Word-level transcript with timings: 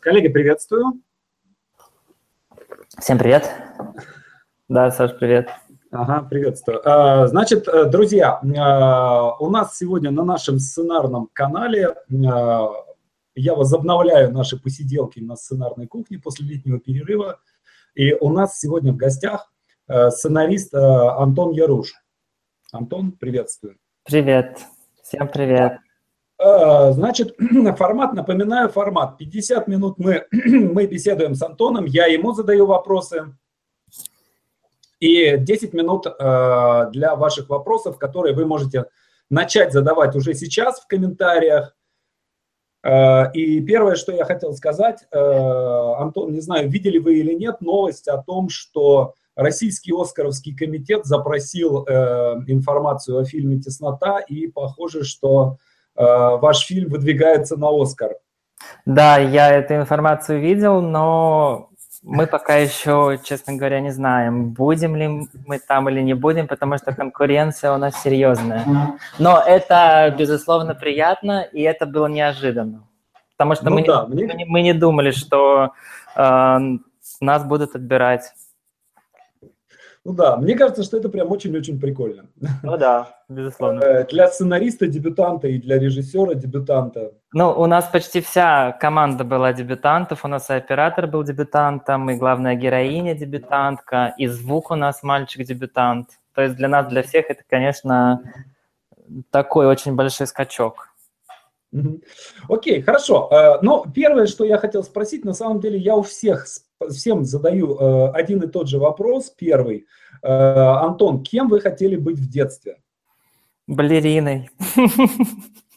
коллеги, 0.00 0.28
приветствую. 0.28 1.00
Всем 2.98 3.18
привет. 3.18 3.50
Да, 4.68 4.90
Саш, 4.90 5.16
привет. 5.18 5.50
Ага, 5.90 6.26
приветствую. 6.28 6.80
Э, 6.84 7.28
значит, 7.28 7.68
э, 7.68 7.84
друзья, 7.84 8.40
у 8.42 9.50
нас 9.50 9.76
сегодня 9.76 10.10
на 10.10 10.24
нашем 10.24 10.58
сценарном 10.58 11.28
канале 11.32 11.94
я 13.36 13.54
возобновляю 13.54 14.32
наши 14.32 14.60
посиделки 14.60 15.20
на 15.20 15.36
сценарной 15.36 15.86
кухне 15.86 16.18
после 16.18 16.46
летнего 16.46 16.78
перерыва. 16.78 17.40
И 17.94 18.12
у 18.12 18.30
нас 18.30 18.58
сегодня 18.58 18.92
в 18.92 18.96
гостях 18.96 19.52
сценарист 19.88 20.74
Антон 20.74 21.52
Яруш. 21.52 21.94
Антон, 22.72 23.12
приветствую. 23.12 23.76
Привет. 24.04 24.58
Всем 25.02 25.28
привет. 25.28 25.78
Э, 26.44 26.92
значит, 26.92 27.36
формат, 27.78 28.12
напоминаю, 28.12 28.68
формат. 28.68 29.16
50 29.16 29.66
минут 29.66 29.98
мы, 29.98 30.26
мы 30.30 30.86
беседуем 30.86 31.34
с 31.34 31.42
Антоном, 31.42 31.86
я 31.86 32.06
ему 32.06 32.32
задаю 32.32 32.66
вопросы. 32.66 33.34
И 35.00 35.36
10 35.38 35.72
минут 35.72 36.06
э, 36.06 36.90
для 36.92 37.16
ваших 37.16 37.48
вопросов, 37.48 37.98
которые 37.98 38.34
вы 38.34 38.44
можете 38.44 38.86
начать 39.30 39.72
задавать 39.72 40.14
уже 40.16 40.34
сейчас 40.34 40.80
в 40.80 40.86
комментариях. 40.86 41.74
Э, 42.82 43.32
и 43.32 43.62
первое, 43.62 43.96
что 43.96 44.12
я 44.12 44.26
хотел 44.26 44.52
сказать, 44.52 45.06
Антон, 45.12 46.32
не 46.32 46.40
знаю, 46.40 46.68
видели 46.68 46.98
вы 46.98 47.20
или 47.20 47.32
нет 47.32 47.62
новость 47.62 48.08
о 48.08 48.18
том, 48.18 48.50
что 48.50 49.14
Российский 49.34 49.92
Оскаровский 49.98 50.54
комитет 50.54 51.06
запросил 51.06 51.84
информацию 51.84 53.18
о 53.18 53.24
фильме 53.24 53.58
«Теснота», 53.58 54.18
и 54.20 54.46
похоже, 54.46 55.04
что 55.04 55.58
ваш 55.96 56.66
фильм 56.66 56.90
выдвигается 56.90 57.56
на 57.56 57.68
Оскар. 57.70 58.16
Да, 58.86 59.18
я 59.18 59.50
эту 59.50 59.74
информацию 59.74 60.40
видел, 60.40 60.80
но 60.80 61.70
мы 62.04 62.26
пока 62.26 62.56
еще, 62.56 63.18
честно 63.24 63.54
говоря, 63.54 63.80
не 63.80 63.90
знаем, 63.90 64.50
будем 64.50 64.94
ли 64.94 65.26
мы 65.46 65.58
там 65.58 65.88
или 65.88 66.02
не 66.02 66.14
будем, 66.14 66.46
потому 66.46 66.76
что 66.76 66.94
конкуренция 66.94 67.72
у 67.72 67.78
нас 67.78 68.02
серьезная. 68.02 68.64
Но 69.18 69.42
это, 69.44 70.14
безусловно, 70.16 70.74
приятно, 70.74 71.42
и 71.42 71.62
это 71.62 71.86
было 71.86 72.06
неожиданно. 72.06 72.86
Потому 73.36 73.54
что 73.54 73.70
ну, 73.70 73.76
мы, 73.76 73.86
да, 73.86 74.06
не, 74.08 74.24
мне... 74.24 74.44
мы 74.46 74.62
не 74.62 74.74
думали, 74.74 75.10
что 75.10 75.72
э, 76.14 76.58
нас 77.20 77.44
будут 77.44 77.74
отбирать. 77.74 78.32
Ну 80.04 80.12
да, 80.12 80.36
мне 80.36 80.54
кажется, 80.54 80.82
что 80.82 80.98
это 80.98 81.08
прям 81.08 81.32
очень-очень 81.32 81.80
прикольно. 81.80 82.26
Ну 82.62 82.76
да, 82.76 83.22
безусловно. 83.30 83.80
Э, 83.80 84.06
для 84.06 84.28
сценариста 84.28 84.86
дебютанта 84.86 85.48
и 85.48 85.58
для 85.58 85.78
режиссера 85.78 86.34
дебютанта. 86.34 87.12
Ну, 87.32 87.50
у 87.50 87.66
нас 87.66 87.86
почти 87.86 88.20
вся 88.20 88.72
команда 88.72 89.24
была 89.24 89.54
дебютантов, 89.54 90.24
у 90.24 90.28
нас 90.28 90.50
и 90.50 90.54
оператор 90.54 91.06
был 91.06 91.22
дебютантом, 91.24 92.10
и 92.10 92.16
главная 92.16 92.54
героиня 92.54 93.14
дебютантка, 93.14 94.14
и 94.18 94.26
звук 94.26 94.70
у 94.70 94.74
нас 94.74 95.02
мальчик-дебютант. 95.02 96.10
То 96.34 96.42
есть 96.42 96.56
для 96.56 96.68
нас, 96.68 96.86
для 96.88 97.02
всех 97.02 97.30
это, 97.30 97.42
конечно, 97.48 98.20
такой 99.30 99.66
очень 99.66 99.94
большой 99.94 100.26
скачок. 100.26 100.90
Окей, 102.48 102.80
okay, 102.80 102.82
хорошо. 102.82 103.28
Э, 103.32 103.58
но 103.62 103.86
первое, 103.92 104.26
что 104.26 104.44
я 104.44 104.58
хотел 104.58 104.84
спросить, 104.84 105.24
на 105.24 105.32
самом 105.32 105.60
деле 105.60 105.78
я 105.78 105.96
у 105.96 106.02
всех 106.02 106.46
всем 106.90 107.24
задаю 107.24 107.76
э, 107.76 108.10
один 108.12 108.42
и 108.42 108.46
тот 108.46 108.68
же 108.68 108.78
вопрос, 108.78 109.30
первый. 109.30 109.86
Э, 110.22 110.28
Антон, 110.28 111.22
кем 111.22 111.48
вы 111.48 111.60
хотели 111.60 111.96
быть 111.96 112.18
в 112.18 112.28
детстве? 112.28 112.78
Балериной. 113.66 114.50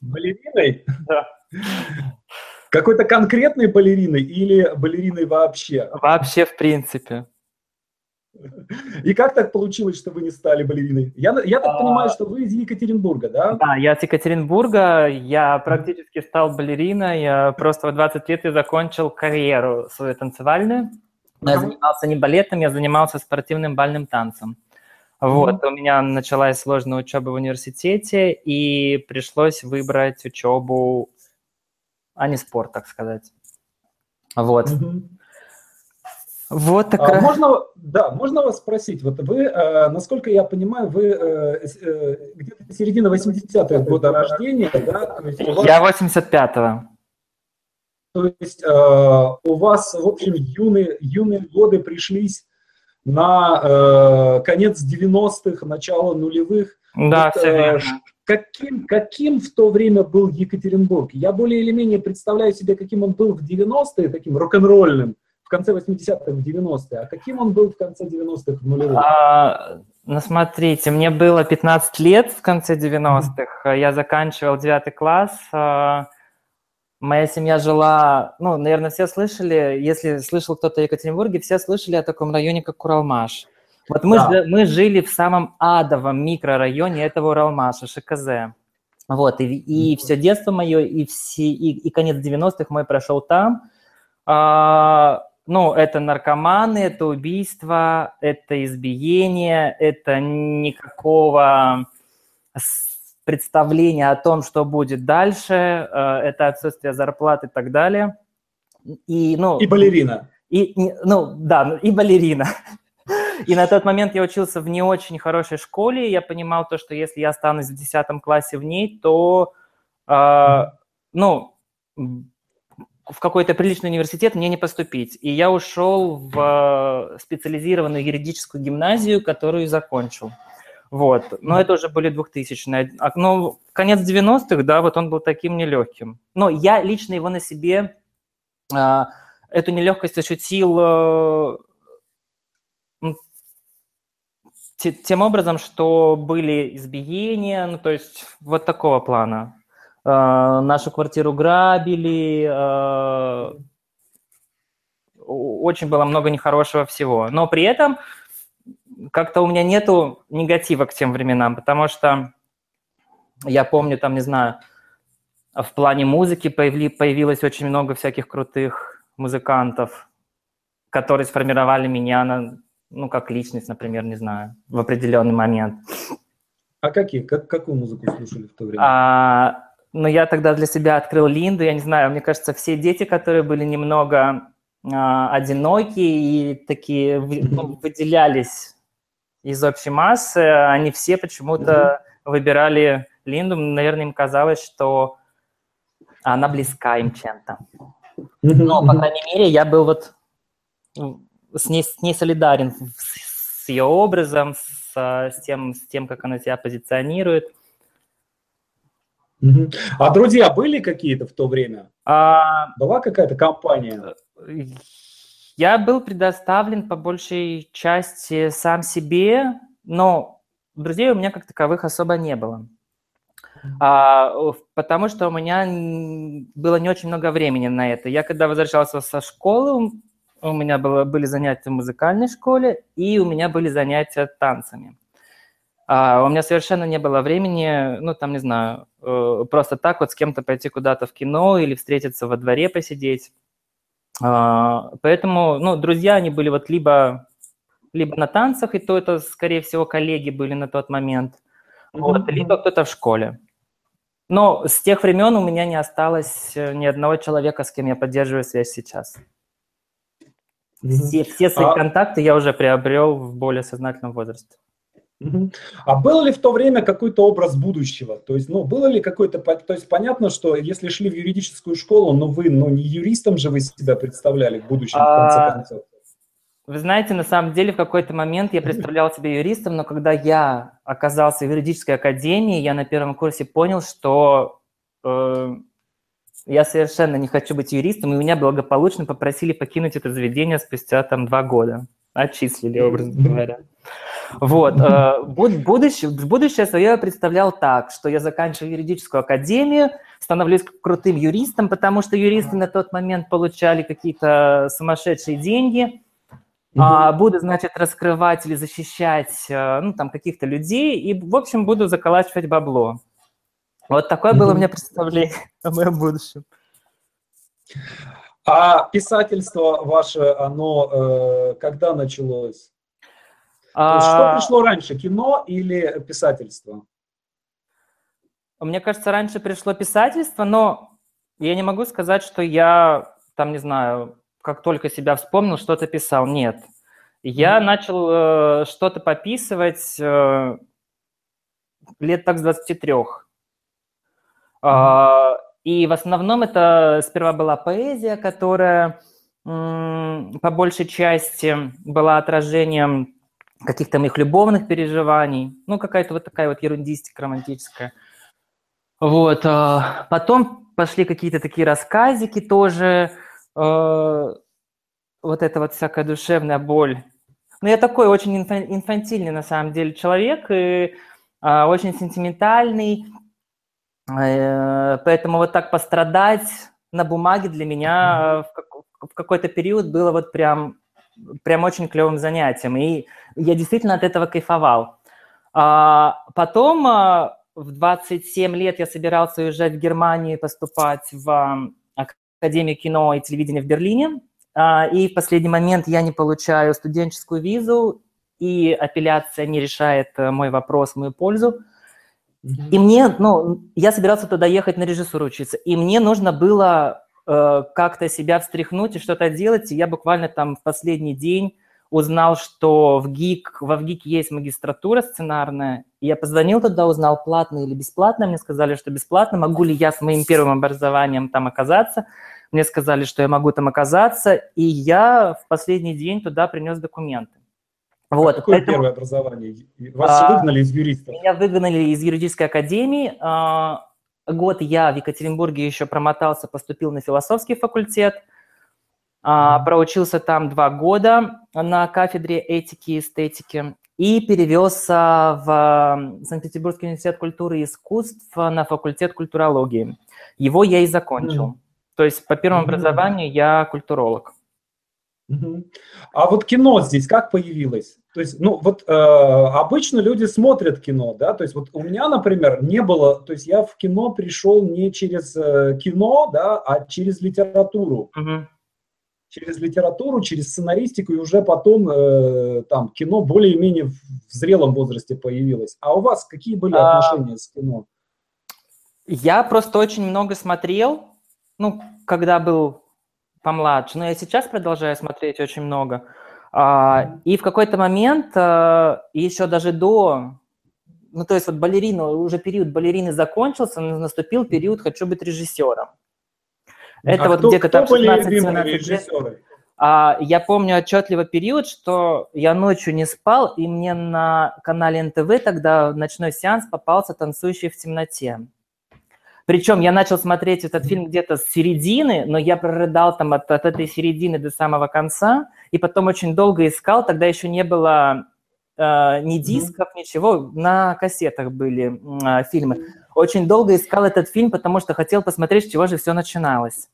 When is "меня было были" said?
230.52-231.26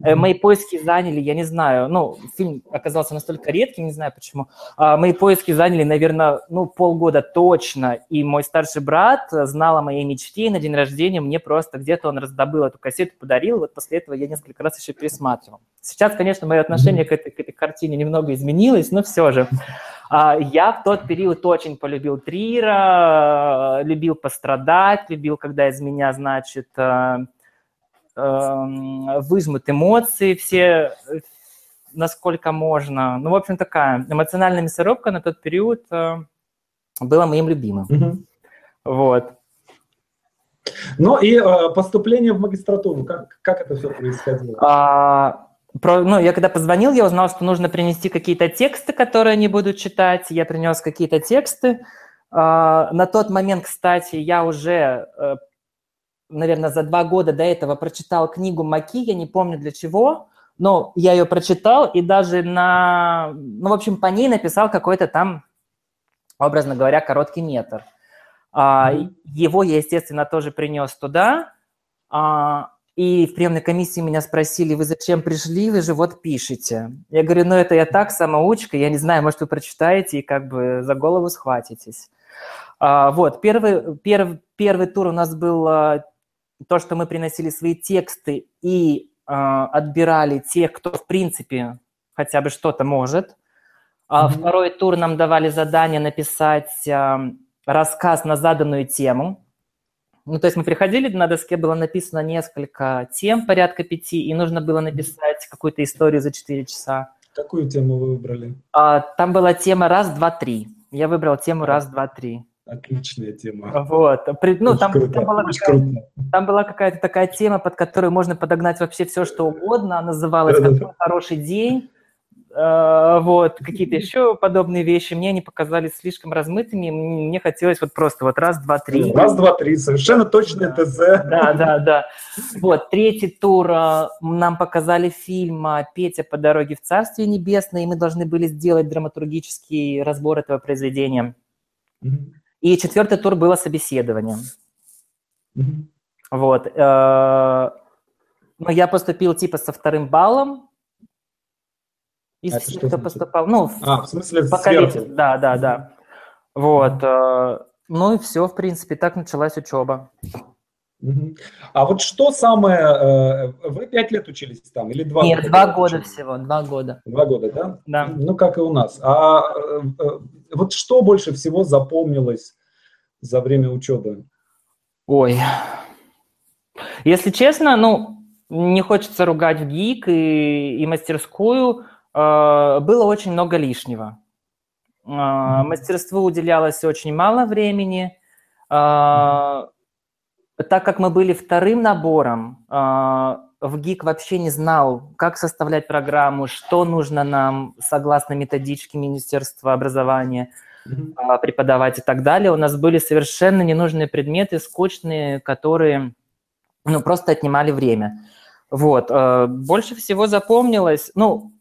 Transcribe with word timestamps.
Э, 0.00 0.14
мои 0.14 0.32
поиски 0.32 0.80
заняли, 0.80 1.18
я 1.18 1.34
не 1.34 1.42
знаю, 1.42 1.88
ну, 1.88 2.18
фильм 2.36 2.62
оказался 2.70 3.14
настолько 3.14 3.50
редким, 3.50 3.86
не 3.86 3.90
знаю 3.90 4.12
почему. 4.14 4.46
А, 4.76 4.96
мои 4.96 5.12
поиски 5.12 5.50
заняли, 5.50 5.82
наверное, 5.82 6.40
ну, 6.50 6.66
полгода 6.66 7.20
точно. 7.20 7.98
И 8.10 8.22
мой 8.22 8.44
старший 8.44 8.80
брат 8.80 9.26
знал 9.32 9.76
о 9.76 9.82
моей 9.82 10.04
мечте, 10.04 10.46
и 10.46 10.50
на 10.50 10.60
день 10.60 10.76
рождения 10.76 11.20
мне 11.20 11.40
просто 11.40 11.78
где-то 11.78 12.10
он 12.10 12.18
раздобыл 12.18 12.62
эту 12.62 12.78
кассету, 12.78 13.14
подарил. 13.18 13.58
Вот 13.58 13.74
после 13.74 13.98
этого 13.98 14.14
я 14.14 14.28
несколько 14.28 14.62
раз 14.62 14.78
еще 14.78 14.92
пересматривал. 14.92 15.58
Сейчас, 15.80 16.14
конечно, 16.14 16.46
мое 16.46 16.60
отношение 16.60 17.04
к 17.04 17.12
этой, 17.12 17.30
к 17.30 17.40
этой 17.40 17.52
картине 17.52 17.96
немного 17.96 18.34
изменилось, 18.34 18.92
но 18.92 19.02
все 19.02 19.30
же. 19.32 19.48
А, 20.10 20.36
я 20.38 20.72
в 20.72 20.82
тот 20.82 21.06
период 21.06 21.44
очень 21.46 21.76
полюбил 21.76 22.18
Трира, 22.18 23.80
любил 23.82 24.14
пострадать, 24.14 25.08
любил, 25.08 25.36
когда 25.36 25.68
из 25.68 25.80
меня, 25.80 26.12
значит, 26.12 26.68
э, 26.76 27.18
Эм, 28.16 29.20
выжмут 29.20 29.70
эмоции 29.70 30.34
все, 30.34 30.92
насколько 31.92 32.52
можно. 32.52 33.18
Ну, 33.18 33.30
в 33.30 33.34
общем, 33.34 33.56
такая 33.56 34.04
эмоциональная 34.08 34.62
мясорубка 34.62 35.10
на 35.10 35.20
тот 35.20 35.40
период 35.40 35.84
э, 35.90 36.16
была 37.00 37.26
моим 37.26 37.48
любимым. 37.48 37.86
Угу. 37.88 38.18
Вот. 38.84 39.32
Ну 40.98 41.18
и 41.18 41.36
э, 41.36 41.70
поступление 41.74 42.32
в 42.32 42.40
магистратуру, 42.40 43.04
как, 43.04 43.38
как 43.42 43.60
это 43.60 43.76
все 43.76 43.90
происходило? 43.90 44.58
А, 44.60 45.48
про, 45.80 46.00
ну, 46.00 46.18
я 46.18 46.32
когда 46.32 46.48
позвонил, 46.48 46.92
я 46.92 47.04
узнал, 47.04 47.28
что 47.28 47.44
нужно 47.44 47.68
принести 47.68 48.08
какие-то 48.08 48.48
тексты, 48.48 48.92
которые 48.92 49.34
они 49.34 49.48
будут 49.48 49.76
читать. 49.76 50.26
Я 50.30 50.44
принес 50.44 50.80
какие-то 50.80 51.20
тексты. 51.20 51.84
А, 52.30 52.90
на 52.92 53.06
тот 53.06 53.30
момент, 53.30 53.64
кстати, 53.64 54.16
я 54.16 54.44
уже 54.44 55.08
э, 55.18 55.36
наверное, 56.30 56.70
за 56.70 56.82
два 56.82 57.04
года 57.04 57.32
до 57.32 57.42
этого 57.42 57.74
прочитал 57.74 58.28
книгу 58.28 58.62
Маки, 58.62 58.98
я 58.98 59.14
не 59.14 59.26
помню 59.26 59.58
для 59.58 59.72
чего, 59.72 60.28
но 60.58 60.92
я 60.94 61.12
ее 61.12 61.26
прочитал 61.26 61.86
и 61.86 62.00
даже 62.00 62.42
на, 62.42 63.32
ну, 63.34 63.70
в 63.70 63.72
общем, 63.72 63.96
по 63.96 64.06
ней 64.06 64.28
написал 64.28 64.70
какой-то 64.70 65.06
там, 65.06 65.44
образно 66.38 66.74
говоря, 66.74 67.00
короткий 67.00 67.42
метр. 67.42 67.84
А, 68.52 68.92
его 69.24 69.62
я, 69.62 69.76
естественно, 69.76 70.24
тоже 70.24 70.50
принес 70.50 70.94
туда. 70.96 71.52
А, 73.00 73.02
и 73.02 73.26
в 73.26 73.34
приемной 73.34 73.60
комиссии 73.60 74.00
меня 74.00 74.20
спросили, 74.20 74.74
вы 74.74 74.84
зачем 74.84 75.22
пришли, 75.22 75.70
вы 75.70 75.80
же 75.80 75.94
вот 75.94 76.22
пишете. 76.22 76.90
Я 77.08 77.22
говорю, 77.22 77.46
ну 77.46 77.54
это 77.54 77.74
я 77.74 77.86
так, 77.86 78.10
самоучка, 78.10 78.76
я 78.76 78.90
не 78.90 78.98
знаю, 78.98 79.22
может, 79.22 79.40
вы 79.40 79.46
прочитаете 79.46 80.18
и 80.18 80.22
как 80.22 80.48
бы 80.48 80.82
за 80.82 80.94
голову 80.94 81.28
схватитесь. 81.30 82.10
А, 82.78 83.10
вот, 83.10 83.40
первый, 83.40 83.96
первый, 83.98 84.40
первый 84.56 84.86
тур 84.86 85.08
у 85.08 85.12
нас 85.12 85.34
был 85.34 85.66
а, 85.68 86.04
то, 86.68 86.78
что 86.78 86.94
мы 86.94 87.06
приносили 87.06 87.50
свои 87.50 87.74
тексты 87.74 88.46
и 88.60 89.10
э, 89.26 89.32
отбирали 89.32 90.40
тех, 90.40 90.72
кто, 90.72 90.92
в 90.92 91.06
принципе, 91.06 91.78
хотя 92.12 92.42
бы 92.42 92.50
что-то 92.50 92.84
может. 92.84 93.34
А 94.08 94.28
mm-hmm. 94.28 94.38
Второй 94.38 94.70
тур 94.70 94.96
нам 94.98 95.16
давали 95.16 95.48
задание 95.48 96.00
написать 96.00 96.86
э, 96.86 97.18
рассказ 97.64 98.24
на 98.24 98.36
заданную 98.36 98.86
тему. 98.86 99.46
Ну, 100.26 100.38
то 100.38 100.46
есть 100.46 100.56
мы 100.56 100.64
приходили, 100.64 101.14
на 101.14 101.26
доске 101.26 101.56
было 101.56 101.74
написано 101.74 102.22
несколько 102.22 103.08
тем, 103.12 103.46
порядка 103.46 103.84
пяти, 103.84 104.22
и 104.22 104.34
нужно 104.34 104.60
было 104.60 104.80
написать 104.80 105.46
какую-то 105.50 105.82
историю 105.82 106.20
за 106.20 106.32
четыре 106.32 106.66
часа. 106.66 107.12
Какую 107.34 107.68
тему 107.68 107.98
вы 107.98 108.16
выбрали? 108.16 108.54
А, 108.72 109.00
там 109.00 109.32
была 109.32 109.54
тема 109.54 109.88
«Раз, 109.88 110.10
два, 110.10 110.30
три». 110.30 110.68
Я 110.90 111.08
выбрал 111.08 111.36
тему 111.36 111.64
«Раз, 111.64 111.86
два, 111.86 112.08
три». 112.08 112.44
Отличная 112.66 113.32
тема. 113.32 113.84
Вот. 113.88 114.26
Ну, 114.60 114.76
там, 114.76 114.92
там, 114.92 115.24
была 115.24 115.44
какая, 115.44 116.10
там 116.30 116.46
была 116.46 116.64
какая-то 116.64 116.98
такая 116.98 117.26
тема, 117.26 117.58
под 117.58 117.74
которую 117.74 118.12
можно 118.12 118.36
подогнать 118.36 118.78
вообще 118.78 119.04
все, 119.04 119.24
что 119.24 119.46
угодно. 119.46 119.98
Она 119.98 120.08
называлась 120.08 120.60
«Какой 120.60 120.94
хороший 120.98 121.36
день». 121.36 121.90
Uh, 122.52 123.20
вот, 123.20 123.58
какие-то 123.58 123.94
еще 123.94 124.34
подобные 124.34 124.82
вещи. 124.82 125.14
Мне 125.14 125.28
они 125.28 125.40
показались 125.40 125.94
слишком 125.94 126.32
размытыми. 126.32 126.90
Мне 126.90 127.38
хотелось 127.38 127.80
вот 127.80 127.94
просто 127.94 128.24
вот 128.24 128.40
раз, 128.40 128.60
два, 128.60 128.80
три. 128.80 129.12
Раз, 129.12 129.36
два, 129.36 129.54
три. 129.54 129.76
Совершенно 129.76 130.24
точное 130.24 130.72
ТЗ. 130.72 130.96
Да, 130.96 131.52
да, 131.52 131.78
да. 131.78 132.06
Вот, 132.60 132.90
третий 132.90 133.28
тур 133.28 133.70
uh, 133.70 134.08
нам 134.20 134.58
показали 134.58 135.10
фильм 135.10 135.64
uh, 135.64 135.84
«Петя 135.94 136.24
по 136.24 136.36
дороге 136.36 136.74
в 136.74 136.80
Царствие 136.80 137.28
Небесное», 137.28 137.84
и 137.84 137.86
мы 137.86 137.94
должны 137.94 138.26
были 138.26 138.48
сделать 138.48 138.88
драматургический 138.88 140.02
разбор 140.02 140.40
этого 140.40 140.58
произведения. 140.58 141.36
И 142.60 142.76
четвертый 142.78 143.18
тур 143.18 143.36
было 143.36 143.54
собеседование. 143.54 144.38
Вот. 146.32 146.72
Но 146.76 147.72
я 148.68 148.88
поступил 148.88 149.34
типа 149.34 149.56
со 149.56 149.72
вторым 149.72 150.08
баллом. 150.08 150.69
Из 152.42 152.54
а 152.54 152.60
всех, 152.60 152.82
кто 152.82 152.98
поступал. 152.98 153.46
Ну, 153.46 153.70
а, 153.82 154.02
в 154.02 154.06
смысле, 154.06 154.48
по 154.48 154.58
количеству. 154.58 155.06
Да, 155.14 155.36
да, 155.36 155.58
да. 155.58 155.92
Вот. 156.54 157.02
Mm-hmm. 157.02 157.66
Ну 157.88 158.14
и 158.14 158.18
все, 158.18 158.46
в 158.46 158.54
принципе, 158.54 158.96
так 158.96 159.16
началась 159.16 159.56
учеба. 159.56 160.10
А 161.72 161.86
вот 161.86 162.00
что 162.00 162.30
самое... 162.30 162.78
Э, 162.78 163.46
вы 163.68 163.86
пять 163.86 164.10
лет 164.10 164.28
учились 164.28 164.60
там 164.70 164.90
или 164.90 165.02
два 165.02 165.22
Нет, 165.22 165.38
года? 165.38 165.48
Два 165.48 165.66
года 165.66 165.96
учились? 165.96 166.12
всего, 166.12 166.36
два 166.38 166.62
года. 166.62 167.02
Два 167.04 167.24
года, 167.24 167.52
да? 167.52 167.80
Да. 167.86 168.06
Ну, 168.06 168.36
как 168.36 168.58
и 168.58 168.60
у 168.60 168.72
нас. 168.72 169.00
А 169.02 169.42
вот 170.52 170.72
что 170.72 171.02
больше 171.02 171.32
всего 171.32 171.64
запомнилось 171.64 172.54
за 173.20 173.40
время 173.40 173.70
учебы? 173.70 174.24
Ой, 175.06 175.36
если 177.04 177.30
честно, 177.30 177.76
ну, 177.76 178.18
не 178.48 178.82
хочется 178.82 179.24
ругать 179.24 179.60
в 179.60 179.66
ГИК 179.66 180.08
и, 180.08 180.76
и 180.78 180.86
мастерскую. 180.86 181.86
Э, 182.14 182.80
было 182.80 183.04
очень 183.04 183.32
много 183.32 183.56
лишнего. 183.56 184.18
Э, 185.04 185.62
мастерству 185.62 186.22
уделялось 186.22 186.84
очень 186.84 187.14
мало 187.14 187.46
времени. 187.46 188.16
Э, 188.70 189.66
так 190.68 190.84
как 190.84 190.98
мы 190.98 191.10
были 191.10 191.32
вторым 191.32 191.80
набором, 191.80 192.66
в 192.68 193.78
ГИК 193.78 194.04
вообще 194.04 194.38
не 194.38 194.50
знал, 194.50 195.10
как 195.16 195.38
составлять 195.38 195.86
программу, 195.86 196.46
что 196.46 196.84
нужно 196.84 197.24
нам 197.24 197.74
согласно 197.78 198.34
методичке 198.34 198.98
Министерства 198.98 199.72
образования– 199.72 200.50
mm-hmm. 200.86 201.38
преподавать 201.40 201.98
и 201.98 202.02
так 202.02 202.22
далее. 202.22 202.52
У 202.52 202.56
нас 202.56 202.76
были 202.76 202.98
совершенно 202.98 203.62
ненужные 203.62 204.06
предметы, 204.06 204.58
скучные, 204.58 205.40
которые 205.40 206.14
ну, 206.84 207.00
просто 207.00 207.32
отнимали 207.32 207.70
время. 207.70 208.18
Вот. 208.70 209.06
А, 209.10 209.46
больше 209.46 209.94
всего 209.94 210.26
запомнилось, 210.26 211.10
ну, 211.14 211.52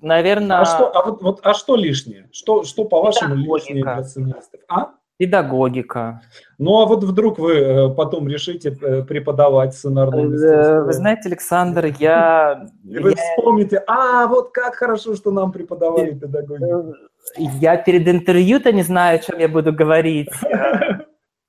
наверное... 0.00 0.60
А 0.60 0.64
что, 0.64 0.96
а 0.96 1.04
вот, 1.04 1.22
вот, 1.22 1.40
а 1.42 1.54
что 1.54 1.76
лишнее? 1.76 2.28
Что, 2.32 2.64
что 2.64 2.84
по-вашему 2.84 3.34
лишнее 3.34 3.82
для 3.82 4.02
сценаристов? 4.02 4.60
А? 4.68 4.90
Педагогика. 5.18 6.20
Ну, 6.58 6.78
а 6.80 6.86
вот 6.86 7.02
вдруг 7.02 7.38
вы 7.38 7.54
э, 7.54 7.88
потом 7.94 8.28
решите 8.28 8.76
э, 8.82 9.02
преподавать 9.02 9.74
сценарное 9.74 10.24
э, 10.24 10.28
мастерство? 10.28 10.84
Вы 10.84 10.92
знаете, 10.92 11.28
Александр, 11.28 11.86
я... 11.98 12.68
И 12.84 12.98
вы 12.98 13.10
я... 13.10 13.16
вспомните, 13.16 13.82
а, 13.86 14.26
вот 14.26 14.50
как 14.50 14.74
хорошо, 14.74 15.16
что 15.16 15.30
нам 15.30 15.52
преподавали 15.52 16.12
педагогику. 16.12 16.94
Я 17.38 17.76
перед 17.78 18.06
интервью-то 18.06 18.72
не 18.72 18.82
знаю, 18.82 19.16
о 19.16 19.18
чем 19.18 19.38
я 19.38 19.48
буду 19.48 19.72
говорить. 19.72 20.28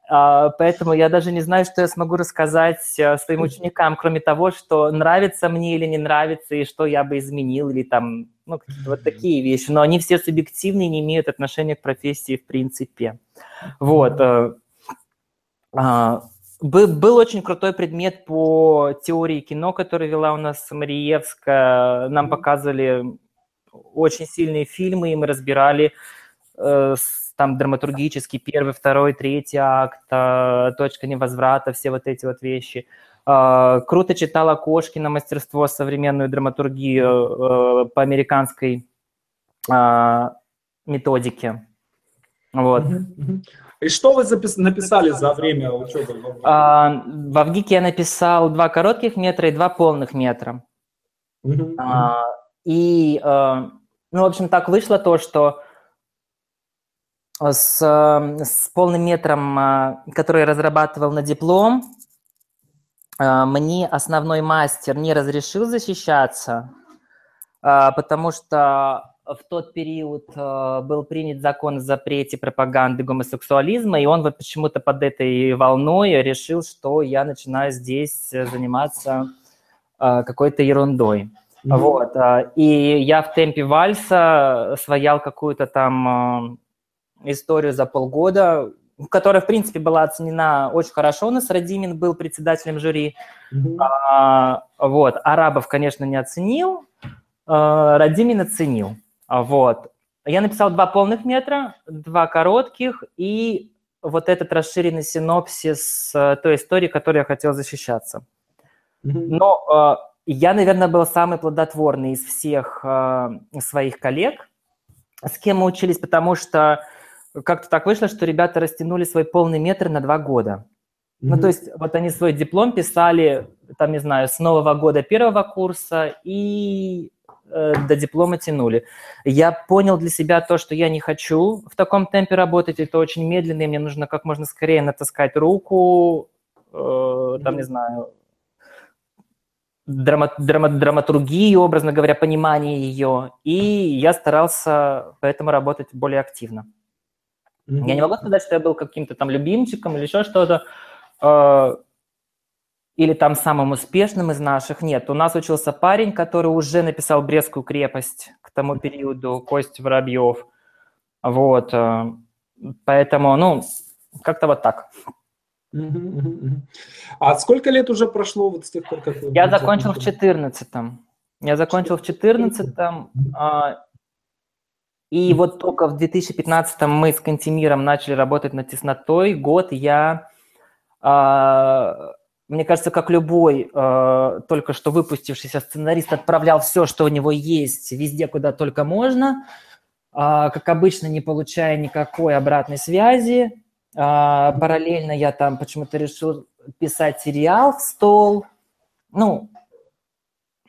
А, 0.09 0.49
поэтому 0.51 0.93
я 0.93 1.09
даже 1.09 1.31
не 1.31 1.41
знаю, 1.41 1.65
что 1.65 1.81
я 1.81 1.87
смогу 1.87 2.15
рассказать 2.15 2.81
своим 2.83 3.41
ученикам, 3.41 3.95
кроме 3.95 4.19
того, 4.19 4.51
что 4.51 4.89
нравится 4.91 5.49
мне 5.49 5.75
или 5.75 5.85
не 5.85 5.97
нравится, 5.97 6.55
и 6.55 6.63
что 6.63 6.85
я 6.85 7.03
бы 7.03 7.17
изменил, 7.17 7.69
или 7.69 7.83
там, 7.83 8.27
ну, 8.45 8.59
какие-то 8.59 8.91
вот 8.91 9.03
такие 9.03 9.43
вещи. 9.43 9.69
Но 9.69 9.81
они 9.81 9.99
все 9.99 10.17
субъективные, 10.17 10.87
не 10.87 11.01
имеют 11.01 11.27
отношения 11.27 11.75
к 11.75 11.81
профессии 11.81 12.37
в 12.37 12.45
принципе. 12.45 13.19
Вот. 13.79 14.19
Э, 14.21 14.53
а, 15.73 16.23
был 16.61 17.17
очень 17.17 17.41
крутой 17.41 17.73
предмет 17.73 18.25
по 18.25 18.93
теории 19.03 19.41
кино, 19.41 19.73
который 19.73 20.07
вела 20.07 20.33
у 20.33 20.37
нас 20.37 20.71
Мариевская. 20.71 22.07
Нам 22.07 22.29
показывали 22.29 23.03
очень 23.71 24.25
сильные 24.25 24.65
фильмы, 24.65 25.11
и 25.11 25.15
мы 25.15 25.27
разбирали 25.27 25.91
э, 26.57 26.95
там 27.37 27.57
драматургический 27.57 28.39
первый, 28.39 28.73
второй, 28.73 29.13
третий 29.13 29.57
акт, 29.57 30.01
э, 30.11 30.71
точка 30.77 31.07
невозврата, 31.07 31.71
все 31.71 31.91
вот 31.91 32.07
эти 32.07 32.25
вот 32.25 32.41
вещи. 32.41 32.87
Круто 33.25 34.15
читала 34.15 34.55
Кошкина 34.55 35.09
мастерство, 35.09 35.67
современную 35.67 36.29
драматургию 36.29 37.91
по 37.93 38.01
американской 38.01 38.87
методике. 40.85 41.67
Вот. 42.53 42.83
И 43.79 43.89
что 43.89 44.13
вы 44.13 44.23
запис... 44.23 44.57
написали 44.57 45.11
за 45.11 45.33
время 45.33 45.71
учебы? 45.71 46.35
А, 46.43 47.03
в 47.05 47.37
Авгике 47.37 47.75
я 47.75 47.81
написал 47.81 48.49
два 48.49 48.69
коротких 48.69 49.15
метра 49.15 49.49
и 49.49 49.51
два 49.51 49.69
полных 49.69 50.13
метра. 50.13 50.63
А, 51.77 52.23
и, 52.65 53.19
а, 53.23 53.69
ну, 54.11 54.21
в 54.21 54.25
общем, 54.25 54.49
так 54.49 54.67
вышло 54.67 54.97
то, 54.97 55.19
что 55.19 55.61
с, 57.39 57.81
с 57.81 58.69
полным 58.73 59.05
метром, 59.05 59.57
а, 59.59 60.03
который 60.13 60.43
разрабатывал 60.43 61.11
на 61.11 61.21
диплом, 61.21 61.83
а, 63.19 63.45
мне 63.45 63.87
основной 63.87 64.41
мастер 64.41 64.97
не 64.97 65.13
разрешил 65.13 65.65
защищаться, 65.65 66.71
а, 67.61 67.91
потому 67.91 68.31
что 68.31 69.13
в 69.25 69.39
тот 69.49 69.73
период 69.73 70.25
был 70.33 71.03
принят 71.03 71.41
закон 71.41 71.77
о 71.77 71.79
запрете 71.81 72.37
пропаганды 72.37 73.03
гомосексуализма, 73.03 73.99
и 73.99 74.05
он 74.05 74.21
вот 74.21 74.37
почему-то 74.37 74.79
под 74.79 75.03
этой 75.03 75.53
волной 75.53 76.21
решил, 76.21 76.63
что 76.63 77.01
я 77.01 77.25
начинаю 77.25 77.73
здесь 77.73 78.29
заниматься 78.29 79.27
какой-то 79.97 80.63
ерундой. 80.63 81.29
Mm-hmm. 81.65 81.77
Вот. 81.77 82.15
И 82.55 83.01
я 83.01 83.21
в 83.21 83.33
темпе 83.33 83.65
вальса 83.65 84.77
своял 84.79 85.19
какую-то 85.19 85.67
там 85.67 86.57
историю 87.23 87.73
за 87.73 87.85
полгода, 87.85 88.71
которая, 89.09 89.41
в 89.41 89.45
принципе, 89.45 89.79
была 89.79 90.03
оценена 90.03 90.71
очень 90.73 90.93
хорошо. 90.93 91.27
У 91.27 91.31
нас 91.31 91.49
Радимин 91.49 91.97
был 91.97 92.15
председателем 92.15 92.79
жюри. 92.79 93.15
Mm-hmm. 93.53 93.77
А, 93.79 94.63
вот. 94.77 95.15
Арабов, 95.23 95.67
конечно, 95.67 96.03
не 96.05 96.15
оценил, 96.15 96.85
а, 97.45 97.97
Радимин 97.97 98.41
оценил. 98.41 98.95
А, 99.27 99.43
вот. 99.43 99.91
Я 100.25 100.41
написал 100.41 100.69
два 100.71 100.87
полных 100.87 101.23
метра, 101.25 101.75
два 101.85 102.27
коротких 102.27 103.03
и 103.15 103.71
вот 104.01 104.29
этот 104.29 104.51
расширенный 104.53 105.03
синопсис 105.03 106.11
э, 106.13 106.35
той 106.41 106.55
истории, 106.55 106.87
которой 106.87 107.19
я 107.19 107.23
хотел 107.23 107.53
защищаться. 107.53 108.25
Но 109.03 109.97
э, 110.27 110.31
я, 110.31 110.53
наверное, 110.53 110.87
был 110.87 111.05
самый 111.05 111.37
плодотворный 111.37 112.11
из 112.11 112.23
всех 112.23 112.81
э, 112.83 113.29
своих 113.59 113.99
коллег, 113.99 114.49
с 115.23 115.37
кем 115.39 115.57
мы 115.57 115.65
учились, 115.65 115.97
потому 115.97 116.35
что 116.35 116.85
как-то 117.43 117.69
так 117.69 117.85
вышло, 117.85 118.07
что 118.07 118.25
ребята 118.25 118.59
растянули 118.59 119.03
свой 119.03 119.25
полный 119.25 119.59
метр 119.59 119.89
на 119.89 120.01
два 120.01 120.17
года. 120.17 120.65
Mm-hmm. 121.21 121.27
Ну, 121.29 121.39
то 121.39 121.47
есть 121.47 121.69
вот 121.77 121.95
они 121.95 122.09
свой 122.09 122.33
диплом 122.33 122.73
писали, 122.73 123.47
там, 123.77 123.91
не 123.91 123.99
знаю, 123.99 124.27
с 124.27 124.39
нового 124.39 124.73
года 124.75 125.01
первого 125.03 125.43
курса 125.43 126.15
и 126.23 127.11
Э, 127.49 127.73
до 127.87 127.95
диплома 127.95 128.37
тянули. 128.37 128.85
Я 129.23 129.51
понял 129.51 129.97
для 129.97 130.09
себя 130.09 130.41
то, 130.41 130.57
что 130.57 130.75
я 130.75 130.89
не 130.89 130.99
хочу 130.99 131.63
в 131.71 131.75
таком 131.75 132.05
темпе 132.05 132.35
работать, 132.35 132.79
это 132.79 132.97
очень 132.97 133.25
медленно, 133.25 133.61
и 133.61 133.67
мне 133.67 133.79
нужно 133.79 134.05
как 134.07 134.25
можно 134.25 134.45
скорее 134.45 134.81
натаскать 134.81 135.35
руку, 135.37 136.29
э, 136.73 137.39
там, 137.43 137.55
не 137.55 137.63
знаю, 137.63 138.11
драма, 139.85 140.33
драма, 140.37 140.69
драматургии, 140.69 141.55
образно 141.55 141.93
говоря, 141.93 142.15
понимание 142.15 142.81
ее, 142.81 143.31
и 143.45 143.53
я 143.53 144.11
старался 144.13 145.15
поэтому 145.21 145.51
работать 145.51 145.87
более 145.93 146.19
активно. 146.19 146.65
Mm-hmm. 147.69 147.87
Я 147.87 147.95
не 147.95 148.01
могу 148.01 148.15
сказать, 148.15 148.41
что 148.41 148.55
я 148.55 148.59
был 148.59 148.73
каким-то 148.73 149.15
там 149.15 149.29
любимчиком 149.29 149.95
или 149.95 150.03
еще 150.03 150.23
что-то. 150.23 150.63
Э, 151.21 151.75
или 152.97 153.13
там 153.13 153.35
самым 153.35 153.71
успешным 153.71 154.31
из 154.31 154.39
наших. 154.39 154.81
Нет, 154.81 155.09
у 155.09 155.13
нас 155.13 155.35
учился 155.35 155.71
парень, 155.71 156.11
который 156.11 156.47
уже 156.47 156.81
написал 156.81 157.21
«Брестскую 157.21 157.63
крепость» 157.63 158.31
к 158.41 158.51
тому 158.51 158.77
периоду, 158.77 159.39
Кость 159.39 159.79
Воробьев. 159.79 160.47
Вот, 161.21 161.73
э, 161.73 162.11
поэтому, 162.85 163.37
ну, 163.37 163.63
как-то 164.23 164.47
вот 164.47 164.61
так. 164.63 164.89
А 167.19 167.35
сколько 167.35 167.69
лет 167.69 167.89
уже 167.89 168.07
прошло 168.07 168.49
вот 168.49 168.65
с 168.65 168.71
тех 168.71 168.87
пор, 168.89 169.01
как 169.01 169.21
вы... 169.21 169.31
Я 169.33 169.47
закончил 169.47 169.93
в 169.93 169.97
14-м. 169.97 171.05
Я 171.41 171.55
закончил 171.55 171.97
в 171.97 172.01
14-м, 172.01 173.11
а, 173.35 173.85
и 175.09 175.33
вот 175.33 175.59
только 175.59 175.87
в 175.87 175.97
2015-м 175.97 176.91
мы 176.91 177.13
с 177.13 177.19
Кантемиром 177.19 177.85
начали 177.85 178.13
работать 178.13 178.53
над 178.53 178.69
теснотой. 178.69 179.33
Год 179.35 179.71
я 179.71 180.29
а, 181.01 182.15
мне 182.47 182.63
кажется, 182.63 182.91
как 182.91 183.09
любой 183.09 183.69
э, 183.73 184.39
только 184.47 184.71
что 184.71 184.91
выпустившийся 184.91 185.59
сценарист 185.59 186.13
отправлял 186.13 186.61
все, 186.61 186.85
что 186.85 187.03
у 187.03 187.09
него 187.09 187.29
есть, 187.29 187.91
везде, 187.91 188.27
куда 188.27 188.53
только 188.53 188.85
можно, 188.85 189.45
э, 190.13 190.15
как 190.15 190.69
обычно, 190.69 191.07
не 191.07 191.19
получая 191.19 191.75
никакой 191.75 192.37
обратной 192.37 192.77
связи. 192.77 193.61
Э, 193.95 194.53
параллельно 194.57 195.11
я 195.11 195.33
там 195.33 195.57
почему-то 195.57 195.97
решил 195.97 196.47
писать 196.79 197.19
сериал 197.19 197.73
в 197.73 197.81
стол. 197.81 198.45
Ну, 199.11 199.49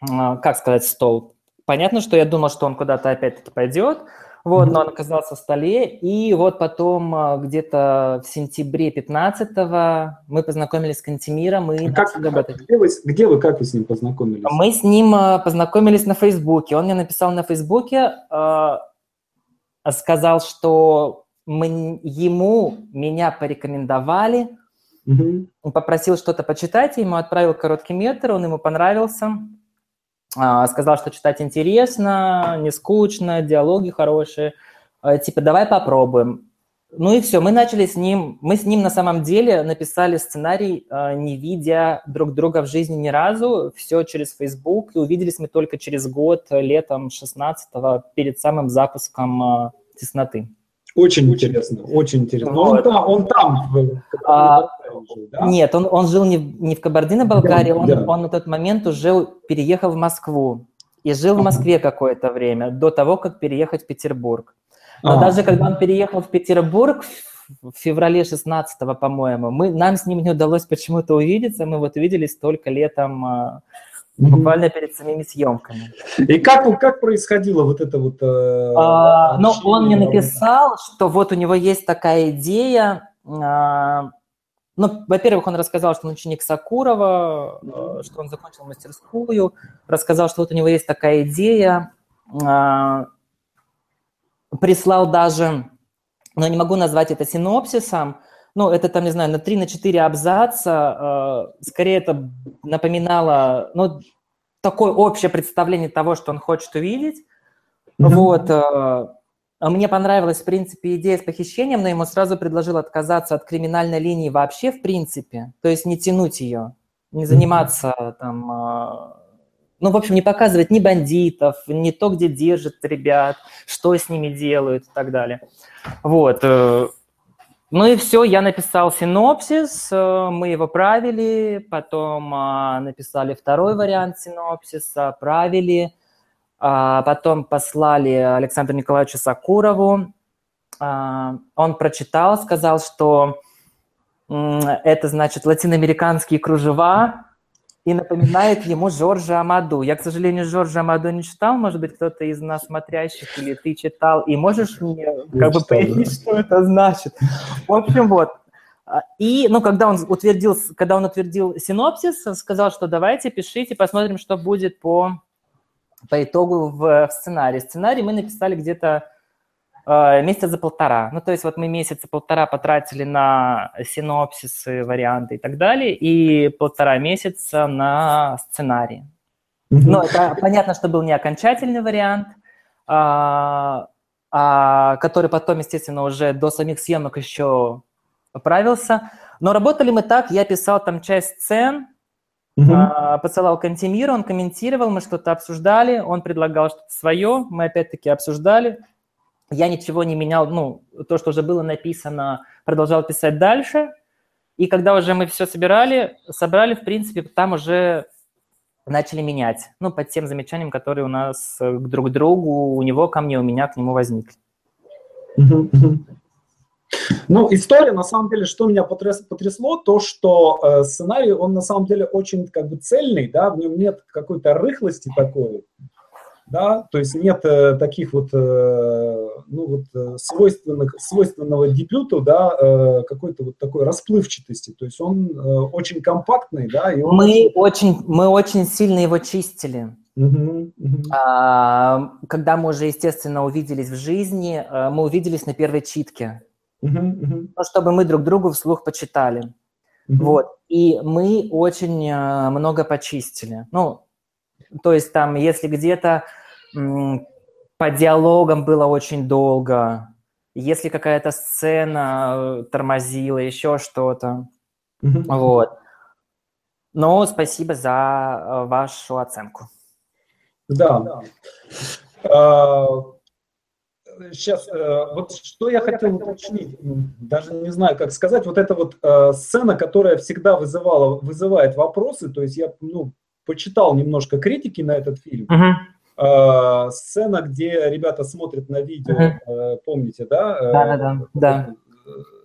э, 0.03 0.37
как 0.43 0.57
сказать, 0.57 0.85
стол. 0.85 1.37
Понятно, 1.65 2.01
что 2.01 2.17
я 2.17 2.25
думал, 2.25 2.49
что 2.49 2.67
он 2.67 2.75
куда-то 2.75 3.11
опять-таки 3.11 3.53
пойдет. 3.53 4.01
Вот, 4.49 4.71
но 4.71 4.81
он 4.81 4.89
оказался 4.89 5.35
в 5.35 5.39
столе, 5.39 5.87
и 5.87 6.33
вот 6.33 6.59
потом 6.59 7.15
а, 7.15 7.37
где-то 7.37 8.23
в 8.25 8.29
сентябре 8.29 8.91
15-го 8.91 10.19
мы 10.27 10.43
познакомились 10.43 10.99
с 10.99 11.03
Кантемиром 11.03 11.71
и 11.73 11.89
а 11.89 11.93
как, 11.93 12.17
работать. 12.17 12.57
Где 12.57 12.79
вы, 12.79 12.89
где 13.05 13.27
вы, 13.27 13.39
как 13.39 13.59
вы 13.59 13.65
с 13.67 13.75
ним 13.75 13.85
познакомились? 13.85 14.45
Мы 14.51 14.73
с 14.73 14.83
ним 14.83 15.15
а, 15.15 15.39
познакомились 15.39 16.07
на 16.07 16.15
Фейсбуке. 16.15 16.77
Он 16.77 16.85
мне 16.85 16.95
написал 16.95 17.31
на 17.33 17.43
Фейсбуке, 17.43 18.13
сказал, 19.91 20.41
что 20.41 21.27
мы, 21.47 22.01
ему 22.03 22.89
меня 22.93 23.31
порекомендовали, 23.31 24.49
угу. 25.07 25.49
попросил 25.73 26.17
что-то 26.17 26.43
почитать, 26.43 26.97
я 26.97 27.03
ему 27.05 27.17
отправил 27.17 27.55
короткий 27.55 27.95
метр, 27.95 28.33
он 28.33 28.45
ему 28.45 28.59
понравился. 28.59 29.39
А, 30.37 30.67
сказал, 30.67 30.97
что 30.99 31.11
читать 31.11 31.41
интересно, 31.41 32.59
не 32.61 32.71
скучно, 32.71 33.43
диалоги 33.43 33.91
хорошие. 33.91 34.55
А, 35.01 35.19
типа, 35.19 35.41
давай 35.41 35.67
попробуем. 35.67 36.45
Ну 36.91 37.15
и 37.15 37.21
все, 37.21 37.41
мы 37.41 37.53
начали 37.53 37.85
с 37.85 37.97
ним, 37.97 38.39
мы 38.41 38.57
с 38.57 38.65
ним 38.65 38.81
на 38.81 38.89
самом 38.89 39.23
деле 39.23 39.63
написали 39.63 40.17
сценарий, 40.17 40.87
а, 40.91 41.15
не 41.15 41.37
видя 41.37 42.03
друг 42.07 42.35
друга 42.35 42.63
в 42.63 42.67
жизни 42.67 42.95
ни 42.95 43.09
разу, 43.09 43.73
все 43.77 44.03
через 44.05 44.35
Facebook, 44.37 44.93
и 44.95 44.99
увиделись 44.99 45.39
мы 45.39 45.49
только 45.49 45.79
через 45.79 46.07
год, 46.07 46.47
летом 46.51 47.09
16-го, 47.09 48.05
перед 48.15 48.39
самым 48.39 48.69
запуском 48.69 49.73
«Тесноты». 49.99 50.49
Очень 50.95 51.33
интересно, 51.33 51.83
очень 51.85 52.21
интересно. 52.21 52.53
Но 52.53 52.63
он 52.63 52.83
там, 52.83 53.09
он 53.09 53.27
там. 53.27 54.03
А, 54.27 54.69
да? 55.31 55.47
Нет, 55.47 55.75
он, 55.75 55.87
он 55.91 56.09
жил 56.09 56.25
не, 56.25 56.37
не 56.37 56.75
в 56.75 56.81
Кабардино-Балкарии, 56.81 57.73
да, 57.73 57.79
он, 57.79 57.87
да. 57.87 58.05
он 58.07 58.23
на 58.23 58.29
тот 58.29 58.47
момент 58.47 58.87
уже 58.87 59.27
переехал 59.49 59.91
в 59.91 59.97
Москву 59.97 60.67
и 61.05 61.13
жил 61.15 61.37
в 61.37 61.43
Москве 61.43 61.79
какое-то 61.79 62.33
время, 62.33 62.71
до 62.71 62.91
того, 62.91 63.17
как 63.17 63.39
переехать 63.39 63.85
в 63.85 63.87
Петербург. 63.87 64.55
Но 65.03 65.19
а, 65.19 65.21
даже 65.21 65.43
когда 65.43 65.67
он 65.67 65.79
переехал 65.79 66.21
в 66.21 66.29
Петербург 66.29 67.05
в 67.63 67.73
феврале 67.77 68.23
16-го, 68.23 68.95
по-моему, 68.95 69.51
мы, 69.51 69.71
нам 69.71 69.97
с 69.97 70.07
ним 70.07 70.23
не 70.23 70.31
удалось 70.31 70.67
почему-то 70.67 71.15
увидеться, 71.15 71.67
мы 71.67 71.79
вот 71.79 71.97
увиделись 71.97 72.37
только 72.37 72.71
летом 72.71 73.25
mm-hmm. 73.25 73.61
Буквально 74.19 74.69
перед 74.69 74.95
самими 74.97 75.23
съемками. 75.23 75.93
И 76.19 76.39
как, 76.39 76.81
как 76.81 77.01
происходило 77.01 77.63
вот 77.63 77.81
это 77.81 77.99
вот... 77.99 78.21
Э, 78.21 78.75
а, 78.77 79.39
ну, 79.39 79.53
он 79.65 79.87
мне 79.87 79.97
написал, 79.97 80.77
что 80.79 81.09
вот 81.09 81.33
у 81.33 81.35
него 81.35 81.55
есть 81.55 81.87
такая 81.87 82.31
идея... 82.31 83.11
Э, 83.25 84.11
ну, 84.77 85.05
во-первых, 85.09 85.47
он 85.47 85.57
рассказал, 85.57 85.95
что 85.95 86.07
он 86.07 86.13
ученик 86.13 86.43
Сакурова, 86.43 87.61
mm-hmm. 87.63 88.03
что 88.05 88.21
он 88.21 88.29
закончил 88.29 88.65
мастерскую, 88.65 89.55
рассказал, 89.89 90.29
что 90.29 90.43
вот 90.43 90.53
у 90.53 90.55
него 90.55 90.69
есть 90.69 90.87
такая 90.87 91.23
идея, 91.23 91.93
э, 92.33 93.05
прислал 94.61 95.11
даже, 95.11 95.69
но 96.37 96.47
не 96.47 96.57
могу 96.57 96.77
назвать 96.77 97.11
это 97.11 97.25
синопсисом, 97.25 98.19
ну, 98.59 98.71
это 98.71 98.89
там, 98.89 99.05
не 99.05 99.13
знаю, 99.13 99.31
на 99.31 99.39
3 99.39 99.57
на 99.57 99.67
4 99.69 100.01
абзаца, 100.03 101.53
э, 101.61 101.65
скорее 101.65 101.99
это 101.99 102.29
напоминало, 102.65 103.71
ну, 103.75 104.01
такое 104.61 104.91
общее 104.91 105.29
представление 105.29 105.89
того, 105.89 106.17
что 106.17 106.33
он 106.33 106.41
хочет 106.41 106.75
увидеть. 106.75 107.25
Mm-hmm. 108.01 108.09
Вот. 108.09 108.51
Э, 108.51 109.07
мне 109.61 109.87
понравилась, 109.87 110.41
в 110.41 110.45
принципе, 110.45 110.97
идея 110.97 111.19
с 111.19 111.23
похищением, 111.23 111.83
но 111.83 111.89
ему 111.89 112.05
сразу 112.05 112.37
предложил 112.37 112.79
отказаться 112.79 113.37
от 113.37 113.45
криминальной 113.45 114.01
линии 114.01 114.29
вообще, 114.29 114.73
в 114.73 114.83
принципе. 114.83 115.53
То 115.63 115.69
есть 115.69 115.87
не 115.87 115.97
тянуть 115.97 116.41
ее, 116.41 116.75
не 117.13 117.27
заниматься 117.27 117.95
mm-hmm. 117.97 118.15
там... 118.19 118.51
Э, 118.51 119.15
ну, 119.79 119.93
в 119.93 119.97
общем, 119.97 120.17
не 120.17 120.23
показывать 120.23 120.73
ни 120.73 120.81
бандитов, 120.81 121.59
ни 121.69 121.93
то, 121.93 122.09
где 122.09 122.27
держат 122.27 122.75
ребят, 122.83 123.37
что 123.67 123.95
с 123.95 124.09
ними 124.09 124.31
делают 124.31 124.83
и 124.83 124.91
так 124.93 125.13
далее. 125.13 125.43
Вот. 126.03 126.43
Ну 127.71 127.85
и 127.85 127.97
все, 127.97 128.25
я 128.25 128.41
написал 128.41 128.91
синопсис, 128.91 129.93
э, 129.93 130.29
мы 130.31 130.49
его 130.49 130.67
правили, 130.67 131.67
потом 131.71 132.33
а, 132.35 132.81
написали 132.81 133.35
второй 133.35 133.77
вариант 133.77 134.19
синопсиса, 134.19 135.15
правили, 135.21 135.93
а, 136.59 137.03
потом 137.03 137.45
послали 137.45 138.09
Александру 138.09 138.75
Николаевичу 138.75 139.19
Сакурову. 139.19 140.15
А, 140.81 141.35
он 141.55 141.75
прочитал, 141.75 142.39
сказал, 142.39 142.81
что 142.81 143.39
это 144.31 145.09
значит 145.09 145.45
латиноамериканские 145.45 146.41
кружева, 146.41 147.27
и 147.89 147.95
напоминает 147.95 148.67
ему 148.67 148.91
Жоржа 148.91 149.41
Амаду. 149.41 149.81
Я, 149.81 149.97
к 149.97 150.03
сожалению, 150.03 150.45
Жоржа 150.45 150.81
Амаду 150.81 151.09
не 151.09 151.23
читал, 151.23 151.57
может 151.57 151.81
быть, 151.81 151.95
кто-то 151.95 152.23
из 152.27 152.39
нас 152.39 152.67
смотрящих 152.67 153.39
или 153.39 153.55
ты 153.55 153.75
читал, 153.75 154.21
и 154.21 154.37
можешь 154.37 154.79
мне 154.83 155.07
как 155.33 155.53
бы 155.55 155.61
пояснить, 155.63 156.13
что 156.13 156.33
это 156.33 156.63
значит? 156.67 157.17
В 157.67 157.73
общем, 157.73 158.09
вот. 158.09 158.29
И, 159.19 159.47
ну, 159.49 159.63
когда 159.63 159.89
он 159.89 160.05
утвердил, 160.07 160.55
когда 160.77 160.99
он 160.99 161.07
утвердил 161.07 161.57
синопсис, 161.59 162.25
сказал, 162.39 162.71
что 162.71 162.89
давайте 162.89 163.31
пишите, 163.31 163.75
посмотрим, 163.75 164.19
что 164.19 164.37
будет 164.37 164.81
по, 164.81 165.23
по 166.11 166.23
итогу 166.23 166.69
в, 166.69 167.07
в 167.07 167.11
сценарии. 167.11 167.61
Сценарий 167.61 168.03
мы 168.03 168.13
написали 168.13 168.55
где-то 168.55 169.09
месяца 169.89 170.49
за 170.49 170.59
полтора. 170.59 171.11
Ну, 171.13 171.21
то 171.23 171.33
есть 171.33 171.45
вот 171.45 171.57
мы 171.57 171.67
месяца 171.67 172.07
полтора 172.09 172.47
потратили 172.47 173.05
на 173.05 173.73
синопсисы, 173.83 174.85
варианты 174.85 175.37
и 175.37 175.39
так 175.39 175.57
далее, 175.57 175.95
и 175.95 176.51
полтора 176.51 176.99
месяца 176.99 177.67
на 177.67 178.37
сценарий. 178.39 179.05
Mm-hmm. 179.73 179.83
Ну, 179.87 180.03
это 180.03 180.37
понятно, 180.41 180.75
что 180.75 180.89
был 180.89 181.03
не 181.03 181.13
окончательный 181.13 181.81
вариант, 181.83 182.29
а, 182.87 183.89
а, 184.31 184.97
который 184.97 185.31
потом, 185.31 185.59
естественно, 185.59 186.03
уже 186.03 186.33
до 186.33 186.51
самих 186.51 186.79
съемок 186.79 187.17
еще 187.17 187.83
поправился. 188.33 189.11
Но 189.41 189.53
работали 189.53 189.91
мы 189.91 190.03
так, 190.03 190.31
я 190.31 190.45
писал 190.45 190.83
там 190.83 191.01
часть 191.01 191.41
сцен, 191.41 191.89
Uh-huh. 192.59 192.75
А, 192.75 193.19
посылал 193.19 193.57
Кантемиру, 193.57 194.13
он 194.13 194.25
комментировал, 194.25 194.91
мы 194.91 195.01
что-то 195.01 195.31
обсуждали, 195.31 196.01
он 196.01 196.23
предлагал 196.23 196.71
что-то 196.71 196.89
свое, 196.89 197.47
мы 197.51 197.67
опять-таки 197.67 198.09
обсуждали, 198.09 198.81
я 199.51 199.69
ничего 199.69 200.05
не 200.05 200.15
менял, 200.15 200.47
ну, 200.47 200.83
то, 201.09 201.19
что 201.19 201.31
уже 201.31 201.43
было 201.43 201.63
написано, 201.63 202.45
продолжал 202.65 203.03
писать 203.03 203.39
дальше. 203.39 203.91
И 204.57 204.67
когда 204.67 204.95
уже 204.95 205.15
мы 205.15 205.27
все 205.27 205.47
собирали, 205.47 206.17
собрали, 206.29 206.75
в 206.75 206.85
принципе, 206.85 207.23
там 207.23 207.53
уже 207.53 208.07
начали 208.87 209.23
менять. 209.23 209.71
Ну, 209.81 209.93
под 209.93 210.09
тем 210.11 210.27
замечанием, 210.27 210.71
которые 210.71 211.05
у 211.05 211.09
нас 211.09 211.57
к 211.61 211.89
друг 211.89 212.11
другу, 212.11 212.75
у 212.75 212.83
него 212.83 213.09
ко 213.09 213.21
мне, 213.21 213.39
у 213.39 213.43
меня 213.43 213.69
к 213.69 213.77
нему 213.77 213.93
возникли. 213.93 214.35
Ну, 217.29 217.53
история, 217.53 217.93
на 217.93 218.03
самом 218.03 218.31
деле, 218.31 218.47
что 218.47 218.67
меня 218.67 218.83
потряс, 218.83 219.21
потрясло, 219.21 219.77
то, 219.77 220.01
что 220.01 220.59
э, 220.63 220.85
сценарий, 220.85 221.33
он 221.33 221.53
на 221.53 221.61
самом 221.61 221.85
деле 221.85 222.07
очень 222.07 222.49
как 222.49 222.69
бы 222.69 222.77
цельный, 222.77 223.29
да, 223.29 223.51
в 223.51 223.59
нем 223.59 223.79
нет 223.79 224.01
какой-то 224.11 224.55
рыхлости 224.55 225.11
такой 225.15 225.65
да, 226.51 226.87
то 226.91 226.99
есть 226.99 227.15
нет 227.15 227.45
э, 227.45 227.77
таких 227.77 228.13
вот, 228.13 228.31
э, 228.33 229.29
ну 229.47 229.67
вот 229.67 229.85
э, 229.95 230.17
свойственных, 230.19 230.95
свойственного 230.99 231.69
дебюту, 231.69 232.21
да, 232.21 232.57
э, 232.61 233.03
какой-то 233.05 233.45
вот 233.45 233.59
такой 233.59 233.85
расплывчатости, 233.85 234.75
то 234.79 234.85
есть 234.85 235.01
он 235.01 235.31
э, 235.31 235.41
очень 235.73 236.01
компактный, 236.01 236.69
да, 236.69 236.93
и 236.93 237.03
он 237.03 237.17
мы 237.17 237.51
очень, 237.55 237.99
мы 238.07 238.29
очень 238.29 238.67
сильно 238.67 239.01
его 239.01 239.19
чистили. 239.19 239.95
Uh-huh, 240.19 240.73
uh-huh. 240.81 241.03
А, 241.13 242.11
когда 242.29 242.57
мы 242.57 242.71
уже, 242.71 242.87
естественно, 242.87 243.45
увиделись 243.45 243.89
в 243.89 243.95
жизни, 243.95 244.57
э, 244.69 244.91
мы 244.91 245.05
увиделись 245.05 245.47
на 245.47 245.55
первой 245.55 245.81
читке, 245.81 246.43
uh-huh, 246.83 246.91
uh-huh. 246.91 247.49
Ну, 247.57 247.65
чтобы 247.65 247.93
мы 247.93 248.05
друг 248.05 248.25
другу 248.25 248.51
вслух 248.51 248.83
почитали. 248.83 249.43
Uh-huh. 250.11 250.17
Вот. 250.17 250.47
И 250.69 250.99
мы 251.03 251.49
очень 251.53 252.11
э, 252.11 252.51
много 252.51 252.83
почистили. 252.83 253.67
Ну, 253.71 254.07
то 254.83 254.93
есть 254.93 255.13
там, 255.13 255.37
если 255.37 255.69
где-то 255.69 256.25
по 256.73 257.91
диалогам 257.91 258.65
было 258.65 258.87
очень 258.87 259.29
долго, 259.29 260.09
если 260.55 260.89
какая-то 260.89 261.31
сцена 261.31 262.35
э, 262.35 262.65
тормозила, 262.65 263.39
еще 263.39 263.79
что-то. 263.79 264.49
Mm-hmm. 265.05 265.25
Вот. 265.29 265.79
Но 266.93 267.25
спасибо 267.27 267.75
за 267.75 268.43
э, 268.43 268.65
вашу 268.65 269.19
оценку. 269.19 269.69
Да. 270.69 271.23
А, 272.25 272.87
сейчас, 274.33 274.67
э, 274.67 275.07
вот 275.15 275.33
что 275.33 275.71
я 275.71 275.81
хотел 275.81 276.17
уточнить, 276.17 276.77
даже 276.81 277.55
не 277.55 277.71
знаю, 277.71 277.97
как 277.97 278.11
сказать, 278.11 278.45
вот 278.45 278.59
эта 278.59 278.75
вот 278.75 278.97
сцена, 279.37 279.77
которая 279.77 280.17
всегда 280.17 280.57
вызывала, 280.57 281.21
вызывает 281.21 281.77
вопросы, 281.77 282.29
то 282.29 282.43
есть 282.43 282.57
я, 282.57 282.75
ну, 282.81 283.13
почитал 283.47 283.95
немножко 283.95 284.39
критики 284.39 284.83
на 284.83 284.97
этот 284.97 285.21
фильм. 285.21 285.47
Uh-huh. 285.47 285.75
Uh, 286.21 286.91
сцена, 286.91 287.43
где 287.43 287.89
ребята 287.91 288.25
смотрят 288.25 288.69
на 288.69 288.81
видео, 288.81 289.15
uh-huh. 289.15 289.79
помните, 289.85 290.27
да? 290.29 290.59
Да, 290.61 290.97
да, 290.97 290.97
да. 290.97 291.21
да. 291.35 291.75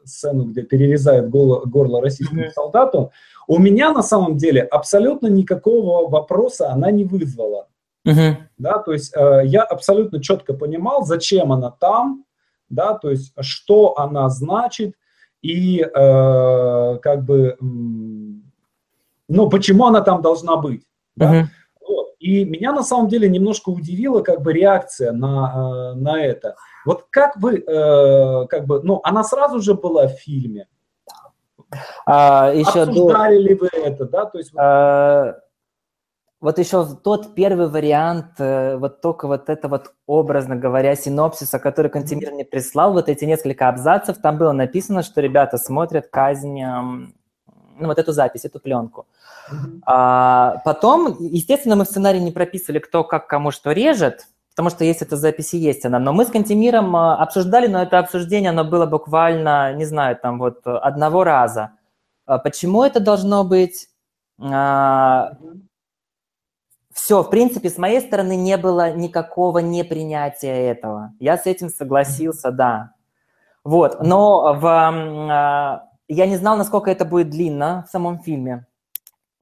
Сцену, 0.06 0.44
где 0.44 0.62
перерезают 0.62 1.30
горло, 1.30 1.62
горло 1.66 2.00
российскому 2.00 2.44
uh-huh. 2.44 2.52
солдату. 2.52 3.12
У 3.48 3.58
меня 3.58 3.92
на 3.92 4.04
самом 4.04 4.38
деле 4.38 4.62
абсолютно 4.62 5.26
никакого 5.26 6.08
вопроса 6.08 6.70
она 6.70 6.92
не 6.92 7.04
вызвала. 7.04 7.68
Uh-huh. 8.08 8.36
Да, 8.60 8.78
то 8.78 8.94
есть 8.94 9.18
uh, 9.18 9.44
я 9.44 9.64
абсолютно 9.64 10.22
четко 10.22 10.54
понимал, 10.54 11.04
зачем 11.04 11.52
она 11.52 11.72
там, 11.72 12.26
да, 12.70 12.94
то 12.94 13.10
есть 13.10 13.34
что 13.40 13.98
она 13.98 14.30
значит 14.30 14.94
и 15.42 15.82
uh, 15.82 17.00
как 17.00 17.26
бы, 17.26 17.58
ну, 17.60 19.50
почему 19.50 19.88
она 19.88 20.02
там 20.02 20.22
должна 20.22 20.58
быть. 20.58 20.86
Да? 21.16 21.34
Uh-huh. 21.34 21.46
И 22.24 22.46
меня 22.46 22.72
на 22.72 22.84
самом 22.84 23.10
деле 23.10 23.28
немножко 23.28 23.68
удивила 23.68 24.22
как 24.22 24.42
бы 24.42 24.54
реакция 24.54 25.12
на, 25.12 25.92
э, 25.94 26.00
на 26.00 26.24
это. 26.24 26.56
Вот 26.86 27.08
как 27.10 27.36
вы, 27.36 27.58
э, 27.58 28.48
как 28.48 28.66
бы, 28.66 28.82
ну, 28.82 29.02
она 29.04 29.26
сразу 29.26 29.60
же 29.60 29.74
была 29.74 30.08
в 30.08 30.14
фильме? 30.14 30.68
А, 32.06 32.54
еще 32.54 32.84
Обсуждали 32.84 33.36
до... 33.36 33.42
ли 33.42 33.56
вы 33.56 33.68
это, 33.74 34.06
да? 34.06 34.24
То 34.24 34.38
есть, 34.38 34.54
а, 34.56 35.36
вот 36.40 36.60
еще 36.60 36.86
тот 37.04 37.36
первый 37.36 37.68
вариант, 37.68 38.40
э, 38.40 38.78
вот 38.78 39.02
только 39.02 39.28
вот 39.28 39.50
это 39.50 39.68
вот, 39.68 39.92
образно 40.08 40.56
говоря, 40.56 40.96
синопсиса, 40.96 41.60
который 41.60 41.92
Кантемир 41.92 42.32
мне 42.32 42.46
прислал, 42.46 42.94
вот 42.94 43.10
эти 43.10 43.26
несколько 43.26 43.68
абзацев, 43.68 44.20
там 44.20 44.38
было 44.38 44.54
написано, 44.54 45.04
что 45.04 45.20
ребята 45.20 45.58
смотрят 45.58 46.08
казнь, 46.08 46.62
ну, 47.78 47.88
вот 47.88 48.00
эту 48.00 48.12
запись, 48.12 48.46
эту 48.46 48.60
пленку. 48.60 49.06
А, 49.86 50.62
потом, 50.66 51.18
естественно, 51.20 51.76
мы 51.76 51.86
в 51.86 51.88
сценарии 51.90 52.20
не 52.20 52.32
прописывали, 52.32 52.80
кто 52.80 53.04
как 53.04 53.28
кому 53.28 53.52
что 53.52 53.72
режет, 53.72 54.28
потому 54.52 54.70
что 54.70 54.84
есть 54.84 55.02
эта 55.02 55.18
запись 55.18 55.54
и 55.54 55.58
есть 55.58 55.86
она. 55.86 56.00
Но 56.00 56.14
мы 56.14 56.26
с 56.26 56.30
Кантемиром 56.30 56.96
а, 56.96 57.18
обсуждали, 57.18 57.68
но 57.68 57.82
это 57.82 58.00
обсуждение, 58.00 58.52
оно 58.52 58.64
было 58.64 58.86
буквально, 58.86 59.74
не 59.74 59.86
знаю, 59.86 60.16
там 60.16 60.40
вот 60.40 60.66
одного 60.66 61.24
раза. 61.24 61.72
А 62.26 62.38
почему 62.38 62.84
это 62.84 63.00
должно 63.00 63.44
быть? 63.44 63.90
Все, 66.94 67.24
в 67.24 67.30
принципе, 67.30 67.70
с 67.70 67.78
моей 67.78 68.02
стороны 68.02 68.36
не 68.36 68.56
было 68.56 68.94
никакого 68.94 69.60
непринятия 69.60 70.72
этого. 70.72 71.14
Я 71.20 71.38
с 71.38 71.48
этим 71.48 71.70
согласился, 71.70 72.52
да. 72.52 72.92
Вот, 73.64 74.02
но 74.02 74.54
в, 74.54 75.84
я 76.08 76.26
не 76.26 76.38
знал, 76.38 76.58
насколько 76.58 76.92
это 76.92 77.06
будет 77.06 77.30
длинно 77.30 77.86
в 77.88 77.92
самом 77.92 78.20
фильме. 78.20 78.66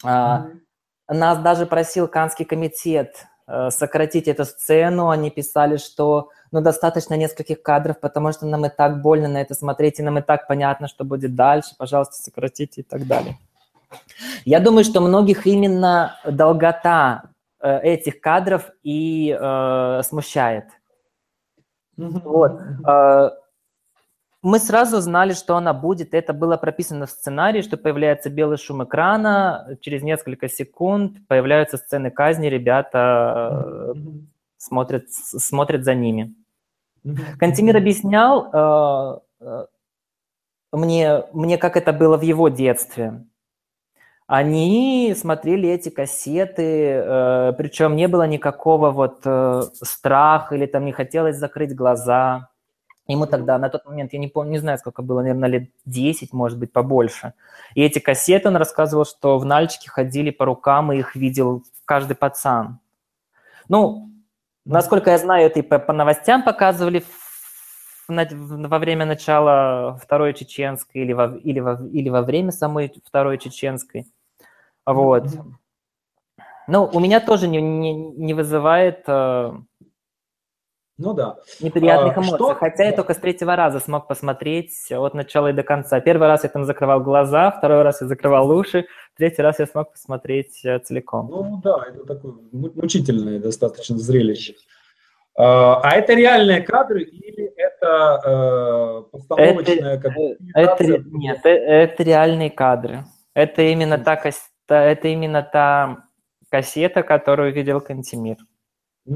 Mm-hmm. 0.04 1.14
нас 1.14 1.38
даже 1.40 1.66
просил 1.66 2.08
Канский 2.08 2.46
комитет 2.46 3.28
э, 3.48 3.70
сократить 3.70 4.28
эту 4.28 4.46
сцену. 4.46 5.10
Они 5.10 5.30
писали, 5.30 5.78
что 5.78 6.30
ну, 6.52 6.62
достаточно 6.62 7.16
нескольких 7.16 7.62
кадров, 7.62 8.00
потому 8.00 8.32
что 8.32 8.46
нам 8.46 8.66
и 8.66 8.70
так 8.70 9.02
больно 9.02 9.28
на 9.28 9.42
это 9.42 9.54
смотреть, 9.54 10.00
и 10.00 10.04
нам 10.04 10.20
и 10.20 10.22
так 10.22 10.48
понятно, 10.48 10.88
что 10.88 11.04
будет 11.04 11.36
дальше. 11.36 11.76
Пожалуйста, 11.78 12.16
сократите 12.16 12.82
и 12.82 12.84
так 12.84 13.06
далее. 13.06 13.38
Я 14.46 14.60
думаю, 14.60 14.84
что 14.84 15.02
многих 15.02 15.46
именно 15.46 16.16
долгота 16.26 17.24
э, 17.60 17.80
этих 17.82 18.22
кадров 18.22 18.70
и 18.84 19.38
э, 19.40 20.02
смущает. 20.04 20.66
Вот. 21.98 22.60
Э, 24.44 24.48
мы 24.48 24.60
сразу 24.60 25.00
знали, 25.00 25.34
что 25.34 25.56
она 25.56 25.74
будет. 25.74 26.14
Это 26.14 26.34
было 26.34 26.58
прописано 26.58 27.06
в 27.06 27.12
сценарии, 27.12 27.62
что 27.62 27.78
появляется 27.78 28.30
белый 28.30 28.58
шум 28.58 28.84
экрана, 28.84 29.78
через 29.82 30.04
несколько 30.04 30.50
секунд 30.50 31.28
появляются 31.28 31.78
сцены 31.78 32.12
казни, 32.12 32.48
ребята 32.48 33.94
смотрят, 34.58 35.12
смотрят 35.12 35.84
за 35.84 35.96
ними. 35.96 36.36
Кантемир 37.40 37.78
объяснял 37.78 39.22
э, 39.42 39.66
мне, 40.72 41.24
мне, 41.34 41.58
как 41.58 41.78
это 41.78 41.94
было 41.94 42.18
в 42.18 42.22
его 42.22 42.50
детстве 42.50 43.26
они 44.32 45.14
смотрели 45.14 45.68
эти 45.68 45.90
кассеты, 45.90 46.64
э, 46.64 47.54
причем 47.58 47.98
не 47.98 48.08
было 48.08 48.26
никакого 48.26 48.90
вот 48.90 49.24
э, 49.26 49.64
страха 49.74 50.56
или 50.56 50.68
там 50.68 50.86
не 50.86 50.94
хотелось 50.94 51.36
закрыть 51.36 51.76
глаза. 51.76 52.48
Ему 53.12 53.26
тогда, 53.26 53.58
на 53.58 53.70
тот 53.70 53.86
момент, 53.86 54.14
я 54.14 54.20
не 54.20 54.30
помню, 54.30 54.52
не 54.52 54.58
знаю, 54.60 54.78
сколько 54.78 55.02
было, 55.02 55.22
наверное, 55.22 55.50
лет 55.50 55.70
10, 55.86 56.32
может 56.32 56.58
быть, 56.58 56.72
побольше. 56.72 57.34
И 57.76 57.82
эти 57.82 58.00
кассеты, 58.00 58.48
он 58.48 58.56
рассказывал, 58.56 59.06
что 59.06 59.38
в 59.38 59.44
Нальчике 59.44 59.90
ходили 59.90 60.30
по 60.30 60.46
рукам, 60.46 60.94
и 60.94 61.00
их 61.00 61.16
видел 61.16 61.64
каждый 61.84 62.16
пацан. 62.16 62.80
Ну, 63.68 64.10
насколько 64.64 65.12
я 65.12 65.18
знаю, 65.18 65.48
это 65.48 65.60
и 65.60 65.62
по, 65.62 65.78
по 65.78 65.92
новостям 65.92 66.44
показывали 66.44 67.04
во 68.08 68.80
время 68.80 69.06
начала 69.06 69.98
Второй 70.02 70.34
Чеченской 70.34 71.02
или 71.02 71.12
во, 71.12 71.36
или, 71.36 71.60
во, 71.60 71.86
или 71.92 72.08
во 72.08 72.22
время 72.22 72.52
самой 72.52 72.94
Второй 73.06 73.38
Чеченской. 73.40 74.08
Вот. 74.86 75.28
Ну, 76.68 76.90
у 76.94 77.00
меня 77.02 77.20
тоже 77.20 77.50
не, 77.50 77.62
не, 77.62 77.94
не 77.94 78.34
вызывает 78.34 79.04
э, 79.08 79.52
ну 81.02 81.14
да. 81.14 81.38
неприятных 81.60 82.18
а, 82.18 82.22
эмоций. 82.22 82.36
Что? 82.36 82.56
Хотя 82.56 82.84
я 82.86 82.92
только 82.92 83.14
с 83.14 83.18
третьего 83.18 83.56
раза 83.56 83.80
смог 83.80 84.08
посмотреть 84.08 84.92
от 84.92 85.14
начала 85.14 85.50
и 85.50 85.54
до 85.54 85.64
конца. 85.64 86.00
Первый 86.00 86.28
раз 86.28 86.44
я 86.44 86.50
там 86.50 86.66
закрывал 86.66 87.02
глаза, 87.02 87.52
второй 87.52 87.82
раз 87.82 88.02
я 88.02 88.08
закрывал 88.08 88.50
уши, 88.52 88.86
третий 89.18 89.42
раз 89.42 89.60
я 89.60 89.68
смог 89.68 89.92
посмотреть 89.92 90.64
э, 90.64 90.80
целиком. 90.80 91.28
Ну 91.30 91.62
да, 91.64 91.78
это 91.90 92.06
такое 92.06 92.34
мучительное 92.52 93.40
достаточно 93.40 93.98
зрелище. 93.98 94.56
А, 95.36 95.82
а 95.82 95.96
это 95.96 96.14
реальные 96.14 96.62
кадры 96.62 97.04
или 97.04 97.52
это 97.56 98.22
э, 98.26 99.12
постановочная 99.12 99.96
это, 99.96 100.14
это, 100.54 101.04
Нет, 101.12 101.38
это, 101.40 101.50
это 101.50 102.04
реальные 102.04 102.52
кадры. 102.52 103.06
Это 103.34 103.62
именно 103.62 103.98
так 103.98 104.26
это 104.68 105.08
именно 105.08 105.42
та 105.42 106.06
кассета, 106.50 107.02
которую 107.02 107.54
видел 107.54 107.82
Кантемир. 107.82 108.38
А, 109.08 109.14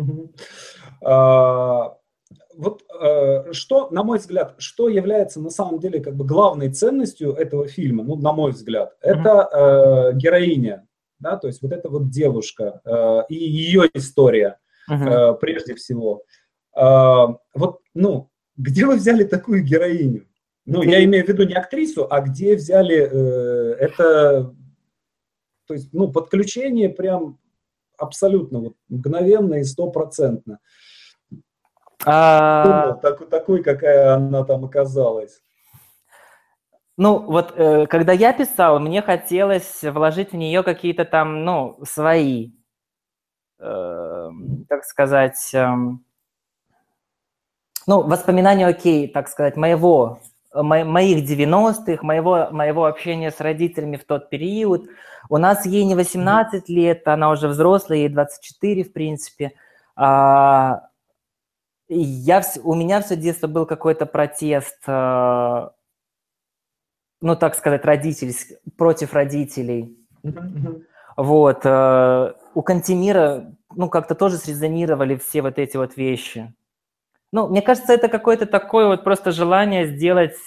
вот 1.01 2.83
э, 3.01 3.51
что, 3.53 3.89
на 3.91 4.03
мой 4.03 4.17
взгляд, 4.17 4.55
что 4.57 4.89
является 4.89 5.41
на 5.41 5.49
самом 5.49 5.79
деле 5.79 5.99
как 5.99 6.15
бы 6.15 6.25
главной 6.25 6.69
ценностью 6.69 7.33
этого 7.33 7.67
фильма, 7.67 8.03
ну, 8.03 8.15
на 8.15 8.31
мой 8.33 8.51
взгляд, 8.51 8.95
это 9.01 9.49
э, 9.51 10.15
героиня, 10.15 10.87
да, 11.19 11.37
то 11.37 11.47
есть 11.47 11.61
вот 11.61 11.71
эта 11.71 11.89
вот 11.89 12.09
девушка 12.09 12.81
э, 12.85 13.23
и 13.29 13.35
ее 13.35 13.89
история 13.93 14.57
э, 14.89 15.33
прежде 15.39 15.75
всего. 15.75 16.23
Э, 16.75 17.27
вот, 17.53 17.79
ну, 17.93 18.29
где 18.57 18.85
вы 18.85 18.95
взяли 18.95 19.23
такую 19.25 19.63
героиню? 19.63 20.27
Ну, 20.65 20.81
я 20.81 21.03
имею 21.03 21.25
в 21.25 21.27
виду 21.27 21.43
не 21.43 21.53
актрису, 21.53 22.07
а 22.09 22.21
где 22.21 22.55
взяли 22.55 22.97
э, 22.97 23.75
это 23.79 24.55
то 25.67 25.73
есть, 25.73 25.89
ну, 25.93 26.11
подключение 26.11 26.89
прям 26.89 27.39
абсолютно 27.97 28.59
вот 28.59 28.73
мгновенно 28.89 29.55
и 29.55 29.63
стопроцентно. 29.63 30.59
А... 32.05 32.93
Так, 33.01 33.27
такой, 33.29 33.63
какая 33.63 34.15
она 34.15 34.43
там 34.43 34.65
оказалась. 34.65 35.41
Ну, 36.97 37.19
вот 37.19 37.53
э, 37.57 37.87
когда 37.87 38.13
я 38.13 38.31
писал, 38.31 38.79
мне 38.79 39.01
хотелось 39.01 39.83
вложить 39.83 40.31
в 40.31 40.35
нее 40.35 40.63
какие-то 40.63 41.03
там, 41.03 41.43
ну, 41.43 41.77
свои, 41.83 42.51
э, 43.59 44.29
так 44.69 44.85
сказать, 44.85 45.53
э, 45.53 45.67
ну, 47.87 48.01
воспоминания, 48.01 48.65
окей, 48.65 49.09
так 49.09 49.27
сказать, 49.27 49.57
моего, 49.57 50.19
мо- 50.19 50.19
моих 50.63 51.29
90-х, 51.29 52.03
моего, 52.03 52.47
моего 52.51 52.85
общения 52.85 53.31
с 53.31 53.39
родителями 53.39 53.97
в 53.97 54.05
тот 54.05 54.29
период– 54.29 54.89
у 55.29 55.37
нас 55.37 55.65
ей 55.65 55.83
не 55.85 55.95
18 55.95 56.69
лет, 56.69 57.07
она 57.07 57.29
уже 57.31 57.47
взрослая, 57.47 57.99
ей 57.99 58.09
24, 58.09 58.83
в 58.83 58.93
принципе. 58.93 59.53
А, 59.95 60.89
я, 61.87 62.43
у 62.63 62.75
меня 62.75 63.01
все 63.01 63.15
детство 63.15 63.47
был 63.47 63.65
какой-то 63.65 64.05
протест, 64.05 64.77
а, 64.87 65.73
ну, 67.21 67.35
так 67.35 67.55
сказать, 67.55 67.85
родительский, 67.85 68.57
против 68.77 69.13
родителей. 69.13 69.97
Вот. 71.17 71.61
А, 71.65 72.35
у 72.53 72.61
Кантемира, 72.61 73.51
ну, 73.75 73.89
как-то 73.89 74.15
тоже 74.15 74.37
срезонировали 74.37 75.15
все 75.15 75.41
вот 75.41 75.57
эти 75.57 75.77
вот 75.77 75.97
вещи. 75.97 76.53
Ну, 77.35 77.49
мне 77.49 77.61
кажется, 77.61 77.91
это 77.91 78.07
какое-то 78.07 78.45
такое 78.45 78.87
вот 78.87 79.03
просто 79.03 79.31
желание 79.31 79.87
сделать 79.87 80.37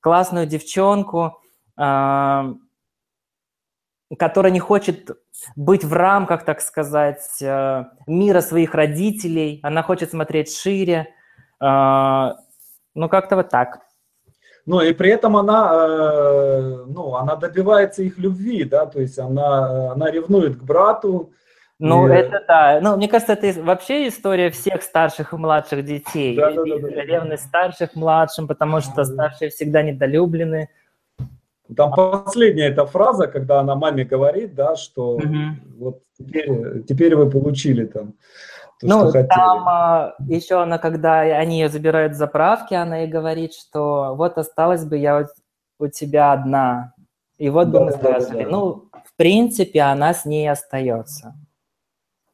классную 0.00 0.46
девчонку, 0.46 1.40
которая 4.16 4.50
не 4.50 4.58
хочет 4.58 5.10
быть 5.54 5.84
в 5.84 5.92
рамках, 5.92 6.44
так 6.44 6.60
сказать, 6.60 7.40
э, 7.40 7.84
мира 8.08 8.40
своих 8.40 8.74
родителей, 8.74 9.60
она 9.62 9.84
хочет 9.84 10.10
смотреть 10.10 10.52
шире, 10.52 11.14
э, 11.60 12.32
ну 12.94 13.08
как-то 13.08 13.36
вот 13.36 13.50
так. 13.50 13.78
Ну 14.66 14.80
и 14.80 14.92
при 14.92 15.10
этом 15.10 15.36
она, 15.36 15.70
э, 15.72 16.84
ну, 16.88 17.14
она 17.14 17.36
добивается 17.36 18.02
их 18.02 18.18
любви, 18.18 18.64
да, 18.64 18.86
то 18.86 19.00
есть 19.00 19.20
она, 19.20 19.92
она 19.92 20.10
ревнует 20.10 20.58
к 20.58 20.62
брату. 20.64 21.32
Ну, 21.78 22.08
и... 22.08 22.12
это 22.12 22.44
да. 22.46 22.80
Ну, 22.82 22.96
мне 22.96 23.08
кажется, 23.08 23.34
это 23.34 23.62
вообще 23.62 24.08
история 24.08 24.50
всех 24.50 24.82
старших 24.82 25.32
и 25.32 25.36
младших 25.36 25.84
детей. 25.84 26.36
Да, 26.36 26.50
да, 26.50 26.64
да, 26.64 26.78
да, 26.80 26.88
Ревность 27.02 27.44
старших 27.44 27.94
младшим, 27.94 28.48
потому 28.48 28.80
что 28.80 29.04
старшие 29.04 29.50
всегда 29.50 29.82
недолюблены. 29.82 30.70
Там 31.76 31.92
последняя 31.92 32.68
эта 32.68 32.86
фраза, 32.86 33.26
когда 33.26 33.60
она 33.60 33.74
маме 33.74 34.04
говорит, 34.04 34.54
да, 34.54 34.74
что 34.74 35.16
угу. 35.16 35.36
вот 35.78 36.02
теперь, 36.18 36.82
теперь 36.84 37.14
вы 37.14 37.30
получили 37.30 37.84
там 37.84 38.14
то, 38.80 38.86
ну, 38.86 39.00
что 39.00 39.12
хотели. 39.12 39.28
там 39.28 39.68
а, 39.68 40.14
еще 40.20 40.62
она, 40.62 40.78
когда 40.78 41.20
они 41.20 41.60
ее 41.60 41.68
забирают 41.68 42.14
с 42.14 42.16
заправки, 42.16 42.74
она 42.74 42.98
ей 42.98 43.08
говорит, 43.08 43.52
что 43.52 44.14
вот 44.14 44.38
осталась 44.38 44.84
бы 44.84 44.96
я 44.96 45.20
у, 45.20 45.84
у 45.84 45.88
тебя 45.88 46.32
одна. 46.32 46.94
И 47.38 47.50
вот 47.50 47.70
да, 47.70 47.78
бы 47.78 47.84
мы 47.86 47.90
да, 47.92 48.20
Да, 48.20 48.20
да. 48.20 48.48
Ну, 48.48 48.88
в 49.04 49.16
принципе, 49.16 49.80
она 49.80 50.14
с 50.14 50.24
ней 50.24 50.48
остается. 50.48 51.34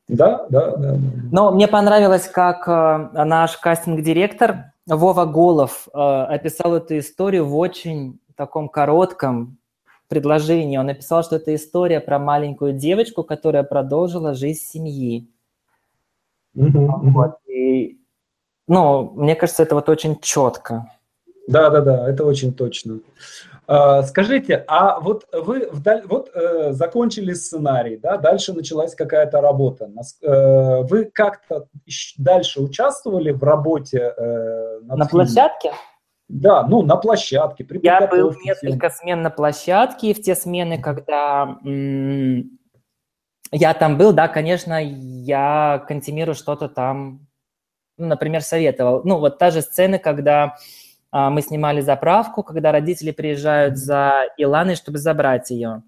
Да, 0.09 0.47
да, 0.51 0.77
да. 0.77 0.97
Но 1.33 1.51
мне 1.51 1.67
понравилось, 1.67 2.29
как 2.29 2.69
э, 2.69 3.25
наш 3.25 3.57
кастинг-директор 3.57 4.73
Вова 4.87 5.25
Голов 5.25 5.89
э, 5.93 5.99
описал 5.99 6.75
эту 6.75 6.99
историю 6.99 7.47
в 7.47 7.57
очень 7.57 8.21
таком 8.37 8.69
коротком 8.69 9.57
предложении. 10.09 10.77
Он 10.77 10.87
написал, 10.87 11.23
что 11.23 11.37
это 11.37 11.55
история 11.55 12.01
про 12.01 12.19
маленькую 12.19 12.75
девочку, 12.75 13.23
которая 13.23 13.63
продолжила 13.63 14.35
жизнь 14.35 14.61
семьи. 14.61 15.27
Mm-hmm. 16.55 17.11
Вот. 17.11 17.39
И, 17.47 17.99
ну, 18.69 19.11
мне 19.15 19.35
кажется, 19.35 19.63
это 19.63 19.75
вот 19.75 19.89
очень 19.89 20.21
четко. 20.21 20.91
Да, 21.49 21.71
да, 21.71 21.81
да, 21.81 22.09
это 22.09 22.25
очень 22.25 22.53
точно. 22.53 23.01
А, 23.67 24.03
скажите, 24.03 24.65
а 24.67 25.01
вот 25.01 25.27
вы 25.33 25.69
вдаль, 25.71 26.03
вот 26.07 26.31
э, 26.35 26.73
закончили 26.73 27.33
сценарий, 27.33 27.97
да, 27.97 28.19
дальше 28.19 28.53
началась 28.53 28.95
какая-то 28.95 29.41
работа. 29.41 29.91
Э, 30.23 30.83
вы 30.83 31.07
как-то 31.07 31.67
дальше 32.19 32.61
участвовали 32.61 33.31
в 33.31 33.43
работе 33.43 34.15
э, 34.17 34.81
над 34.83 34.99
на 34.99 35.07
фильмом? 35.07 35.27
площадке? 35.27 35.73
Да, 36.29 36.67
ну, 36.67 36.83
на 36.83 36.97
площадке. 36.97 37.65
При 37.65 37.81
я 37.83 38.07
был 38.07 38.35
несколько 38.45 38.91
смен 38.91 39.23
на 39.23 39.31
площадке, 39.31 40.11
и 40.11 40.15
в 40.15 40.23
те 40.23 40.35
смены, 40.35 40.81
когда 40.81 41.59
я 43.53 43.75
там 43.75 43.97
был, 43.99 44.13
да, 44.13 44.29
конечно, 44.29 44.83
я 44.83 45.85
Кантемиру 45.87 46.35
что-то 46.35 46.69
там, 46.69 47.27
ну, 47.99 48.07
например, 48.07 48.43
советовал. 48.43 49.03
Ну, 49.05 49.19
вот 49.19 49.39
та 49.39 49.51
же 49.51 49.61
сцена, 49.61 49.99
когда 49.99 50.45
а, 50.45 50.57
мы 51.15 51.43
снимали 51.43 51.81
заправку, 51.81 52.43
когда 52.43 52.73
родители 52.73 53.13
приезжают 53.13 53.77
за 53.77 54.25
Иланой, 54.37 54.75
чтобы 54.75 54.99
забрать 54.99 55.51
ее. 55.51 55.83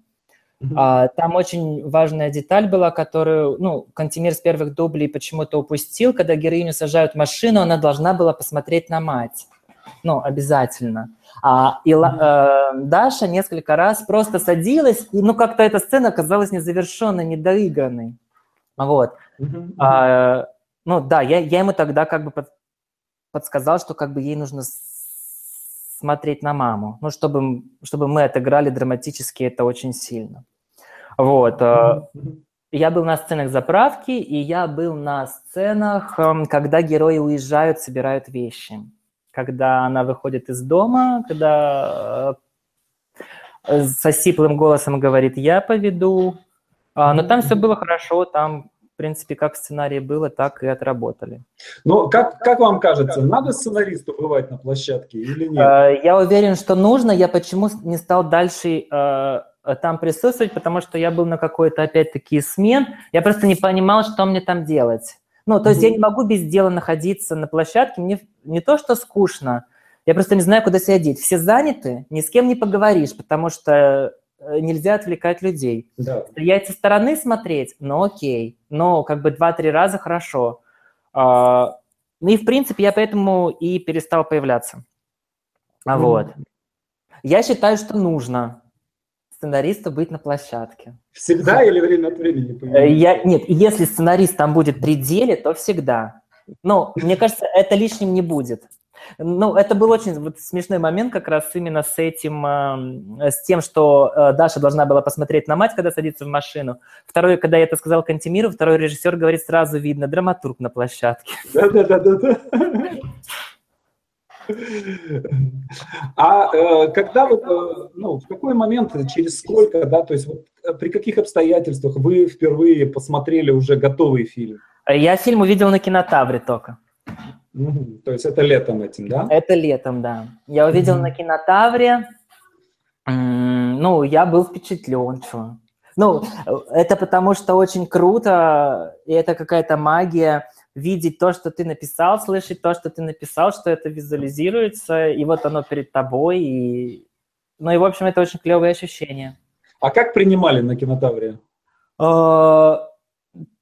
Uh-huh. 0.63 1.09
Там 1.15 1.35
очень 1.35 1.87
важная 1.87 2.31
деталь 2.31 2.67
была, 2.67 2.89
которую, 2.89 3.57
ну, 3.59 3.87
Кантемир 3.93 4.33
с 4.33 4.39
первых 4.39 4.73
дублей 4.73 5.07
почему-то 5.07 5.59
упустил. 5.59 6.13
Когда 6.13 6.35
героиню 6.35 6.73
сажают 6.73 7.11
в 7.11 7.15
машину, 7.15 7.61
она 7.61 7.77
должна 7.77 8.13
была 8.13 8.33
посмотреть 8.33 8.89
на 8.89 8.99
мать. 8.99 9.47
Ну, 10.03 10.21
обязательно. 10.23 11.09
А, 11.43 11.79
и 11.85 11.91
э, 11.93 12.71
Даша 12.75 13.27
несколько 13.27 13.75
раз 13.75 14.01
просто 14.03 14.39
садилась, 14.39 15.07
и, 15.11 15.21
ну, 15.21 15.35
как-то 15.35 15.63
эта 15.63 15.79
сцена 15.79 16.09
оказалась 16.09 16.51
незавершенной, 16.51 17.25
недоигранной. 17.25 18.15
Вот. 18.77 19.13
А, 19.77 20.47
ну, 20.85 21.01
да, 21.01 21.21
я, 21.21 21.39
я 21.39 21.59
ему 21.59 21.73
тогда 21.73 22.05
как 22.05 22.23
бы 22.23 22.31
под, 22.31 22.49
подсказал, 23.31 23.79
что 23.79 23.93
как 23.93 24.13
бы 24.13 24.21
ей 24.21 24.35
нужно 24.35 24.63
смотреть 25.99 26.43
на 26.43 26.53
маму, 26.53 26.97
ну, 27.01 27.09
чтобы, 27.09 27.63
чтобы 27.83 28.07
мы 28.07 28.23
отыграли 28.23 28.69
драматически 28.69 29.43
это 29.43 29.63
очень 29.63 29.93
сильно. 29.93 30.43
Вот. 31.17 31.61
Mm-hmm. 31.61 32.43
Я 32.71 32.91
был 32.91 33.05
на 33.05 33.17
сценах 33.17 33.49
заправки, 33.49 34.11
и 34.11 34.35
я 34.35 34.67
был 34.67 34.93
на 34.93 35.27
сценах, 35.27 36.19
эм, 36.19 36.45
когда 36.45 36.81
герои 36.81 37.17
уезжают, 37.17 37.79
собирают 37.79 38.27
вещи. 38.27 38.79
Когда 39.31 39.85
она 39.85 40.03
выходит 40.03 40.49
из 40.49 40.61
дома, 40.61 41.23
когда 41.27 42.35
э, 43.67 43.83
со 43.83 44.11
сиплым 44.11 44.57
голосом 44.57 44.99
говорит 44.99 45.37
«я 45.37 45.61
поведу». 45.61 46.37
А, 46.93 47.13
но 47.13 47.23
там 47.23 47.41
все 47.41 47.55
было 47.55 47.75
хорошо, 47.75 48.25
там 48.25 48.69
в 48.97 49.03
принципе, 49.07 49.35
как 49.35 49.53
в 49.53 49.57
сценарии 49.57 49.99
было, 49.99 50.31
так 50.31 50.63
и 50.63 50.67
отработали. 50.67 51.43
Но 51.85 52.07
как, 52.09 52.39
как 52.39 52.59
вам 52.59 52.79
кажется, 52.79 53.21
надо 53.21 53.51
сценаристу 53.51 54.15
бывать 54.19 54.49
на 54.49 54.57
площадке 54.57 55.19
или 55.19 55.45
нет? 55.45 55.59
Э, 55.59 55.99
я 56.03 56.17
уверен, 56.17 56.55
что 56.55 56.73
нужно. 56.73 57.11
Я 57.11 57.27
почему 57.27 57.69
не 57.83 57.97
стал 57.97 58.23
дальше 58.23 58.87
э, 58.91 59.39
там 59.83 59.99
присутствовать, 59.99 60.51
потому 60.51 60.81
что 60.81 60.97
я 60.97 61.11
был 61.11 61.27
на 61.27 61.37
какой-то, 61.37 61.83
опять-таки, 61.83 62.41
смен. 62.41 62.87
Я 63.13 63.21
просто 63.21 63.45
не 63.45 63.53
понимал, 63.53 64.03
что 64.03 64.25
мне 64.25 64.41
там 64.41 64.65
делать. 64.65 65.17
Ну, 65.45 65.61
то 65.61 65.69
есть 65.69 65.81
mm-hmm. 65.81 65.85
я 65.85 65.91
не 65.91 65.99
могу 65.99 66.23
без 66.23 66.41
дела 66.41 66.69
находиться 66.69 67.35
на 67.35 67.45
площадке. 67.45 68.01
Мне 68.01 68.19
не 68.45 68.61
то, 68.61 68.79
что 68.79 68.95
скучно, 68.95 69.65
я 70.07 70.15
просто 70.15 70.33
не 70.33 70.41
знаю, 70.41 70.63
куда 70.63 70.79
себя 70.79 70.97
деть. 70.97 71.19
Все 71.19 71.37
заняты, 71.37 72.07
ни 72.09 72.21
с 72.21 72.31
кем 72.31 72.47
не 72.47 72.55
поговоришь, 72.55 73.15
потому 73.15 73.49
что 73.49 74.15
нельзя 74.39 74.95
отвлекать 74.95 75.41
людей. 75.41 75.89
Да. 75.97 76.25
Стоять 76.31 76.67
со 76.67 76.73
стороны 76.73 77.15
смотреть, 77.15 77.75
ну 77.79 78.03
окей, 78.03 78.57
но 78.69 79.03
как 79.03 79.21
бы 79.21 79.31
два-три 79.31 79.71
раза 79.71 79.97
хорошо. 79.97 80.61
А, 81.13 81.77
ну 82.21 82.29
и 82.29 82.37
в 82.37 82.45
принципе 82.45 82.83
я 82.83 82.91
поэтому 82.91 83.49
и 83.49 83.79
перестал 83.79 84.23
появляться. 84.23 84.83
А 85.85 85.97
mm 85.97 86.01
вот. 86.01 86.27
Я 87.23 87.41
считаю, 87.43 87.77
что 87.77 87.97
нужно 87.97 88.61
сценаристу 89.37 89.91
быть 89.91 90.11
на 90.11 90.19
площадке. 90.19 90.97
Всегда 91.11 91.63
или 91.63 91.79
время 91.79 92.07
от 92.07 92.17
времени? 92.17 92.59
Э, 92.75 92.89
я, 92.91 93.23
нет, 93.23 93.43
если 93.47 93.85
сценарист 93.85 94.35
там 94.35 94.53
будет 94.53 94.79
при 94.79 94.95
деле, 94.95 95.35
то 95.35 95.53
всегда. 95.53 96.21
Но 96.63 96.93
мне 96.95 97.17
кажется, 97.17 97.45
это 97.53 97.75
лишним 97.75 98.13
не 98.13 98.21
будет. 98.21 98.63
Ну, 99.17 99.55
это 99.55 99.75
был 99.75 99.91
очень 99.91 100.13
вот, 100.19 100.39
смешной 100.39 100.79
момент 100.79 101.13
как 101.13 101.27
раз 101.27 101.49
именно 101.53 101.83
с 101.83 101.97
этим, 101.97 102.45
э, 102.45 103.31
с 103.31 103.43
тем, 103.43 103.61
что 103.61 104.11
э, 104.15 104.33
Даша 104.33 104.59
должна 104.59 104.85
была 104.85 105.01
посмотреть 105.01 105.47
на 105.47 105.55
мать, 105.55 105.73
когда 105.75 105.91
садится 105.91 106.25
в 106.25 106.27
машину. 106.27 106.79
Второй, 107.05 107.37
когда 107.37 107.57
я 107.57 107.63
это 107.63 107.75
сказал 107.75 108.03
Кантемиру, 108.03 108.51
второй 108.51 108.77
режиссер 108.77 109.15
говорит, 109.15 109.41
сразу 109.41 109.77
видно, 109.77 110.07
драматург 110.07 110.59
на 110.59 110.69
площадке. 110.69 111.33
Да-да-да-да. 111.53 112.37
А 116.15 116.55
э, 116.55 116.91
когда 116.91 117.27
вот, 117.27 117.43
э, 117.43 117.89
ну, 117.95 118.19
в 118.19 118.27
какой 118.27 118.53
момент, 118.53 118.93
через 119.13 119.39
сколько, 119.39 119.85
да, 119.85 120.03
то 120.03 120.13
есть 120.13 120.27
вот, 120.27 120.45
при 120.79 120.89
каких 120.89 121.17
обстоятельствах 121.17 121.95
вы 121.97 122.27
впервые 122.27 122.85
посмотрели 122.85 123.51
уже 123.51 123.75
готовый 123.75 124.25
фильм? 124.25 124.59
Я 124.87 125.17
фильм 125.17 125.41
увидел 125.41 125.69
на 125.69 125.79
кинотавре 125.79 126.39
только. 126.39 126.77
Угу. 127.57 128.01
То 128.05 128.11
есть 128.11 128.25
это 128.25 128.41
летом 128.41 128.81
этим, 128.81 129.09
да? 129.09 129.27
Это 129.29 129.55
летом, 129.55 130.01
да. 130.01 130.27
Я 130.47 130.67
увидел 130.67 130.95
угу. 130.95 131.03
на 131.03 131.11
кинотавре. 131.11 132.07
Ну, 133.05 134.03
я 134.03 134.25
был 134.25 134.43
впечатлен, 134.43 135.23
что. 135.23 135.57
Ну, 135.95 136.23
это 136.69 136.95
потому 136.95 137.33
что 137.33 137.55
очень 137.55 137.87
круто, 137.87 138.95
и 139.05 139.13
это 139.13 139.33
какая-то 139.33 139.77
магия 139.77 140.47
видеть 140.75 141.17
то, 141.17 141.33
что 141.33 141.49
ты 141.49 141.65
написал, 141.65 142.19
слышать 142.19 142.61
то, 142.61 142.75
что 142.75 142.91
ты 142.91 143.01
написал, 143.01 143.51
что 143.51 143.71
это 143.71 143.89
визуализируется, 143.89 145.09
и 145.09 145.25
вот 145.25 145.45
оно 145.45 145.63
перед 145.63 145.91
тобой. 145.91 146.39
И... 146.39 147.07
Ну 147.57 147.71
и, 147.71 147.77
в 147.77 147.83
общем, 147.83 148.05
это 148.05 148.21
очень 148.21 148.39
клевое 148.39 148.71
ощущение. 148.71 149.39
А 149.79 149.89
как 149.89 150.13
принимали 150.13 150.61
на 150.61 150.75
кинотавре? 150.75 151.39
Э, 151.99 152.77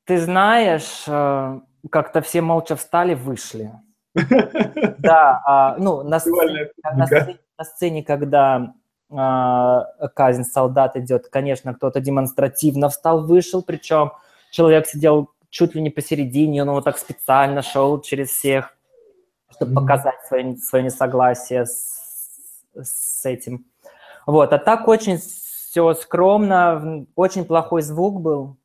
ты 0.04 0.18
знаешь, 0.18 1.06
э, 1.08 1.60
как-то 1.90 2.22
все 2.22 2.42
молча 2.42 2.76
встали, 2.76 3.14
вышли. 3.14 3.72
Да, 4.16 5.42
а, 5.46 5.76
ну, 5.78 6.04
на 6.04 6.20
сцене, 6.20 6.70
на, 6.84 7.06
сцене, 7.06 7.40
на 7.58 7.64
сцене, 7.66 8.04
когда 8.04 8.74
а, 9.12 9.86
казнь 10.14 10.44
солдат 10.44 10.96
идет, 10.96 11.28
конечно, 11.28 11.74
кто-то 11.74 12.00
демонстративно 12.00 12.90
встал, 12.90 13.26
вышел, 13.26 13.62
причем 13.62 14.14
человек 14.52 14.88
сидел 14.88 15.30
чуть 15.50 15.76
ли 15.76 15.82
не 15.82 15.90
посередине, 15.90 16.64
он 16.64 16.72
вот 16.72 16.86
так 16.86 16.98
специально 16.98 17.62
шел 17.62 18.02
через 18.02 18.30
всех, 18.30 18.76
чтобы 19.52 19.72
mm-hmm. 19.72 19.76
показать 19.76 20.26
свое, 20.28 20.58
свое 20.58 20.86
несогласие 20.86 21.66
с, 21.66 22.42
с 22.74 23.26
этим. 23.26 23.66
Вот, 24.26 24.52
а 24.54 24.58
так 24.58 24.88
очень 24.88 25.18
все 25.18 25.94
скромно, 25.94 27.06
очень 27.16 27.46
плохой 27.46 27.82
звук 27.84 28.22
был. 28.22 28.58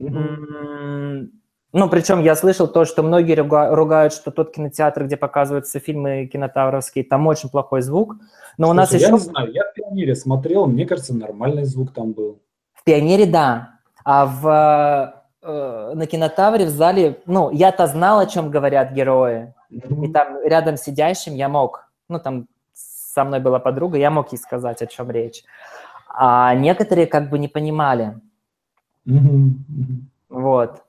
Mm-hmm. 0.00 1.28
Ну, 1.72 1.88
причем 1.88 2.20
я 2.20 2.36
слышал 2.36 2.68
то, 2.68 2.84
что 2.84 3.02
многие 3.02 3.34
ругают, 3.34 4.12
что 4.12 4.30
тот 4.30 4.52
кинотеатр, 4.52 5.04
где 5.04 5.16
показываются 5.16 5.80
фильмы 5.80 6.26
кинотавровские, 6.26 7.02
там 7.02 7.26
очень 7.26 7.48
плохой 7.48 7.80
звук. 7.80 8.16
Но 8.58 8.68
у 8.68 8.74
Слушай, 8.74 8.76
нас 8.76 8.92
я 8.92 8.98
еще... 8.98 9.12
не 9.12 9.18
знаю, 9.18 9.52
я 9.52 9.62
в 9.64 9.74
«Пионере» 9.74 10.14
смотрел, 10.14 10.66
мне 10.66 10.84
кажется, 10.84 11.14
нормальный 11.14 11.64
звук 11.64 11.94
там 11.94 12.12
был. 12.12 12.40
В 12.74 12.84
«Пионере» 12.84 13.24
да. 13.24 13.78
А 14.04 14.26
в, 14.26 15.24
э, 15.42 15.94
на 15.94 16.06
кинотавре 16.06 16.66
в 16.66 16.70
зале, 16.70 17.22
ну, 17.24 17.50
я-то 17.50 17.86
знал, 17.86 18.18
о 18.18 18.26
чем 18.26 18.50
говорят 18.50 18.92
герои. 18.92 19.54
Mm-hmm. 19.70 20.04
И 20.04 20.12
там 20.12 20.42
рядом 20.44 20.76
сидящим 20.76 21.34
я 21.34 21.48
мог, 21.48 21.88
ну, 22.08 22.18
там 22.18 22.48
со 22.74 23.24
мной 23.24 23.40
была 23.40 23.58
подруга, 23.58 23.96
я 23.96 24.10
мог 24.10 24.30
ей 24.32 24.38
сказать, 24.38 24.82
о 24.82 24.86
чем 24.86 25.10
речь. 25.10 25.42
А 26.14 26.54
некоторые 26.54 27.06
как 27.06 27.30
бы 27.30 27.38
не 27.38 27.48
понимали. 27.48 28.20
Mm-hmm. 29.06 29.50
Вот. 30.28 30.82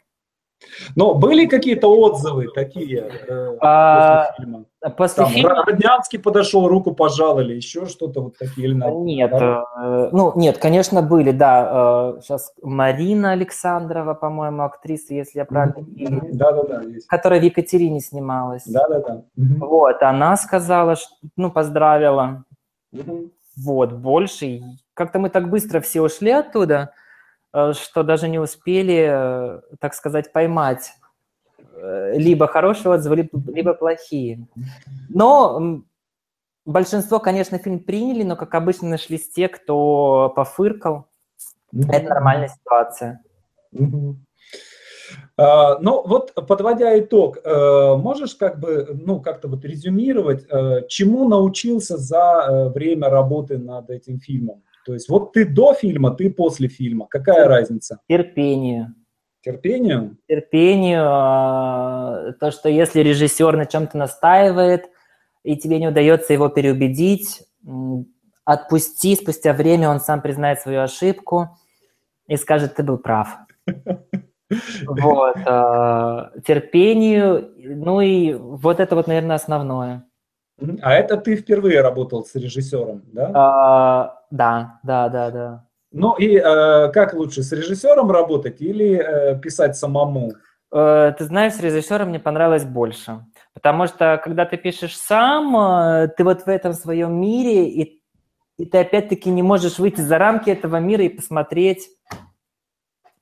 Но 0.96 1.14
были 1.14 1.46
какие-то 1.46 1.88
отзывы 1.88 2.48
такие 2.54 3.10
э, 3.28 3.58
а, 3.62 4.26
после 4.32 4.46
фильма? 4.46 4.66
После 4.98 5.24
Там, 5.24 5.34
фильма... 5.34 5.66
Роднянский 5.66 6.20
подошел, 6.20 6.68
руку 6.68 6.94
пожал 6.94 7.40
или 7.40 7.54
еще 7.54 7.86
что-то 7.86 8.22
вот 8.22 8.38
такие? 8.38 8.68
Или 8.68 8.76
нет, 9.04 9.32
да? 9.32 9.64
э, 9.82 10.10
ну 10.12 10.34
нет, 10.36 10.58
конечно, 10.58 11.02
были, 11.02 11.32
да. 11.32 12.16
Э, 12.18 12.22
сейчас 12.22 12.54
Марина 12.62 13.32
Александрова, 13.32 14.14
по-моему, 14.14 14.64
актриса, 14.64 15.14
если 15.14 15.40
я 15.40 15.46
правильно 15.46 15.80
mm-hmm. 15.80 16.30
Да, 16.34 16.52
да, 16.52 16.64
да. 16.64 16.82
Есть. 16.82 17.08
Которая 17.08 17.40
в 17.40 17.44
Екатерине 17.44 18.00
снималась. 18.00 18.64
Да, 18.66 18.88
да, 18.88 19.00
да. 19.00 19.24
Mm-hmm. 19.38 19.60
Вот, 19.60 20.02
она 20.02 20.36
сказала, 20.38 20.96
что, 20.96 21.10
ну, 21.38 21.52
поздравила. 21.52 22.44
Mm-hmm. 22.94 23.30
Вот, 23.58 23.94
больше. 23.94 24.62
Как-то 24.94 25.20
мы 25.20 25.30
так 25.30 25.50
быстро 25.50 25.80
все 25.80 26.02
ушли 26.02 26.32
оттуда 26.32 26.92
что 27.54 28.04
даже 28.04 28.28
не 28.28 28.40
успели, 28.40 29.08
э, 29.08 29.62
так 29.80 29.94
сказать, 29.94 30.34
поймать 30.34 30.94
э, 31.76 32.18
либо 32.18 32.48
хорошие 32.48 32.92
отзывы, 32.92 33.30
либо 33.48 33.76
плохие. 33.76 34.48
Но 35.10 35.84
большинство, 36.66 37.20
конечно, 37.20 37.60
фильм 37.60 37.80
приняли, 37.80 38.24
но, 38.24 38.36
как 38.36 38.56
обычно, 38.56 38.90
нашлись 38.90 39.30
те, 39.30 39.50
кто 39.50 40.34
пофыркал. 40.36 41.06
Mm-hmm. 41.74 41.92
Это 41.92 42.10
нормальная 42.10 42.50
ситуация. 42.50 43.22
Mm-hmm. 43.74 44.16
Uh, 45.36 45.78
ну 45.82 46.08
вот, 46.08 46.34
подводя 46.48 47.00
итог, 47.00 47.38
можешь 47.44 48.36
как 48.36 48.60
бы, 48.60 48.88
ну, 48.94 49.20
как-то 49.20 49.48
вот 49.48 49.66
резюмировать, 49.66 50.48
чему 50.90 51.28
научился 51.28 51.98
за 51.98 52.72
время 52.74 53.10
работы 53.10 53.58
над 53.58 53.90
этим 53.90 54.20
фильмом? 54.20 54.64
То 54.86 54.94
есть 54.94 55.10
вот 55.10 55.34
ты 55.34 55.46
до 55.46 55.74
фильма, 55.74 56.12
ты 56.12 56.30
после 56.30 56.68
фильма. 56.68 57.08
Какая 57.10 57.48
разница? 57.48 58.00
Терпению. 58.08 58.96
Терпению? 59.42 60.18
Терпению. 60.28 61.04
А, 61.06 62.34
то, 62.40 62.52
что 62.52 62.70
если 62.70 63.02
режиссер 63.02 63.58
на 63.58 63.66
чем-то 63.66 63.98
настаивает, 63.98 64.90
и 65.44 65.58
тебе 65.58 65.80
не 65.80 65.88
удается 65.88 66.34
его 66.34 66.48
переубедить, 66.50 67.44
отпусти, 68.46 69.16
спустя 69.16 69.54
время 69.54 69.90
он 69.90 70.00
сам 70.00 70.22
признает 70.22 70.62
свою 70.62 70.82
ошибку 70.82 71.58
и 72.28 72.38
скажет, 72.38 72.76
ты 72.76 72.84
был 72.84 72.98
прав. 72.98 73.38
Вот. 74.86 75.36
А, 75.48 76.32
терпению, 76.46 77.54
ну 77.58 78.02
и 78.02 78.34
вот 78.34 78.80
это 78.80 78.96
вот, 78.96 79.08
наверное, 79.08 79.38
основное. 79.38 80.06
А 80.82 80.94
это 80.94 81.18
ты 81.18 81.36
впервые 81.36 81.82
работал 81.82 82.24
с 82.24 82.36
режиссером, 82.36 83.04
да? 83.12 83.32
А, 83.34 84.22
да, 84.32 84.80
да, 84.84 85.10
да, 85.10 85.32
да. 85.32 85.66
Ну 85.92 86.16
и 86.16 86.38
э, 86.38 86.92
как 86.92 87.14
лучше, 87.14 87.44
с 87.44 87.52
режиссером 87.52 88.10
работать 88.12 88.62
или 88.62 88.98
э, 88.98 89.40
писать 89.40 89.76
самому? 89.76 90.34
Э, 90.72 91.14
ты 91.18 91.26
знаешь, 91.26 91.54
с 91.54 91.60
режиссером 91.60 92.10
мне 92.10 92.20
понравилось 92.20 92.66
больше. 92.66 93.26
Потому 93.54 93.88
что, 93.88 94.20
когда 94.24 94.46
ты 94.46 94.58
пишешь 94.58 94.98
сам, 94.98 95.56
э, 95.56 96.08
ты 96.16 96.24
вот 96.24 96.44
в 96.44 96.48
этом 96.48 96.74
своем 96.74 97.14
мире, 97.20 97.70
и, 97.70 98.02
и 98.58 98.66
ты 98.66 98.80
опять-таки 98.80 99.30
не 99.30 99.44
можешь 99.44 99.78
выйти 99.80 100.02
за 100.02 100.18
рамки 100.18 100.50
этого 100.50 100.78
мира 100.78 101.04
и 101.04 101.10
посмотреть 101.10 101.90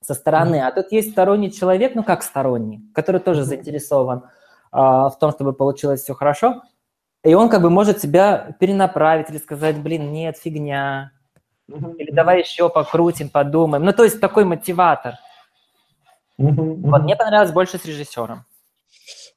со 0.02 0.14
стороны. 0.14 0.62
А 0.66 0.72
тут 0.72 0.92
есть 0.92 1.12
сторонний 1.12 1.52
человек, 1.52 1.96
ну 1.96 2.04
как 2.04 2.24
сторонний, 2.24 2.82
который 2.94 3.22
тоже 3.22 3.44
заинтересован 3.44 4.24
а, 4.72 5.10
в 5.10 5.20
том, 5.20 5.32
чтобы 5.32 5.54
получилось 5.54 6.02
все 6.02 6.14
хорошо. 6.14 6.62
И 7.24 7.34
он 7.34 7.50
как 7.50 7.62
бы 7.62 7.70
может 7.70 8.02
себя 8.02 8.56
перенаправить 8.60 9.30
или 9.30 9.38
сказать, 9.38 9.78
блин, 9.78 10.12
нет, 10.12 10.38
фигня. 10.38 11.12
Или 11.68 12.12
давай 12.12 12.40
еще 12.42 12.70
покрутим, 12.70 13.30
подумаем. 13.30 13.84
Ну, 13.84 13.94
то 13.94 14.04
есть 14.04 14.20
такой 14.20 14.44
мотиватор. 14.44 15.16
Вот, 16.38 17.04
мне 17.04 17.16
понравилось 17.16 17.52
больше 17.52 17.78
с 17.78 17.86
режиссером. 17.86 18.46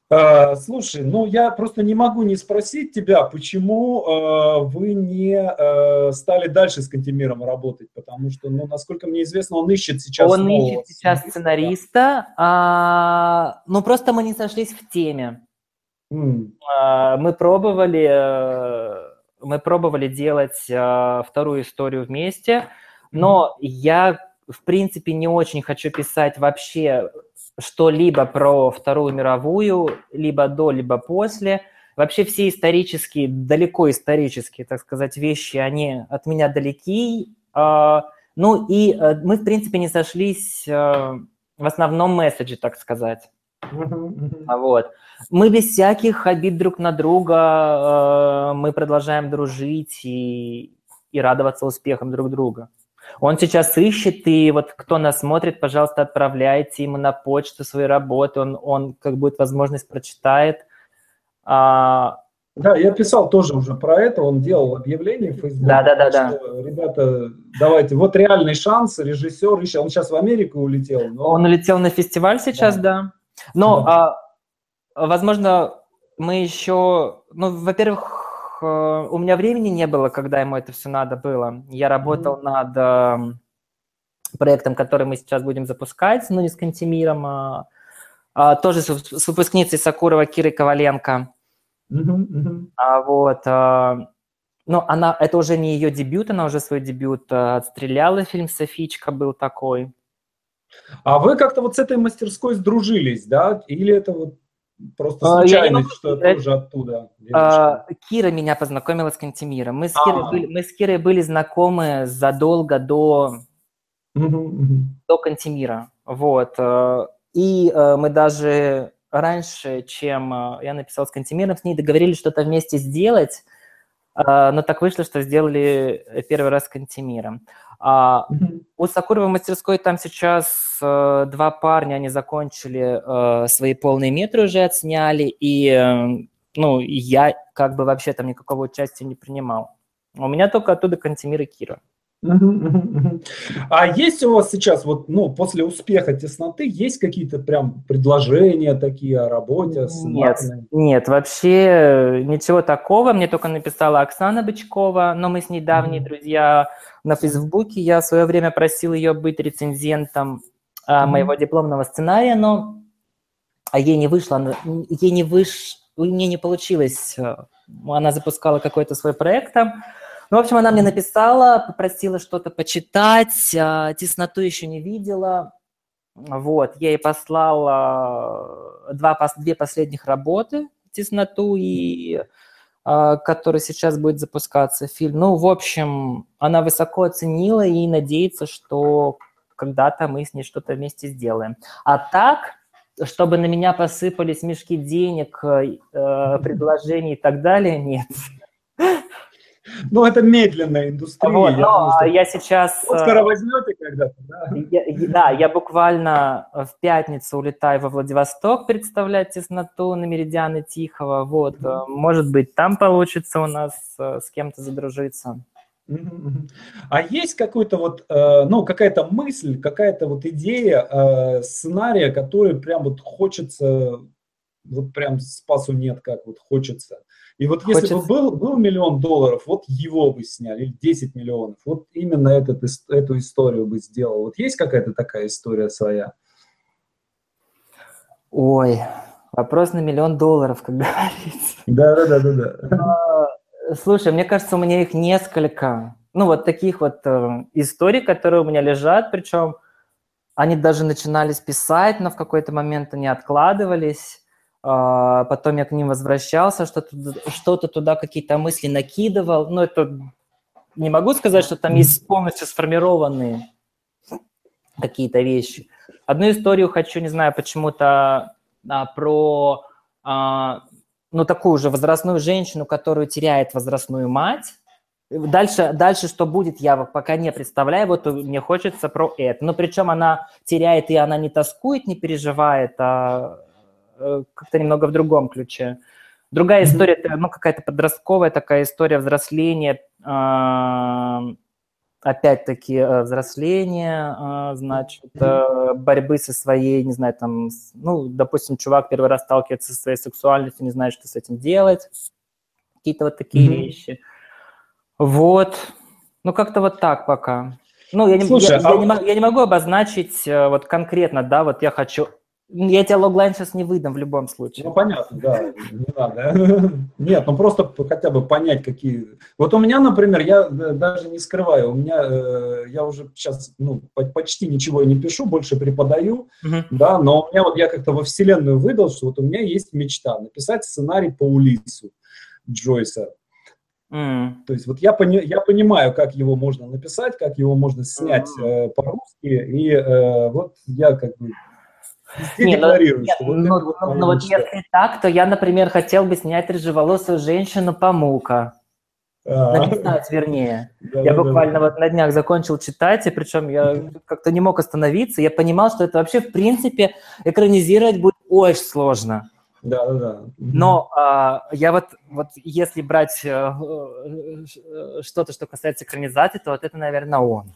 А, 0.07 0.55
слушай, 0.55 1.03
ну 1.03 1.25
я 1.25 1.49
просто 1.49 1.81
не 1.81 1.95
могу 1.95 2.21
не 2.21 2.35
спросить 2.35 2.93
тебя, 2.93 3.23
почему 3.23 4.03
э, 4.03 4.59
вы 4.65 4.93
не 4.93 5.33
э, 5.33 6.11
стали 6.11 6.47
дальше 6.47 6.83
с 6.83 6.87
Кантемиром 6.87 7.43
работать, 7.43 7.89
потому 7.91 8.29
что, 8.29 8.51
ну, 8.51 8.67
насколько 8.67 9.07
мне 9.07 9.23
известно, 9.23 9.57
он 9.57 9.69
ищет 9.71 10.01
сейчас. 10.01 10.29
Он 10.29 10.47
ищет 10.47 10.87
сейчас 10.87 11.21
сценариста, 11.21 12.27
а, 12.37 13.63
ну 13.65 13.81
просто 13.81 14.13
мы 14.13 14.21
не 14.21 14.33
сошлись 14.33 14.73
в 14.73 14.87
теме. 14.89 15.41
Mm. 16.15 16.51
А, 16.65 17.17
мы 17.17 17.33
пробовали, 17.33 18.07
э, 18.09 19.09
мы 19.41 19.59
пробовали 19.59 20.07
делать 20.07 20.65
а, 20.71 21.23
вторую 21.23 21.61
историю 21.61 22.05
вместе, 22.05 22.67
но 23.11 23.57
я 23.59 24.19
в 24.47 24.63
принципе 24.63 25.13
не 25.13 25.27
очень 25.27 25.61
хочу 25.61 25.91
писать 25.91 26.37
вообще 26.37 27.09
что-либо 27.59 28.25
про 28.25 28.71
Вторую 28.71 29.13
мировую, 29.13 29.89
либо 30.11 30.47
до, 30.47 30.71
либо 30.71 30.97
после. 30.97 31.61
Вообще 31.95 32.25
все 32.25 32.49
исторические, 32.49 33.27
далеко 33.29 33.89
исторические, 33.89 34.65
так 34.65 34.81
сказать, 34.81 35.15
вещи, 35.17 35.57
они 35.57 36.03
от 36.09 36.25
меня 36.25 36.49
далеки. 36.49 37.35
А, 37.53 38.05
ну 38.35 38.67
и 38.67 38.93
э, 38.93 39.15
мы, 39.23 39.37
в 39.37 39.43
принципе, 39.43 39.79
не 39.79 39.87
сошлись 39.87 40.67
э, 40.67 40.71
в 40.71 41.65
основном 41.65 42.11
месседже, 42.11 42.57
так 42.57 42.77
сказать. 42.77 43.29
Вот. 43.71 44.91
Мы 45.29 45.49
без 45.49 45.71
всяких 45.71 46.27
обид 46.27 46.57
друг 46.57 46.79
на 46.79 46.91
друга, 46.91 48.51
э, 48.51 48.53
мы 48.53 48.73
продолжаем 48.73 49.29
дружить 49.29 50.01
и, 50.03 50.75
и 51.11 51.21
радоваться 51.21 51.65
успехам 51.65 52.11
друг 52.11 52.29
друга. 52.29 52.69
Он 53.19 53.37
сейчас 53.37 53.77
ищет, 53.77 54.27
и 54.27 54.51
вот 54.51 54.73
кто 54.73 54.97
нас 54.97 55.19
смотрит, 55.19 55.59
пожалуйста, 55.59 56.01
отправляйте 56.01 56.83
ему 56.83 56.97
на 56.97 57.11
почту 57.11 57.63
свои 57.63 57.85
работы, 57.85 58.39
он, 58.39 58.59
он 58.61 58.93
как 58.93 59.17
будет 59.17 59.37
возможность 59.39 59.87
прочитает. 59.87 60.65
А... 61.43 62.19
Да, 62.55 62.75
я 62.75 62.91
писал 62.91 63.29
тоже 63.29 63.53
уже 63.55 63.75
про 63.75 64.01
это, 64.01 64.21
он 64.21 64.41
делал 64.41 64.77
объявление 64.77 65.31
в 65.31 65.35
Facebook. 65.35 65.67
Да, 65.67 65.83
да, 65.83 65.95
да, 65.95 66.09
да. 66.09 66.39
Ребята, 66.61 67.31
давайте, 67.59 67.95
вот 67.95 68.15
реальный 68.15 68.55
шанс, 68.55 68.97
режиссер 68.97 69.59
ищет, 69.61 69.81
он 69.81 69.89
сейчас 69.89 70.09
в 70.09 70.15
Америку 70.15 70.59
улетел. 70.59 71.07
Но... 71.09 71.25
Он 71.31 71.45
улетел 71.45 71.79
на 71.79 71.89
фестиваль 71.89 72.39
сейчас, 72.39 72.77
да. 72.77 72.81
да. 72.81 73.11
Но, 73.53 73.81
да. 73.81 74.07
А, 74.07 74.24
возможно, 74.95 75.75
мы 76.17 76.41
еще, 76.41 77.23
ну, 77.31 77.51
во-первых, 77.51 78.25
Э, 78.61 79.07
у 79.09 79.17
меня 79.17 79.35
времени 79.37 79.69
не 79.69 79.87
было, 79.87 80.09
когда 80.09 80.41
ему 80.41 80.55
это 80.55 80.71
все 80.71 80.89
надо 80.89 81.15
было. 81.15 81.63
Я 81.69 81.89
работал 81.89 82.37
mm-hmm. 82.37 82.41
над 82.41 82.77
э, 82.77 84.37
проектом, 84.37 84.75
который 84.75 85.05
мы 85.05 85.17
сейчас 85.17 85.43
будем 85.43 85.65
запускать, 85.65 86.29
но 86.29 86.41
не 86.41 86.49
с 86.49 86.55
Кантемиром, 86.55 87.25
а, 87.25 87.67
а 88.33 88.55
тоже 88.55 88.81
с, 88.81 88.87
с 88.87 89.27
выпускницей 89.27 89.79
Сакурова 89.79 90.25
Кирой 90.25 90.51
Коваленко. 90.51 91.33
Mm-hmm. 91.91 92.27
Mm-hmm. 92.27 92.65
А 92.75 93.01
вот, 93.01 93.41
а, 93.45 94.09
ну, 94.65 94.83
она, 94.87 95.15
это 95.19 95.37
уже 95.37 95.57
не 95.57 95.75
ее 95.75 95.91
дебют, 95.91 96.31
она 96.31 96.45
уже 96.45 96.59
свой 96.59 96.79
дебют 96.79 97.31
а, 97.31 97.57
отстреляла, 97.57 98.25
фильм 98.25 98.47
«Софичка» 98.47 99.11
был 99.11 99.33
такой. 99.33 99.93
А 101.03 101.19
вы 101.19 101.37
как-то 101.37 101.61
вот 101.61 101.75
с 101.75 101.79
этой 101.79 101.95
мастерской 101.95 102.55
сдружились, 102.55 103.25
да? 103.25 103.63
Или 103.67 103.93
это 103.93 104.11
вот 104.11 104.35
Просто 104.97 105.25
а, 105.25 105.39
случайность, 105.39 105.93
что 105.93 106.17
я 106.17 106.35
тоже 106.35 106.53
оттуда. 106.53 107.11
А, 107.33 107.85
Кира 108.09 108.29
меня 108.29 108.55
познакомила 108.55 109.09
с 109.09 109.17
Кантемиром. 109.17 109.77
Мы 109.77 109.87
с, 109.87 109.93
Кирой 109.93 110.23
а. 110.23 110.29
были, 110.29 110.45
мы 110.47 110.63
с 110.63 110.75
Кирой 110.75 110.97
были 110.97 111.21
знакомы 111.21 112.05
задолго 112.05 112.77
до, 112.77 113.39
до 114.13 115.17
Кантемира. 115.17 115.91
Вот. 116.05 116.55
Э, 116.57 117.07
и 117.33 117.71
э, 117.73 117.95
мы 117.95 118.09
даже 118.09 118.93
раньше, 119.11 119.81
чем 119.83 120.33
э, 120.33 120.59
я 120.63 120.73
написал 120.73 121.07
с 121.07 121.11
Кантемиром, 121.11 121.57
с 121.57 121.63
ней 121.63 121.75
договорились 121.75 122.19
что-то 122.19 122.43
вместе 122.43 122.77
сделать, 122.77 123.43
но 124.17 124.61
так 124.61 124.81
вышло, 124.81 125.03
что 125.03 125.21
сделали 125.21 126.23
первый 126.29 126.47
раз 126.47 126.65
с 126.65 126.69
Кантемиром. 126.69 127.45
А, 127.79 128.27
У 128.77 128.87
Сакуровой 128.87 129.29
мастерской 129.29 129.77
там 129.77 129.97
сейчас 129.97 130.77
э, 130.81 131.25
два 131.31 131.51
парня, 131.51 131.95
они 131.95 132.09
закончили 132.09 133.01
э, 133.01 133.47
свои 133.47 133.73
полные 133.73 134.11
метры 134.11 134.43
уже 134.43 134.63
отсняли, 134.63 135.23
и 135.23 135.67
э, 135.69 136.27
ну, 136.55 136.79
я 136.79 137.33
как 137.53 137.75
бы 137.75 137.85
вообще 137.85 138.13
там 138.13 138.27
никакого 138.27 138.63
участия 138.63 139.05
не 139.05 139.15
принимал. 139.15 139.71
У 140.15 140.27
меня 140.27 140.47
только 140.47 140.71
оттуда 140.71 140.97
Кантемир 140.97 141.41
и 141.41 141.45
Кира. 141.45 141.81
А 143.69 143.87
есть 143.87 144.23
у 144.23 144.33
вас 144.33 144.51
сейчас, 144.51 144.85
вот, 144.85 145.09
ну, 145.09 145.29
после 145.29 145.63
успеха 145.63 146.13
тесноты, 146.13 146.67
есть 146.67 146.99
какие-то 146.99 147.39
прям 147.39 147.83
предложения 147.87 148.73
такие 148.73 149.19
о 149.19 149.29
работе? 149.29 149.87
С 149.87 150.03
нет, 150.03 150.37
нет, 150.71 151.07
вообще 151.07 152.23
ничего 152.25 152.61
такого. 152.61 153.13
Мне 153.13 153.27
только 153.27 153.47
написала 153.47 154.01
Оксана 154.01 154.43
Бычкова, 154.43 155.13
но 155.15 155.29
мы 155.29 155.41
с 155.41 155.49
ней 155.49 155.61
давние 155.61 156.01
mm-hmm. 156.01 156.05
друзья 156.05 156.69
на 157.03 157.15
Фейсбуке. 157.15 157.81
Я 157.81 158.01
в 158.01 158.05
свое 158.05 158.25
время 158.25 158.51
просил 158.51 158.93
ее 158.93 159.13
быть 159.13 159.39
рецензентом 159.39 160.41
mm-hmm. 160.87 161.05
моего 161.05 161.35
дипломного 161.35 161.83
сценария, 161.83 162.35
но 162.35 162.75
а 163.71 163.79
ей 163.79 163.97
не 163.97 164.07
вышло, 164.07 164.55
ей 164.89 165.11
не 165.11 165.23
выш, 165.23 165.77
мне 165.97 166.27
не 166.27 166.37
получилось. 166.37 167.17
Она 167.87 168.11
запускала 168.11 168.59
какой-то 168.59 168.95
свой 168.95 169.13
проект 169.13 169.53
там, 169.53 169.83
ну, 170.31 170.37
в 170.37 170.39
общем, 170.39 170.57
она 170.57 170.71
мне 170.71 170.81
написала, 170.81 171.63
попросила 171.65 172.19
что-то 172.19 172.49
почитать, 172.49 173.55
а, 173.57 173.93
тесноту 173.93 174.41
еще 174.41 174.67
не 174.67 174.81
видела. 174.81 175.53
Вот, 176.15 176.75
я 176.79 176.89
ей 176.89 176.97
послала 176.97 178.85
два, 178.93 179.17
две 179.37 179.55
последних 179.55 180.05
работы, 180.05 180.69
тесноту 180.91 181.55
и 181.57 182.21
а, 182.87 183.17
который 183.17 183.59
сейчас 183.59 183.97
будет 183.97 184.19
запускаться 184.19 184.87
фильм. 184.87 185.19
Ну, 185.19 185.35
в 185.35 185.47
общем, 185.47 186.27
она 186.37 186.61
высоко 186.61 187.01
оценила 187.01 187.65
и 187.65 187.87
надеется, 187.87 188.45
что 188.45 189.17
когда-то 189.55 190.07
мы 190.07 190.23
с 190.23 190.35
ней 190.35 190.43
что-то 190.43 190.73
вместе 190.73 191.07
сделаем. 191.07 191.55
А 191.83 191.97
так, 191.97 192.53
чтобы 193.03 193.39
на 193.39 193.45
меня 193.45 193.73
посыпались 193.73 194.43
мешки 194.43 194.77
денег, 194.77 195.43
э, 195.43 195.79
предложений 195.91 197.13
и 197.13 197.21
так 197.21 197.41
далее, 197.41 197.79
нет. 197.79 198.05
Ну, 199.91 200.05
это 200.05 200.21
медленная 200.21 200.89
индустрия. 200.89 201.31
Вот, 201.31 201.49
я, 201.51 201.55
думаю, 201.55 202.13
я 202.13 202.25
сейчас... 202.25 202.81
Скоро 202.83 203.23
возьмете 203.23 203.75
когда-то, 203.79 204.15
да? 204.19 204.51
Я, 204.71 204.81
да, 205.07 205.29
я 205.31 205.49
буквально 205.49 206.47
в 206.53 206.79
пятницу 206.79 207.37
улетаю 207.37 207.79
во 207.81 207.89
Владивосток 207.89 208.67
представлять 208.67 209.31
тесноту 209.31 209.95
на 209.95 210.05
Меридианы 210.05 210.63
Тихого. 210.63 211.25
Вот, 211.25 211.59
mm-hmm. 211.59 211.87
может 211.87 212.31
быть, 212.31 212.55
там 212.55 212.77
получится 212.77 213.41
у 213.41 213.47
нас 213.47 213.73
э, 213.99 214.19
с 214.23 214.29
кем-то 214.31 214.61
задружиться. 214.61 215.39
А 216.89 217.01
есть 217.01 217.35
какой-то 217.35 217.77
вот, 217.77 218.05
э, 218.09 218.45
ну, 218.45 218.65
какая-то 218.65 219.07
мысль, 219.11 219.59
какая-то 219.59 220.07
вот 220.07 220.25
идея, 220.25 221.41
сценария, 221.43 222.11
который 222.11 222.59
прям 222.59 222.83
вот 222.83 223.01
хочется, 223.01 223.99
вот 224.69 224.93
прям 224.93 225.19
спасу 225.19 225.73
нет, 225.73 226.01
как 226.01 226.25
вот 226.25 226.39
хочется 226.39 226.97
и 227.37 227.47
вот 227.47 227.63
если 227.67 227.73
Хочется... 227.73 227.97
бы 227.97 228.05
был, 228.05 228.31
был 228.31 228.57
миллион 228.57 229.01
долларов, 229.01 229.43
вот 229.45 229.65
его 229.67 230.11
бы 230.11 230.23
сняли, 230.23 230.63
или 230.63 230.77
10 230.81 231.15
миллионов, 231.15 231.57
вот 231.65 231.87
именно 231.91 232.29
этот, 232.29 232.63
эту 232.89 233.17
историю 233.17 233.65
бы 233.65 233.79
сделал. 233.79 234.23
Вот 234.23 234.37
есть 234.37 234.55
какая-то 234.55 234.93
такая 234.93 235.27
история 235.27 235.69
своя? 235.69 236.13
Ой, 238.31 238.79
вопрос 239.33 239.73
на 239.73 239.79
миллион 239.79 240.17
долларов, 240.17 240.61
как 240.63 240.75
говорится. 240.77 241.57
Да-да-да-да. 241.67 243.27
Слушай, 243.83 244.13
мне 244.13 244.23
кажется, 244.23 244.55
у 244.55 244.59
меня 244.59 244.81
их 244.81 244.93
несколько. 244.93 245.95
Ну, 246.13 246.27
вот 246.27 246.45
таких 246.45 246.79
вот 246.79 246.99
э, 247.03 247.45
историй, 247.53 247.99
которые 247.99 248.41
у 248.41 248.45
меня 248.45 248.61
лежат, 248.61 249.11
причем 249.11 249.57
они 250.35 250.55
даже 250.55 250.85
начинались 250.85 251.41
писать, 251.41 251.99
но 251.99 252.09
в 252.09 252.15
какой-то 252.15 252.53
момент 252.53 252.93
они 252.93 253.07
откладывались. 253.07 254.21
А, 254.67 255.25
потом 255.25 255.57
я 255.57 255.65
к 255.65 255.71
ним 255.71 255.89
возвращался, 255.89 256.65
что-то, 256.65 256.89
что-то 257.29 257.67
туда 257.67 257.95
какие-то 257.95 258.39
мысли 258.39 258.67
накидывал. 258.67 259.47
Ну, 259.47 259.61
это 259.61 259.99
не 260.75 260.89
могу 260.89 261.13
сказать, 261.13 261.45
что 261.45 261.55
там 261.55 261.75
есть 261.75 262.07
полностью 262.07 262.47
сформированные 262.47 263.47
какие-то 264.81 265.21
вещи. 265.21 265.69
Одну 266.07 266.31
историю 266.31 266.69
хочу, 266.69 266.99
не 266.99 267.09
знаю, 267.09 267.31
почему-то 267.35 268.35
а, 268.67 268.85
про 268.87 269.65
а, 270.03 270.63
ну, 271.11 271.25
такую 271.25 271.59
же 271.59 271.69
возрастную 271.69 272.19
женщину, 272.19 272.65
которую 272.65 273.05
теряет 273.05 273.53
возрастную 273.53 274.09
мать. 274.09 274.55
Дальше, 275.11 275.73
дальше 275.73 276.07
что 276.07 276.25
будет, 276.25 276.59
я 276.59 276.75
пока 276.75 277.17
не 277.17 277.31
представляю, 277.31 277.85
вот 277.85 278.07
мне 278.07 278.41
хочется 278.41 278.89
про 278.89 279.13
это. 279.19 279.45
Но 279.45 279.53
причем 279.53 279.91
она 279.91 280.27
теряет, 280.43 280.89
и 280.89 280.95
она 280.95 281.19
не 281.19 281.29
тоскует, 281.29 281.85
не 281.85 281.93
переживает, 281.93 282.73
а 282.79 283.44
как-то 283.97 284.59
немного 284.59 284.85
в 284.85 284.91
другом 284.91 285.29
ключе. 285.29 285.79
Другая 286.31 286.63
история, 286.65 286.93
это 286.93 287.15
ну, 287.15 287.29
какая-то 287.29 287.61
подростковая 287.61 288.29
такая 288.29 288.63
история 288.63 288.97
взросления, 288.97 289.81
а, 290.03 291.21
опять-таки 292.01 292.75
э, 292.75 293.01
взросление, 293.01 294.15
а, 294.17 294.55
значит, 294.55 295.09
э, 295.19 295.73
борьбы 295.75 296.19
со 296.19 296.33
своей, 296.33 296.83
не 296.83 296.91
знаю, 296.91 297.15
там, 297.19 297.49
ну, 297.73 298.07
допустим, 298.07 298.57
чувак 298.57 298.89
первый 298.89 299.07
раз 299.07 299.23
сталкивается 299.23 299.73
со 299.73 299.81
своей 299.81 299.97
сексуальностью, 299.97 300.65
не 300.65 300.71
знает, 300.71 300.93
что 300.93 301.07
с 301.07 301.15
этим 301.15 301.37
делать, 301.37 301.89
какие-то 302.75 303.05
вот 303.05 303.17
такие 303.17 303.49
mm-hmm. 303.49 303.55
вещи. 303.55 303.99
Вот, 304.99 305.57
ну, 306.23 306.31
как-то 306.31 306.61
вот 306.61 306.79
так 306.79 307.07
пока. 307.07 307.57
Ну, 307.91 308.07
я 308.07 308.17
не, 308.17 308.25
Слушай, 308.25 308.59
я, 308.61 308.69
а... 308.69 308.75
я, 308.75 308.77
не, 308.77 309.07
я 309.07 309.13
не 309.15 309.19
могу 309.19 309.39
обозначить 309.39 310.27
э, 310.27 310.47
вот 310.47 310.65
конкретно, 310.65 311.23
да, 311.23 311.43
вот 311.43 311.63
я 311.63 311.71
хочу 311.71 312.09
я 312.47 312.83
тебе 312.83 312.97
логлайн 312.97 313.33
сейчас 313.33 313.53
не 313.53 313.63
выдам 313.63 313.93
в 313.93 313.97
любом 313.97 314.27
случае. 314.27 314.65
Ну, 314.65 314.73
понятно, 314.73 315.17
да, 315.19 315.53
не 315.71 315.85
надо. 315.95 316.71
Нет, 316.97 317.23
ну 317.25 317.35
просто 317.35 317.73
хотя 317.87 318.09
бы 318.11 318.25
понять, 318.25 318.63
какие... 318.63 319.07
Вот 319.37 319.53
у 319.53 319.59
меня, 319.59 319.79
например, 319.79 320.21
я 320.21 320.47
даже 320.49 321.09
не 321.09 321.17
скрываю, 321.17 321.71
у 321.71 321.73
меня, 321.73 322.03
э, 322.03 322.65
я 322.69 322.83
уже 322.83 323.09
сейчас 323.15 323.51
ну, 323.57 323.81
почти 324.13 324.47
ничего 324.47 324.83
не 324.83 324.99
пишу, 324.99 325.25
больше 325.25 325.57
преподаю, 325.57 326.29
uh-huh. 326.45 326.65
да, 326.69 326.99
но 326.99 327.23
у 327.23 327.31
меня 327.31 327.43
вот 327.43 327.57
я 327.57 327.67
как-то 327.67 327.93
во 327.93 328.03
вселенную 328.03 328.59
выдал, 328.59 328.89
что 328.89 329.07
вот 329.07 329.19
у 329.19 329.23
меня 329.23 329.41
есть 329.41 329.73
мечта 329.73 330.19
написать 330.19 330.63
сценарий 330.63 331.11
по 331.11 331.23
Улису 331.23 331.91
Джойса. 332.49 333.09
Mm. 333.91 334.45
То 334.47 334.53
есть 334.53 334.67
вот 334.67 334.79
я, 334.79 334.93
пони, 334.93 335.21
я 335.23 335.41
понимаю, 335.41 335.93
как 335.93 336.15
его 336.15 336.35
можно 336.35 336.67
написать, 336.67 337.17
как 337.17 337.37
его 337.37 337.55
можно 337.55 337.83
снять 337.83 338.27
mm. 338.39 338.45
э, 338.45 338.69
по-русски, 338.69 339.27
и 339.27 339.69
э, 339.71 340.29
вот 340.29 340.55
я 340.65 340.95
как 340.95 341.17
бы 341.17 341.29
не, 342.37 342.57
ну, 342.57 342.77
нет, 342.77 343.17
вот 343.19 343.35
ну, 343.35 343.65
вот 343.65 343.75
ну, 343.81 343.93
ну 343.93 344.05
вот 344.07 344.23
если 344.23 344.63
так, 344.71 345.01
то 345.01 345.07
я, 345.07 345.25
например, 345.25 345.69
хотел 345.69 346.05
бы 346.05 346.15
снять 346.15 346.49
рыжеволосую 346.49 347.19
женщину 347.19 347.73
Памука. 347.73 348.53
А. 349.27 349.57
Написать, 349.57 350.09
вернее. 350.11 350.71
Да, 350.79 351.01
я 351.01 351.13
да, 351.13 351.23
буквально 351.23 351.53
да. 351.53 351.59
вот 351.61 351.79
на 351.79 351.89
днях 351.89 352.11
закончил 352.11 352.59
читать, 352.59 353.07
и 353.07 353.09
причем 353.09 353.49
я 353.49 353.91
как-то 354.05 354.31
не 354.31 354.39
мог 354.39 354.59
остановиться. 354.59 355.21
Я 355.21 355.31
понимал, 355.31 355.71
что 355.71 355.83
это 355.83 355.97
вообще, 355.97 356.21
в 356.21 356.31
принципе, 356.31 356.95
экранизировать 357.23 357.99
будет 357.99 358.15
очень 358.29 358.61
сложно. 358.61 359.29
Да, 359.63 359.83
да, 359.87 359.93
да. 359.93 360.21
Но 360.37 360.89
а, 360.95 361.47
я 361.51 361.71
вот, 361.71 361.85
вот 362.07 362.27
если 362.35 362.83
брать 362.83 363.25
а, 363.25 363.59
что-то, 365.01 365.33
что 365.33 365.47
касается 365.47 365.85
экранизации, 365.85 366.37
то 366.37 366.51
вот 366.51 366.63
это, 366.63 366.77
наверное, 366.77 367.19
он. 367.19 367.51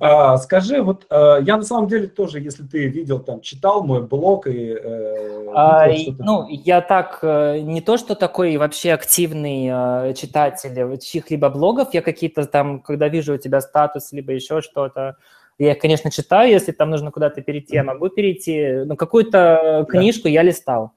А, 0.00 0.36
скажи, 0.38 0.82
вот 0.82 1.06
а, 1.10 1.38
я 1.38 1.56
на 1.56 1.62
самом 1.62 1.88
деле 1.88 2.06
тоже, 2.06 2.40
если 2.40 2.62
ты 2.62 2.86
видел, 2.86 3.20
там, 3.20 3.40
читал 3.40 3.84
мой 3.84 4.02
блог 4.02 4.46
и... 4.46 4.72
Э, 4.72 5.48
а, 5.54 5.86
ну, 6.18 6.46
я 6.48 6.80
так, 6.80 7.18
э, 7.22 7.60
не 7.60 7.80
то, 7.80 7.96
что 7.96 8.14
такой 8.14 8.56
вообще 8.56 8.92
активный 8.92 9.68
э, 9.70 10.14
читатель 10.14 10.98
чьих-либо 10.98 11.50
блогов, 11.50 11.92
я 11.92 12.00
какие-то 12.00 12.46
там, 12.46 12.80
когда 12.80 13.08
вижу 13.08 13.34
у 13.34 13.38
тебя 13.38 13.60
статус, 13.60 14.12
либо 14.12 14.32
еще 14.32 14.62
что-то, 14.62 15.16
я 15.58 15.72
их, 15.72 15.78
конечно, 15.78 16.10
читаю, 16.10 16.50
если 16.50 16.72
там 16.72 16.90
нужно 16.90 17.10
куда-то 17.10 17.42
перейти, 17.42 17.74
я 17.74 17.84
могу 17.84 18.08
перейти, 18.08 18.84
но 18.86 18.96
какую-то 18.96 19.86
книжку 19.88 20.28
я 20.28 20.42
листал. 20.42 20.92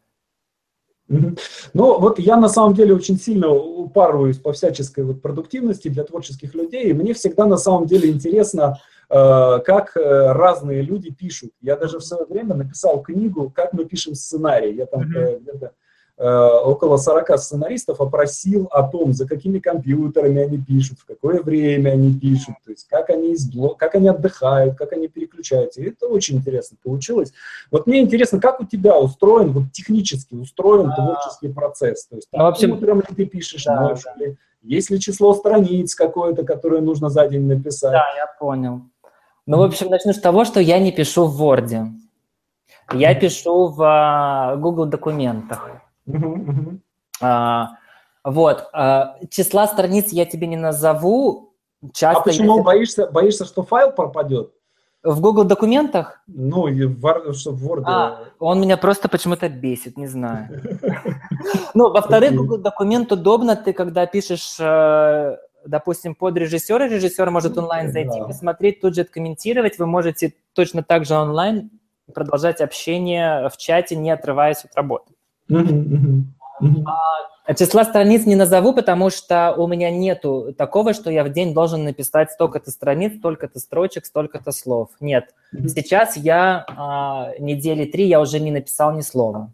Ну, 1.07 1.99
вот 1.99 2.19
я 2.19 2.37
на 2.37 2.49
самом 2.49 2.73
деле 2.73 2.95
очень 2.95 3.19
сильно 3.19 3.49
упарываюсь 3.49 4.37
по 4.37 4.53
всяческой 4.53 5.03
вот 5.03 5.21
продуктивности 5.21 5.87
для 5.87 6.03
творческих 6.03 6.53
людей, 6.55 6.85
и 6.85 6.93
мне 6.93 7.13
всегда 7.13 7.45
на 7.45 7.57
самом 7.57 7.85
деле 7.85 8.09
интересно, 8.09 8.79
э, 9.09 9.59
как 9.65 9.95
э, 9.95 10.31
разные 10.31 10.81
люди 10.81 11.11
пишут. 11.11 11.51
Я 11.61 11.75
даже 11.75 11.99
в 11.99 12.03
свое 12.03 12.25
время 12.25 12.55
написал 12.55 13.01
книгу 13.01 13.51
«Как 13.53 13.73
мы 13.73 13.85
пишем 13.85 14.15
сценарий». 14.15 14.73
Я 14.73 14.87
там 14.87 15.01
mm-hmm. 15.01 15.39
где-то 15.41 15.73
около 16.18 16.95
40 16.95 17.38
сценаристов 17.39 17.99
опросил 17.99 18.68
о 18.72 18.84
том, 18.84 19.11
за 19.11 19.28
какими 19.28 19.59
компьютерами 19.59 20.43
они 20.43 20.57
пишут, 20.57 20.99
в 20.99 21.05
какое 21.05 21.41
время 21.41 21.89
они 21.91 22.18
пишут, 22.18 22.55
то 22.63 22.72
есть 22.72 22.88
как 22.88 23.09
они, 23.09 23.34
избло... 23.34 23.74
как 23.74 23.95
они 23.95 24.07
отдыхают, 24.07 24.78
как 24.78 24.93
они 24.93 25.09
переключаются. 25.09 25.82
И 25.82 25.89
это 25.89 26.07
очень 26.07 26.38
интересно 26.38 26.78
получилось. 26.82 27.34
Вот 27.70 27.86
мне 27.86 27.99
интересно, 27.99 28.39
как 28.39 28.61
у 28.61 28.66
тебя 28.66 28.97
устроен, 28.97 29.51
вот 29.51 29.63
технически 29.74 30.36
устроен 30.36 30.89
а... 30.91 30.95
творческий 30.95 31.49
процесс? 31.49 32.05
То 32.07 32.16
есть 32.16 32.30
там, 32.32 32.39
ну, 32.39 32.45
вообще... 32.45 32.68
утром 32.68 32.99
ли 32.99 33.16
ты 33.16 33.26
пишешь, 33.26 33.66
да, 33.66 33.82
ночью 33.82 34.11
да. 34.18 34.26
ли? 34.26 34.38
Есть 34.63 34.89
ли 34.89 34.99
число 34.99 35.34
страниц 35.34 35.93
какое-то, 35.95 36.43
которое 36.43 36.82
нужно 36.82 37.09
за 37.09 37.28
день 37.28 37.45
написать? 37.45 37.91
Да, 37.91 38.05
я 38.16 38.28
понял. 38.39 38.82
Ну, 39.45 39.59
в 39.59 39.63
общем, 39.63 39.89
начну 39.89 40.13
с 40.13 40.20
того, 40.20 40.43
что 40.45 40.59
я 40.59 40.80
не 40.80 40.91
пишу 40.91 41.26
в 41.26 41.43
Word. 41.43 41.88
Я 42.93 43.13
пишу 43.16 43.68
в 43.68 43.82
uh, 43.82 44.57
Google 44.57 44.86
документах. 44.86 45.70
А, 47.21 47.77
вот. 48.23 48.67
А, 48.73 49.17
числа 49.29 49.67
страниц 49.67 50.11
я 50.11 50.25
тебе 50.25 50.47
не 50.47 50.57
назову. 50.57 51.53
Часто, 51.93 52.21
а 52.21 52.23
почему 52.23 52.53
если... 52.53 52.63
боишься, 52.63 53.07
боишься, 53.07 53.45
что 53.45 53.63
файл 53.63 53.91
пропадет? 53.91 54.51
В 55.03 55.21
Google 55.21 55.43
документах? 55.43 56.23
Ну, 56.25 56.67
и 56.67 56.83
в, 56.85 57.33
что 57.33 57.51
в 57.51 57.63
Word. 57.63 57.83
А, 57.85 58.23
он 58.39 58.59
меня 58.59 58.75
просто 58.75 59.07
почему-то 59.07 59.47
бесит, 59.49 59.97
не 59.97 60.07
знаю. 60.07 60.49
Ну, 61.75 61.91
во-вторых, 61.91 62.33
Google 62.33 62.57
документ 62.57 63.11
удобно, 63.11 63.55
ты 63.55 63.71
когда 63.71 64.07
пишешь, 64.07 64.57
э, 64.59 65.37
допустим, 65.65 66.15
под 66.15 66.37
режиссера, 66.37 66.87
режиссер 66.87 67.29
может 67.29 67.55
онлайн 67.55 67.91
зайти, 67.91 68.19
посмотреть, 68.19 68.81
тут 68.81 68.95
же 68.95 69.01
откомментировать, 69.01 69.77
вы 69.77 69.85
можете 69.85 70.33
точно 70.53 70.81
так 70.81 71.05
же 71.05 71.13
онлайн 71.13 71.69
продолжать 72.11 72.61
общение 72.61 73.49
в 73.49 73.57
чате, 73.57 73.95
не 73.95 74.09
отрываясь 74.09 74.65
от 74.65 74.75
работы. 74.75 75.14
А 77.47 77.53
числа 77.53 77.83
страниц 77.83 78.25
не 78.25 78.35
назову, 78.35 78.73
потому 78.73 79.11
что 79.11 79.53
у 79.55 79.67
меня 79.67 79.91
нету 79.91 80.53
такого, 80.57 80.93
что 80.93 81.11
я 81.11 81.23
в 81.23 81.29
день 81.29 81.53
должен 81.53 81.83
написать 81.83 82.31
столько-то 82.31 82.71
страниц, 82.71 83.17
столько-то 83.19 83.59
строчек, 83.59 84.05
столько-то 84.05 84.51
слов. 84.51 84.89
Нет. 84.99 85.35
Сейчас 85.51 86.17
я 86.17 86.65
а, 86.69 87.33
недели 87.37 87.85
три 87.85 88.07
я 88.07 88.19
уже 88.19 88.39
не 88.39 88.51
написал 88.51 88.95
ни 88.95 89.01
слова. 89.01 89.51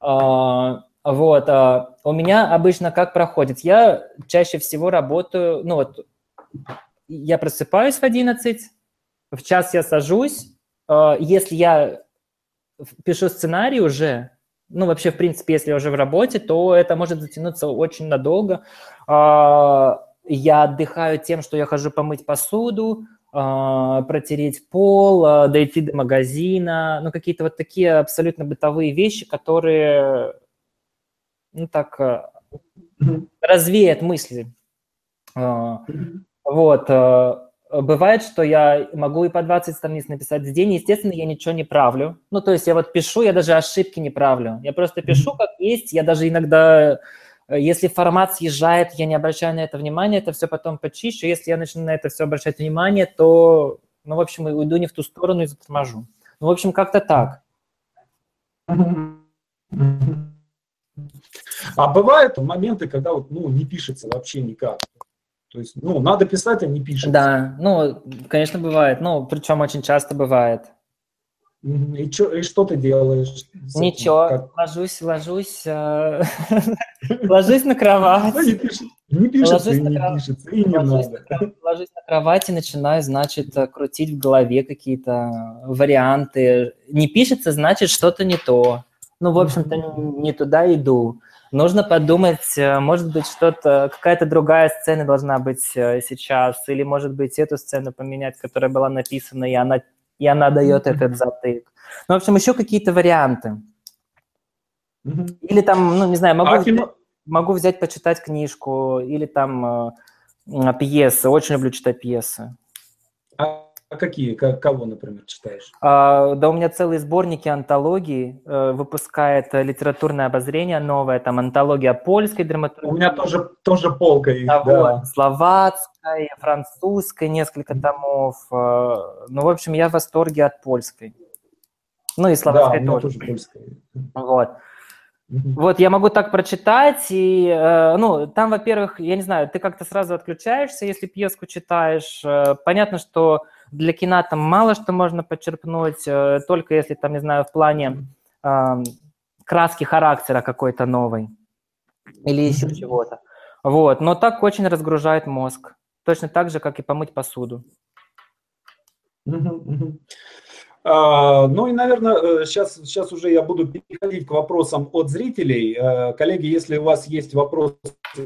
А, 0.00 0.84
вот. 1.04 1.48
А, 1.48 1.96
у 2.04 2.12
меня 2.12 2.52
обычно 2.52 2.90
как 2.90 3.14
проходит? 3.14 3.60
Я 3.60 4.02
чаще 4.26 4.58
всего 4.58 4.90
работаю, 4.90 5.62
ну 5.64 5.76
вот, 5.76 6.06
я 7.08 7.38
просыпаюсь 7.38 7.96
в 7.96 8.02
11, 8.02 8.60
в 9.30 9.42
час 9.42 9.72
я 9.72 9.82
сажусь. 9.82 10.52
А, 10.86 11.16
если 11.18 11.54
я 11.54 12.02
пишу 13.04 13.28
сценарий 13.28 13.80
уже, 13.80 14.31
ну, 14.72 14.86
вообще, 14.86 15.10
в 15.10 15.16
принципе, 15.16 15.54
если 15.54 15.70
я 15.70 15.76
уже 15.76 15.90
в 15.90 15.94
работе, 15.94 16.38
то 16.38 16.74
это 16.74 16.96
может 16.96 17.20
затянуться 17.20 17.68
очень 17.68 18.06
надолго. 18.06 18.64
А, 19.06 20.04
я 20.24 20.64
отдыхаю 20.64 21.18
тем, 21.18 21.42
что 21.42 21.56
я 21.56 21.66
хожу 21.66 21.90
помыть 21.90 22.24
посуду, 22.24 23.04
а, 23.32 24.02
протереть 24.02 24.68
пол, 24.68 25.24
а, 25.24 25.48
дойти 25.48 25.82
до 25.82 25.96
магазина, 25.96 27.00
ну, 27.02 27.12
какие-то 27.12 27.44
вот 27.44 27.56
такие 27.56 27.94
абсолютно 27.94 28.44
бытовые 28.44 28.92
вещи, 28.92 29.26
которые, 29.28 30.34
ну, 31.52 31.68
так, 31.68 32.00
развеят 33.40 34.02
мысли. 34.02 34.46
Вот. 36.44 36.88
Бывает, 37.72 38.22
что 38.22 38.42
я 38.42 38.86
могу 38.92 39.24
и 39.24 39.30
по 39.30 39.42
20 39.42 39.74
страниц 39.74 40.06
написать 40.06 40.42
в 40.42 40.52
день, 40.52 40.74
естественно, 40.74 41.12
я 41.12 41.24
ничего 41.24 41.54
не 41.54 41.64
правлю. 41.64 42.18
Ну, 42.30 42.42
то 42.42 42.52
есть 42.52 42.66
я 42.66 42.74
вот 42.74 42.92
пишу, 42.92 43.22
я 43.22 43.32
даже 43.32 43.54
ошибки 43.54 43.98
не 43.98 44.10
правлю. 44.10 44.60
Я 44.62 44.74
просто 44.74 45.00
пишу 45.00 45.34
как 45.38 45.48
есть, 45.58 45.94
я 45.94 46.02
даже 46.02 46.28
иногда, 46.28 47.00
э, 47.48 47.58
если 47.58 47.88
формат 47.88 48.34
съезжает, 48.34 48.92
я 48.96 49.06
не 49.06 49.14
обращаю 49.14 49.54
на 49.54 49.60
это 49.60 49.78
внимания, 49.78 50.18
это 50.18 50.32
все 50.32 50.48
потом 50.48 50.76
почищу. 50.76 51.26
Если 51.26 51.50
я 51.50 51.56
начну 51.56 51.82
на 51.82 51.94
это 51.94 52.10
все 52.10 52.24
обращать 52.24 52.58
внимание, 52.58 53.06
то, 53.06 53.78
ну, 54.04 54.16
в 54.16 54.20
общем, 54.20 54.44
уйду 54.44 54.76
не 54.76 54.86
в 54.86 54.92
ту 54.92 55.02
сторону 55.02 55.40
и 55.40 55.46
заторможу. 55.46 56.06
Ну, 56.40 56.48
в 56.48 56.50
общем, 56.50 56.72
как-то 56.72 57.00
так. 57.00 57.40
А 61.76 61.86
бывают 61.88 62.36
моменты, 62.36 62.86
когда 62.86 63.14
вот, 63.14 63.30
ну, 63.30 63.48
не 63.48 63.64
пишется 63.64 64.08
вообще 64.12 64.42
никак. 64.42 64.80
То 65.52 65.58
есть, 65.58 65.74
ну, 65.80 66.00
надо 66.00 66.24
писать, 66.24 66.62
а 66.62 66.66
не 66.66 66.80
пишет. 66.80 67.12
Да, 67.12 67.54
ну, 67.60 68.02
конечно, 68.28 68.58
бывает. 68.58 69.02
Ну, 69.02 69.26
причем 69.26 69.60
очень 69.60 69.82
часто 69.82 70.14
бывает. 70.14 70.62
И, 71.62 72.10
чё, 72.10 72.32
и 72.32 72.42
что 72.42 72.64
ты 72.64 72.76
делаешь? 72.76 73.44
Ничего, 73.76 74.28
как? 74.28 74.56
ложусь, 74.56 75.00
ложусь, 75.00 75.62
э, 75.64 76.22
ложусь 77.22 77.64
на 77.64 77.76
кровать. 77.76 78.34
Не 78.34 78.54
пишется, 78.54 78.84
не 79.10 79.28
пишется, 79.28 79.70
и 79.70 79.80
не 79.80 80.14
пишется, 80.14 80.50
и 80.50 80.64
не 80.64 80.74
надо. 80.74 81.24
Ложусь 81.62 81.88
на 81.94 82.02
кровать 82.04 82.48
и 82.48 82.52
начинаю, 82.52 83.02
значит, 83.02 83.54
крутить 83.72 84.10
в 84.10 84.18
голове 84.18 84.64
какие-то 84.64 85.60
варианты. 85.66 86.72
Не 86.88 87.06
пишется, 87.06 87.52
значит, 87.52 87.90
что-то 87.90 88.24
не 88.24 88.38
то. 88.38 88.84
Ну, 89.20 89.30
в 89.30 89.38
общем-то, 89.38 89.76
не 90.18 90.32
туда 90.32 90.72
иду. 90.74 91.20
Нужно 91.52 91.84
подумать, 91.84 92.56
э, 92.56 92.80
может 92.80 93.12
быть, 93.12 93.26
что-то, 93.26 93.90
какая-то 93.92 94.24
другая 94.24 94.70
сцена 94.70 95.04
должна 95.04 95.38
быть 95.38 95.76
э, 95.76 96.00
сейчас, 96.00 96.66
или, 96.66 96.82
может 96.82 97.12
быть, 97.12 97.38
эту 97.38 97.58
сцену 97.58 97.92
поменять, 97.92 98.38
которая 98.38 98.70
была 98.70 98.88
написана, 98.88 99.44
и 99.44 99.54
она 99.54 99.82
и 100.18 100.26
она 100.26 100.50
дает 100.50 100.86
mm-hmm. 100.86 100.94
этот 100.94 101.16
затык. 101.16 101.72
Ну, 102.08 102.14
в 102.14 102.16
общем, 102.16 102.36
еще 102.36 102.54
какие-то 102.54 102.92
варианты. 102.92 103.60
Mm-hmm. 105.04 105.38
Или 105.42 105.60
там, 105.60 105.98
ну, 105.98 106.08
не 106.08 106.16
знаю, 106.16 106.36
могу, 106.36 106.52
а 106.52 106.60
взять, 106.60 106.80
могу 107.26 107.52
взять, 107.52 107.80
почитать 107.80 108.22
книжку, 108.22 109.00
или 109.00 109.26
там 109.26 109.90
э, 110.46 110.72
пьесы. 110.78 111.28
Очень 111.28 111.56
люблю 111.56 111.70
читать 111.70 112.00
пьесы. 112.00 112.56
А 113.36 113.71
а 113.92 113.96
какие? 113.96 114.34
Кого, 114.34 114.86
например, 114.86 115.22
читаешь? 115.26 115.70
А, 115.80 116.34
да 116.34 116.48
у 116.48 116.52
меня 116.52 116.70
целые 116.70 116.98
сборники 116.98 117.48
антологий. 117.48 118.40
Э, 118.46 118.72
выпускает 118.72 119.52
литературное 119.52 120.26
обозрение 120.26 120.80
новое, 120.80 121.20
там 121.20 121.38
антология 121.38 121.92
польской 121.92 122.44
драматургии. 122.44 122.88
У 122.88 122.94
меня 122.94 123.12
тоже, 123.12 123.50
тоже 123.62 123.90
полка 123.90 124.30
их, 124.30 124.46
да. 124.46 124.62
Вот, 124.62 125.06
словацкой, 125.06 126.30
французской 126.38 127.28
несколько 127.28 127.74
томов. 127.74 128.36
Э, 128.50 129.26
ну, 129.28 129.42
в 129.42 129.48
общем, 129.48 129.74
я 129.74 129.88
в 129.88 129.92
восторге 129.92 130.46
от 130.46 130.62
польской. 130.62 131.14
Ну 132.16 132.28
и 132.28 132.34
словацкой 132.34 132.80
да, 132.80 132.92
тоже. 132.92 133.08
тоже 133.08 133.18
польская. 133.18 133.64
Вот. 134.14 134.50
Вот, 135.32 135.80
я 135.80 135.88
могу 135.88 136.10
так 136.10 136.30
прочитать, 136.30 137.06
и, 137.08 137.46
э, 137.46 137.96
ну, 137.96 138.26
там, 138.26 138.50
во-первых, 138.50 139.00
я 139.00 139.16
не 139.16 139.22
знаю, 139.22 139.48
ты 139.48 139.60
как-то 139.60 139.82
сразу 139.82 140.14
отключаешься, 140.14 140.84
если 140.84 141.06
пьеску 141.06 141.46
читаешь. 141.46 142.20
Э, 142.22 142.54
понятно, 142.66 142.98
что 142.98 143.40
для 143.72 143.92
кино 143.92 144.22
там 144.28 144.38
мало 144.38 144.74
что 144.74 144.92
можно 144.92 145.24
подчерпнуть, 145.24 146.06
э, 146.06 146.40
только 146.46 146.74
если 146.74 146.94
там, 146.94 147.12
не 147.12 147.20
знаю, 147.20 147.44
в 147.44 147.52
плане 147.52 148.06
краски 149.44 149.84
характера 149.84 150.42
какой-то 150.42 150.84
новой 150.84 151.28
или 152.24 152.42
еще 152.42 152.74
чего-то. 152.74 153.20
Вот, 153.62 154.00
но 154.00 154.14
так 154.14 154.42
очень 154.42 154.66
разгружает 154.66 155.26
мозг. 155.26 155.74
Точно 156.04 156.28
так 156.28 156.50
же, 156.50 156.58
как 156.58 156.78
и 156.78 156.82
помыть 156.82 157.14
посуду. 157.14 157.64
А, 160.84 161.46
ну 161.46 161.68
и, 161.68 161.72
наверное, 161.72 162.44
сейчас, 162.44 162.76
э, 162.78 162.84
сейчас 162.84 163.12
уже 163.12 163.30
я 163.30 163.42
буду 163.42 163.68
переходить 163.68 164.26
к 164.26 164.32
вопросам 164.32 164.88
от 164.92 165.10
зрителей. 165.10 165.76
Э, 165.78 166.12
коллеги, 166.14 166.46
если 166.46 166.76
у 166.76 166.82
вас 166.82 167.06
есть 167.06 167.34
вопросы, 167.34 167.76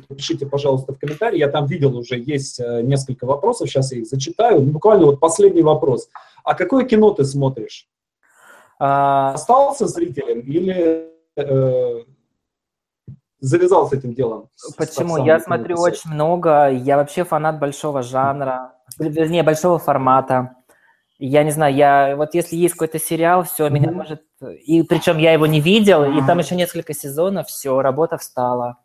пишите, 0.08 0.46
пожалуйста, 0.46 0.92
в 0.92 0.98
комментарии. 0.98 1.38
Я 1.38 1.48
там 1.48 1.66
видел 1.66 1.96
уже, 1.96 2.18
есть 2.18 2.60
э, 2.60 2.82
несколько 2.82 3.26
вопросов, 3.26 3.68
сейчас 3.68 3.92
я 3.92 3.98
их 3.98 4.06
зачитаю. 4.06 4.60
Ну, 4.60 4.72
буквально 4.72 5.06
вот 5.06 5.20
последний 5.20 5.62
вопрос. 5.62 6.08
А 6.44 6.54
какое 6.54 6.84
кино 6.84 7.10
ты 7.10 7.24
смотришь? 7.24 7.88
А... 8.78 9.32
Остался 9.34 9.86
зрителем 9.86 10.40
или 10.40 11.10
э, 11.36 12.04
завязал 13.40 13.88
с 13.88 13.92
этим 13.92 14.14
делом? 14.14 14.48
Почему? 14.76 15.24
Я 15.24 15.40
смотрю 15.40 15.78
очень 15.78 16.10
много. 16.10 16.68
Я 16.70 16.96
вообще 16.96 17.24
фанат 17.24 17.58
большого 17.58 18.02
жанра, 18.02 18.74
вернее, 18.98 19.42
большого 19.42 19.78
формата. 19.78 20.56
Я 21.18 21.44
не 21.44 21.50
знаю, 21.50 21.74
я 21.74 22.14
вот 22.14 22.34
если 22.34 22.56
есть 22.56 22.74
какой-то 22.74 22.98
сериал, 22.98 23.44
все, 23.44 23.66
mm-hmm. 23.66 23.70
меня 23.70 23.90
может... 23.90 24.22
И 24.66 24.82
причем 24.82 25.16
я 25.16 25.32
его 25.32 25.46
не 25.46 25.60
видел, 25.60 26.04
mm-hmm. 26.04 26.22
и 26.22 26.26
там 26.26 26.38
еще 26.38 26.56
несколько 26.56 26.92
сезонов, 26.92 27.46
все, 27.46 27.80
работа 27.80 28.18
встала. 28.18 28.76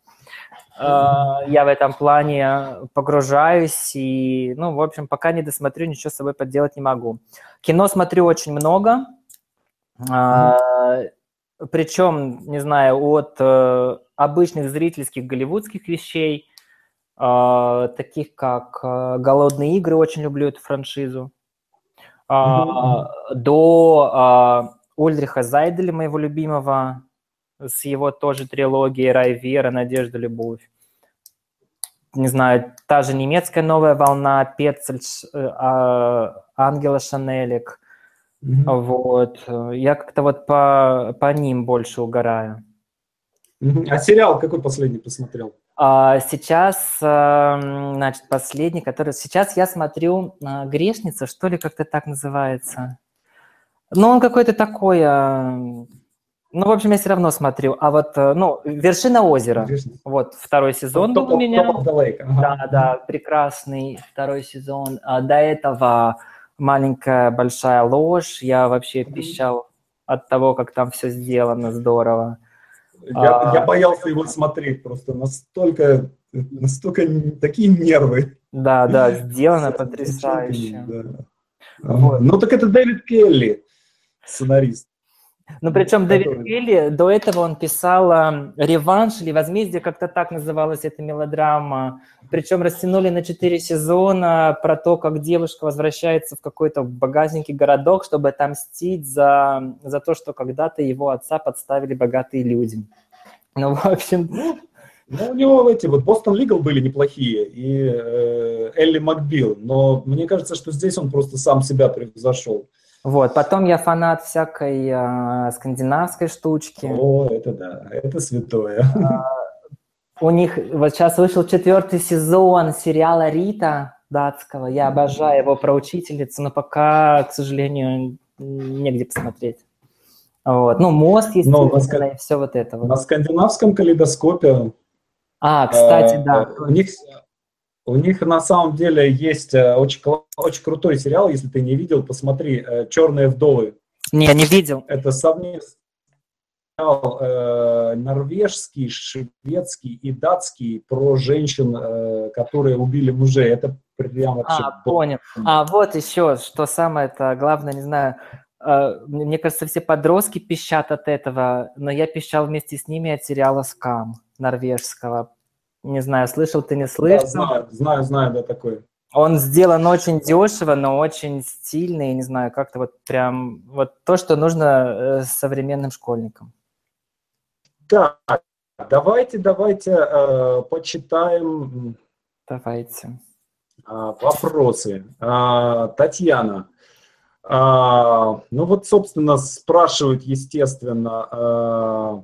Mm-hmm. 0.80 1.50
Я 1.50 1.64
в 1.64 1.68
этом 1.68 1.92
плане 1.92 2.88
погружаюсь, 2.94 3.92
и, 3.94 4.54
ну, 4.56 4.74
в 4.74 4.80
общем, 4.80 5.06
пока 5.06 5.32
не 5.32 5.42
досмотрю, 5.42 5.86
ничего 5.86 6.10
с 6.10 6.14
собой 6.14 6.34
подделать 6.34 6.76
не 6.76 6.82
могу. 6.82 7.18
Кино 7.60 7.88
смотрю 7.88 8.24
очень 8.24 8.52
много, 8.52 9.06
mm-hmm. 9.98 11.10
причем, 11.70 12.40
не 12.46 12.58
знаю, 12.58 13.04
от 13.04 13.36
э, 13.38 13.98
обычных 14.16 14.70
зрительских 14.70 15.26
голливудских 15.26 15.88
вещей, 15.88 16.48
э, 17.18 17.88
таких 17.96 18.34
как 18.34 18.80
э, 18.82 19.18
«Голодные 19.18 19.76
игры», 19.76 19.96
очень 19.96 20.22
люблю 20.22 20.48
эту 20.48 20.60
франшизу, 20.60 21.32
а, 22.34 23.10
до 23.34 24.10
а, 24.12 24.74
Ульдриха 24.96 25.42
Зайделя, 25.42 25.92
моего 25.92 26.16
любимого, 26.16 27.02
с 27.68 27.84
его 27.84 28.10
тоже 28.10 28.48
трилогией 28.48 29.12
«Рай, 29.12 29.32
Вера, 29.34 29.70
Надежда, 29.70 30.18
Любовь». 30.18 30.68
Не 32.14 32.28
знаю, 32.28 32.74
та 32.86 33.02
же 33.02 33.14
немецкая 33.14 33.62
новая 33.62 33.94
волна, 33.94 34.44
Пецель, 34.44 35.00
э, 35.32 35.38
а, 35.38 36.44
Ангела 36.56 36.98
Шанелик. 36.98 37.80
Mm-hmm. 38.44 38.80
Вот. 38.80 39.74
Я 39.74 39.94
как-то 39.94 40.22
вот 40.22 40.46
по, 40.46 41.16
по 41.18 41.32
ним 41.32 41.64
больше 41.64 42.02
угораю. 42.02 42.62
Mm-hmm. 43.62 43.86
А 43.88 43.98
сериал 43.98 44.38
какой 44.38 44.60
последний 44.60 44.98
посмотрел? 44.98 45.54
А, 45.74 46.20
сейчас, 46.20 46.98
эм, 47.00 47.94
значит, 47.94 48.28
последний, 48.28 48.82
который... 48.82 49.14
Сейчас 49.14 49.56
я 49.56 49.66
смотрю 49.66 50.36
э, 50.40 50.66
«Грешница», 50.66 51.26
что 51.26 51.48
ли, 51.48 51.56
как-то 51.56 51.84
так 51.84 52.06
называется. 52.06 52.98
Ну, 53.90 54.08
он 54.08 54.20
какой-то 54.20 54.52
такой... 54.52 55.00
Ну, 56.52 56.66
в 56.66 56.70
общем, 56.70 56.90
я 56.90 56.98
все 56.98 57.08
равно 57.08 57.30
смотрю. 57.30 57.76
А 57.80 57.90
вот, 57.90 58.12
э, 58.16 58.34
ну, 58.34 58.60
«Вершина 58.64 59.22
озера». 59.22 59.64
Грешница. 59.64 59.98
Вот, 60.04 60.34
второй 60.34 60.74
сезон 60.74 61.14
был 61.14 61.32
у 61.32 61.38
меня. 61.38 61.64
Top 61.64 62.16
ага. 62.20 62.40
Да, 62.40 62.68
да, 62.70 63.04
прекрасный 63.06 63.98
второй 64.12 64.42
сезон. 64.42 65.00
А 65.02 65.22
до 65.22 65.36
этого 65.36 66.16
«Маленькая 66.58 67.30
большая 67.30 67.82
ложь». 67.82 68.42
Я 68.42 68.68
вообще 68.68 69.02
пищал 69.04 69.70
от 70.04 70.28
того, 70.28 70.54
как 70.54 70.72
там 70.72 70.90
все 70.90 71.08
сделано 71.08 71.72
здорово. 71.72 72.36
Я, 73.02 73.50
а... 73.50 73.54
я 73.54 73.64
боялся 73.64 74.10
его 74.10 74.26
смотреть 74.26 74.82
просто 74.82 75.14
настолько, 75.14 76.10
настолько 76.32 77.02
такие 77.40 77.68
нервы. 77.68 78.36
Да, 78.52 78.86
да, 78.86 79.10
сделано 79.22 79.72
потрясающе. 79.72 80.84
Да. 80.86 81.04
Вот. 81.82 82.20
Ну 82.20 82.38
так 82.38 82.52
это 82.52 82.66
Дэвид 82.66 83.04
Келли, 83.04 83.64
сценарист. 84.24 84.86
Ну, 85.60 85.72
причем 85.72 86.06
Дэвид 86.06 86.44
Келли, 86.44 86.88
до 86.88 87.10
этого 87.10 87.40
он 87.40 87.56
писал 87.56 88.10
«Реванш» 88.56 89.20
или 89.20 89.32
«Возмездие», 89.32 89.80
как-то 89.80 90.08
так 90.08 90.30
называлась 90.30 90.80
эта 90.84 91.02
мелодрама. 91.02 92.00
Причем 92.30 92.62
растянули 92.62 93.10
на 93.10 93.22
четыре 93.22 93.58
сезона 93.58 94.56
про 94.62 94.76
то, 94.76 94.96
как 94.96 95.20
девушка 95.20 95.64
возвращается 95.64 96.36
в 96.36 96.40
какой-то 96.40 96.82
багажненький 96.82 97.54
городок, 97.54 98.04
чтобы 98.04 98.30
отомстить 98.30 99.06
за, 99.06 99.74
за 99.82 100.00
то, 100.00 100.14
что 100.14 100.32
когда-то 100.32 100.82
его 100.82 101.10
отца 101.10 101.38
подставили 101.38 101.94
богатые 101.94 102.42
люди. 102.42 102.84
Ну, 103.54 103.74
в 103.74 103.84
общем... 103.86 104.30
Ну, 105.08 105.30
у 105.30 105.34
него 105.34 105.68
эти 105.68 105.86
вот 105.86 106.04
Бостон 106.04 106.34
Лигал 106.34 106.60
были 106.60 106.80
неплохие, 106.80 107.46
и 107.46 107.84
э, 107.84 108.72
Элли 108.76 108.98
Макбил, 108.98 109.58
но 109.60 110.02
мне 110.06 110.26
кажется, 110.26 110.54
что 110.54 110.72
здесь 110.72 110.96
он 110.96 111.10
просто 111.10 111.36
сам 111.36 111.60
себя 111.60 111.88
превзошел. 111.88 112.66
Вот, 113.04 113.34
потом 113.34 113.64
я 113.64 113.78
фанат 113.78 114.22
всякой 114.22 114.86
э, 114.88 115.50
скандинавской 115.52 116.28
штучки. 116.28 116.86
О, 116.86 117.26
это 117.28 117.52
да, 117.52 117.82
это 117.90 118.20
святое. 118.20 118.84
А, 118.94 119.24
у 120.20 120.30
них 120.30 120.56
вот 120.72 120.90
сейчас 120.90 121.18
вышел 121.18 121.44
четвертый 121.44 121.98
сезон 121.98 122.72
сериала 122.72 123.28
Рита 123.28 123.96
датского. 124.08 124.66
Я 124.66 124.86
обожаю 124.86 125.42
его 125.42 125.56
про 125.56 125.72
учительницу, 125.72 126.42
но 126.42 126.50
пока, 126.52 127.24
к 127.24 127.32
сожалению, 127.32 128.18
негде 128.38 129.04
посмотреть. 129.04 129.58
Вот. 130.44 130.78
Ну, 130.78 130.90
мост 130.90 131.34
есть, 131.34 131.48
но 131.48 131.68
на, 131.68 132.06
и 132.06 132.16
все 132.16 132.36
вот 132.36 132.54
это. 132.54 132.78
Вот. 132.78 132.88
На 132.88 132.96
скандинавском 132.96 133.74
калейдоскопе. 133.74 134.72
А, 135.40 135.66
кстати, 135.66 136.14
э, 136.14 136.22
да. 136.22 136.48
У 136.58 136.70
них, 136.70 136.88
у 137.84 137.96
них 137.96 138.20
на 138.20 138.40
самом 138.40 138.76
деле 138.76 139.10
есть 139.10 139.54
э, 139.54 139.74
очень, 139.74 140.00
очень 140.36 140.62
крутой 140.62 140.98
сериал, 140.98 141.28
если 141.28 141.48
ты 141.48 141.60
не 141.60 141.74
видел, 141.74 142.02
посмотри, 142.02 142.64
э, 142.66 142.86
«Черные 142.88 143.28
вдовы». 143.28 143.76
Не, 144.12 144.26
не 144.28 144.44
видел. 144.44 144.84
Это 144.88 145.10
совместный 145.10 145.82
сериал 146.82 147.18
э, 147.20 147.94
норвежский, 147.96 148.88
шведский 148.88 149.94
и 149.94 150.12
датский 150.12 150.84
про 150.88 151.16
женщин, 151.16 151.76
э, 151.76 152.30
которые 152.30 152.76
убили 152.76 153.10
мужей. 153.10 153.50
Это 153.50 153.76
прям 153.96 154.36
вообще... 154.36 154.62
А, 154.62 154.82
понял. 154.84 155.18
А 155.44 155.64
вот 155.64 155.94
еще, 155.94 156.36
что 156.36 156.66
самое-то 156.66 157.36
главное, 157.36 157.72
не 157.72 157.82
знаю, 157.82 158.16
э, 158.64 159.00
мне 159.06 159.38
кажется, 159.38 159.66
все 159.66 159.80
подростки 159.80 160.38
пищат 160.38 160.92
от 160.92 161.08
этого, 161.08 161.70
но 161.76 161.90
я 161.90 162.06
пищал 162.06 162.46
вместе 162.46 162.76
с 162.76 162.88
ними 162.88 163.10
от 163.10 163.24
сериала 163.24 163.62
«Скам» 163.62 164.14
норвежского. 164.38 165.34
Не 165.82 166.00
знаю, 166.00 166.28
слышал 166.28 166.62
ты, 166.62 166.76
не 166.76 166.86
слышал? 166.86 167.22
Да, 167.22 167.26
знаю, 167.26 167.68
знаю, 167.70 168.02
знаю, 168.04 168.32
да, 168.32 168.42
такой. 168.42 168.84
Он 169.12 169.38
сделан 169.38 169.86
очень 169.86 170.20
дешево, 170.20 170.74
но 170.74 170.98
очень 170.98 171.42
стильный, 171.42 172.08
я 172.08 172.14
не 172.14 172.22
знаю, 172.22 172.50
как-то 172.50 172.78
вот 172.78 172.92
прям 173.04 173.60
вот 173.66 173.92
то, 174.04 174.16
что 174.16 174.36
нужно 174.36 174.64
э, 174.64 175.22
современным 175.24 175.90
школьникам. 175.90 176.52
Так, 177.88 178.18
давайте, 178.88 179.38
давайте 179.38 179.90
э, 179.90 180.62
почитаем. 180.62 181.96
Давайте. 182.48 183.18
Э, 183.86 184.14
вопросы. 184.20 185.04
Э, 185.20 185.88
Татьяна. 185.94 186.68
Э, 187.44 188.38
ну 188.50 188.64
вот, 188.64 188.86
собственно, 188.86 189.36
спрашивают, 189.36 190.22
естественно, 190.22 191.28
э, 191.30 192.22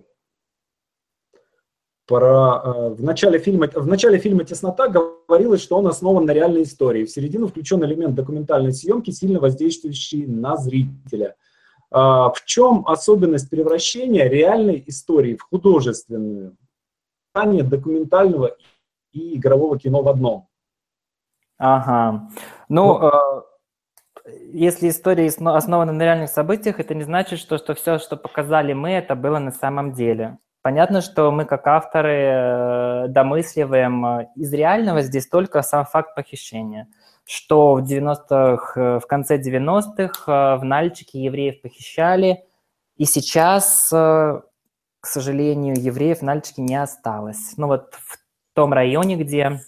про, 2.09 2.63
э, 2.65 2.89
в, 2.95 3.03
начале 3.05 3.39
фильма, 3.39 3.69
в 3.73 3.87
начале 3.87 4.19
фильма 4.19 4.43
«Теснота» 4.45 4.89
говорилось, 4.89 5.63
что 5.63 5.77
он 5.77 5.87
основан 5.87 6.25
на 6.25 6.33
реальной 6.33 6.63
истории. 6.63 7.05
В 7.05 7.11
середину 7.11 7.49
включен 7.49 7.85
элемент 7.85 8.15
документальной 8.15 8.73
съемки, 8.73 9.11
сильно 9.11 9.39
воздействующий 9.39 10.27
на 10.27 10.57
зрителя. 10.57 11.37
А, 11.91 12.31
в 12.31 12.45
чем 12.47 12.85
особенность 12.87 13.51
превращения 13.51 14.27
реальной 14.27 14.83
истории 14.87 15.37
в 15.37 15.43
художественную? 15.43 16.57
документального 17.35 18.57
и 19.13 19.37
игрового 19.37 19.79
кино 19.79 20.03
в 20.03 20.09
одном. 20.09 20.49
Ага. 21.57 22.31
Ну, 22.69 22.99
ну 22.99 23.09
э, 23.09 23.43
если 24.53 24.89
история 24.89 25.29
основана 25.29 25.93
на 25.93 26.03
реальных 26.03 26.31
событиях, 26.31 26.81
это 26.81 26.95
не 26.95 27.05
значит, 27.05 27.39
что, 27.39 27.59
что 27.59 27.75
все, 27.75 27.99
что 27.99 28.17
показали 28.17 28.73
мы, 28.73 28.91
это 28.91 29.15
было 29.15 29.39
на 29.39 29.53
самом 29.53 29.93
деле. 29.93 30.39
Понятно, 30.63 31.01
что 31.01 31.31
мы 31.31 31.45
как 31.45 31.67
авторы 31.67 32.15
э, 32.15 33.09
домысливаем 33.09 34.05
э, 34.05 34.29
из 34.35 34.53
реального 34.53 35.03
здесь 35.03 35.29
только 35.29 35.63
сам 35.63 35.85
факт 35.85 36.15
похищения, 36.17 36.89
что 37.25 37.75
в 37.75 37.85
90-х, 37.85 38.81
э, 38.81 38.99
в 38.99 39.07
конце 39.07 39.39
90-х 39.39 40.57
в 40.57 40.65
Нальчике 40.65 41.23
евреев 41.23 41.63
похищали, 41.63 42.45
и 42.97 43.05
сейчас, 43.05 43.91
к 43.91 44.43
сожалению, 45.05 45.77
евреев 45.81 46.19
в 46.19 46.23
Нальчике 46.23 46.63
не 46.63 46.75
осталось. 46.75 47.55
Ну 47.57 47.69
вот 47.69 47.95
в 47.95 48.19
том 48.55 48.73
районе, 48.73 49.15
где 49.15 49.61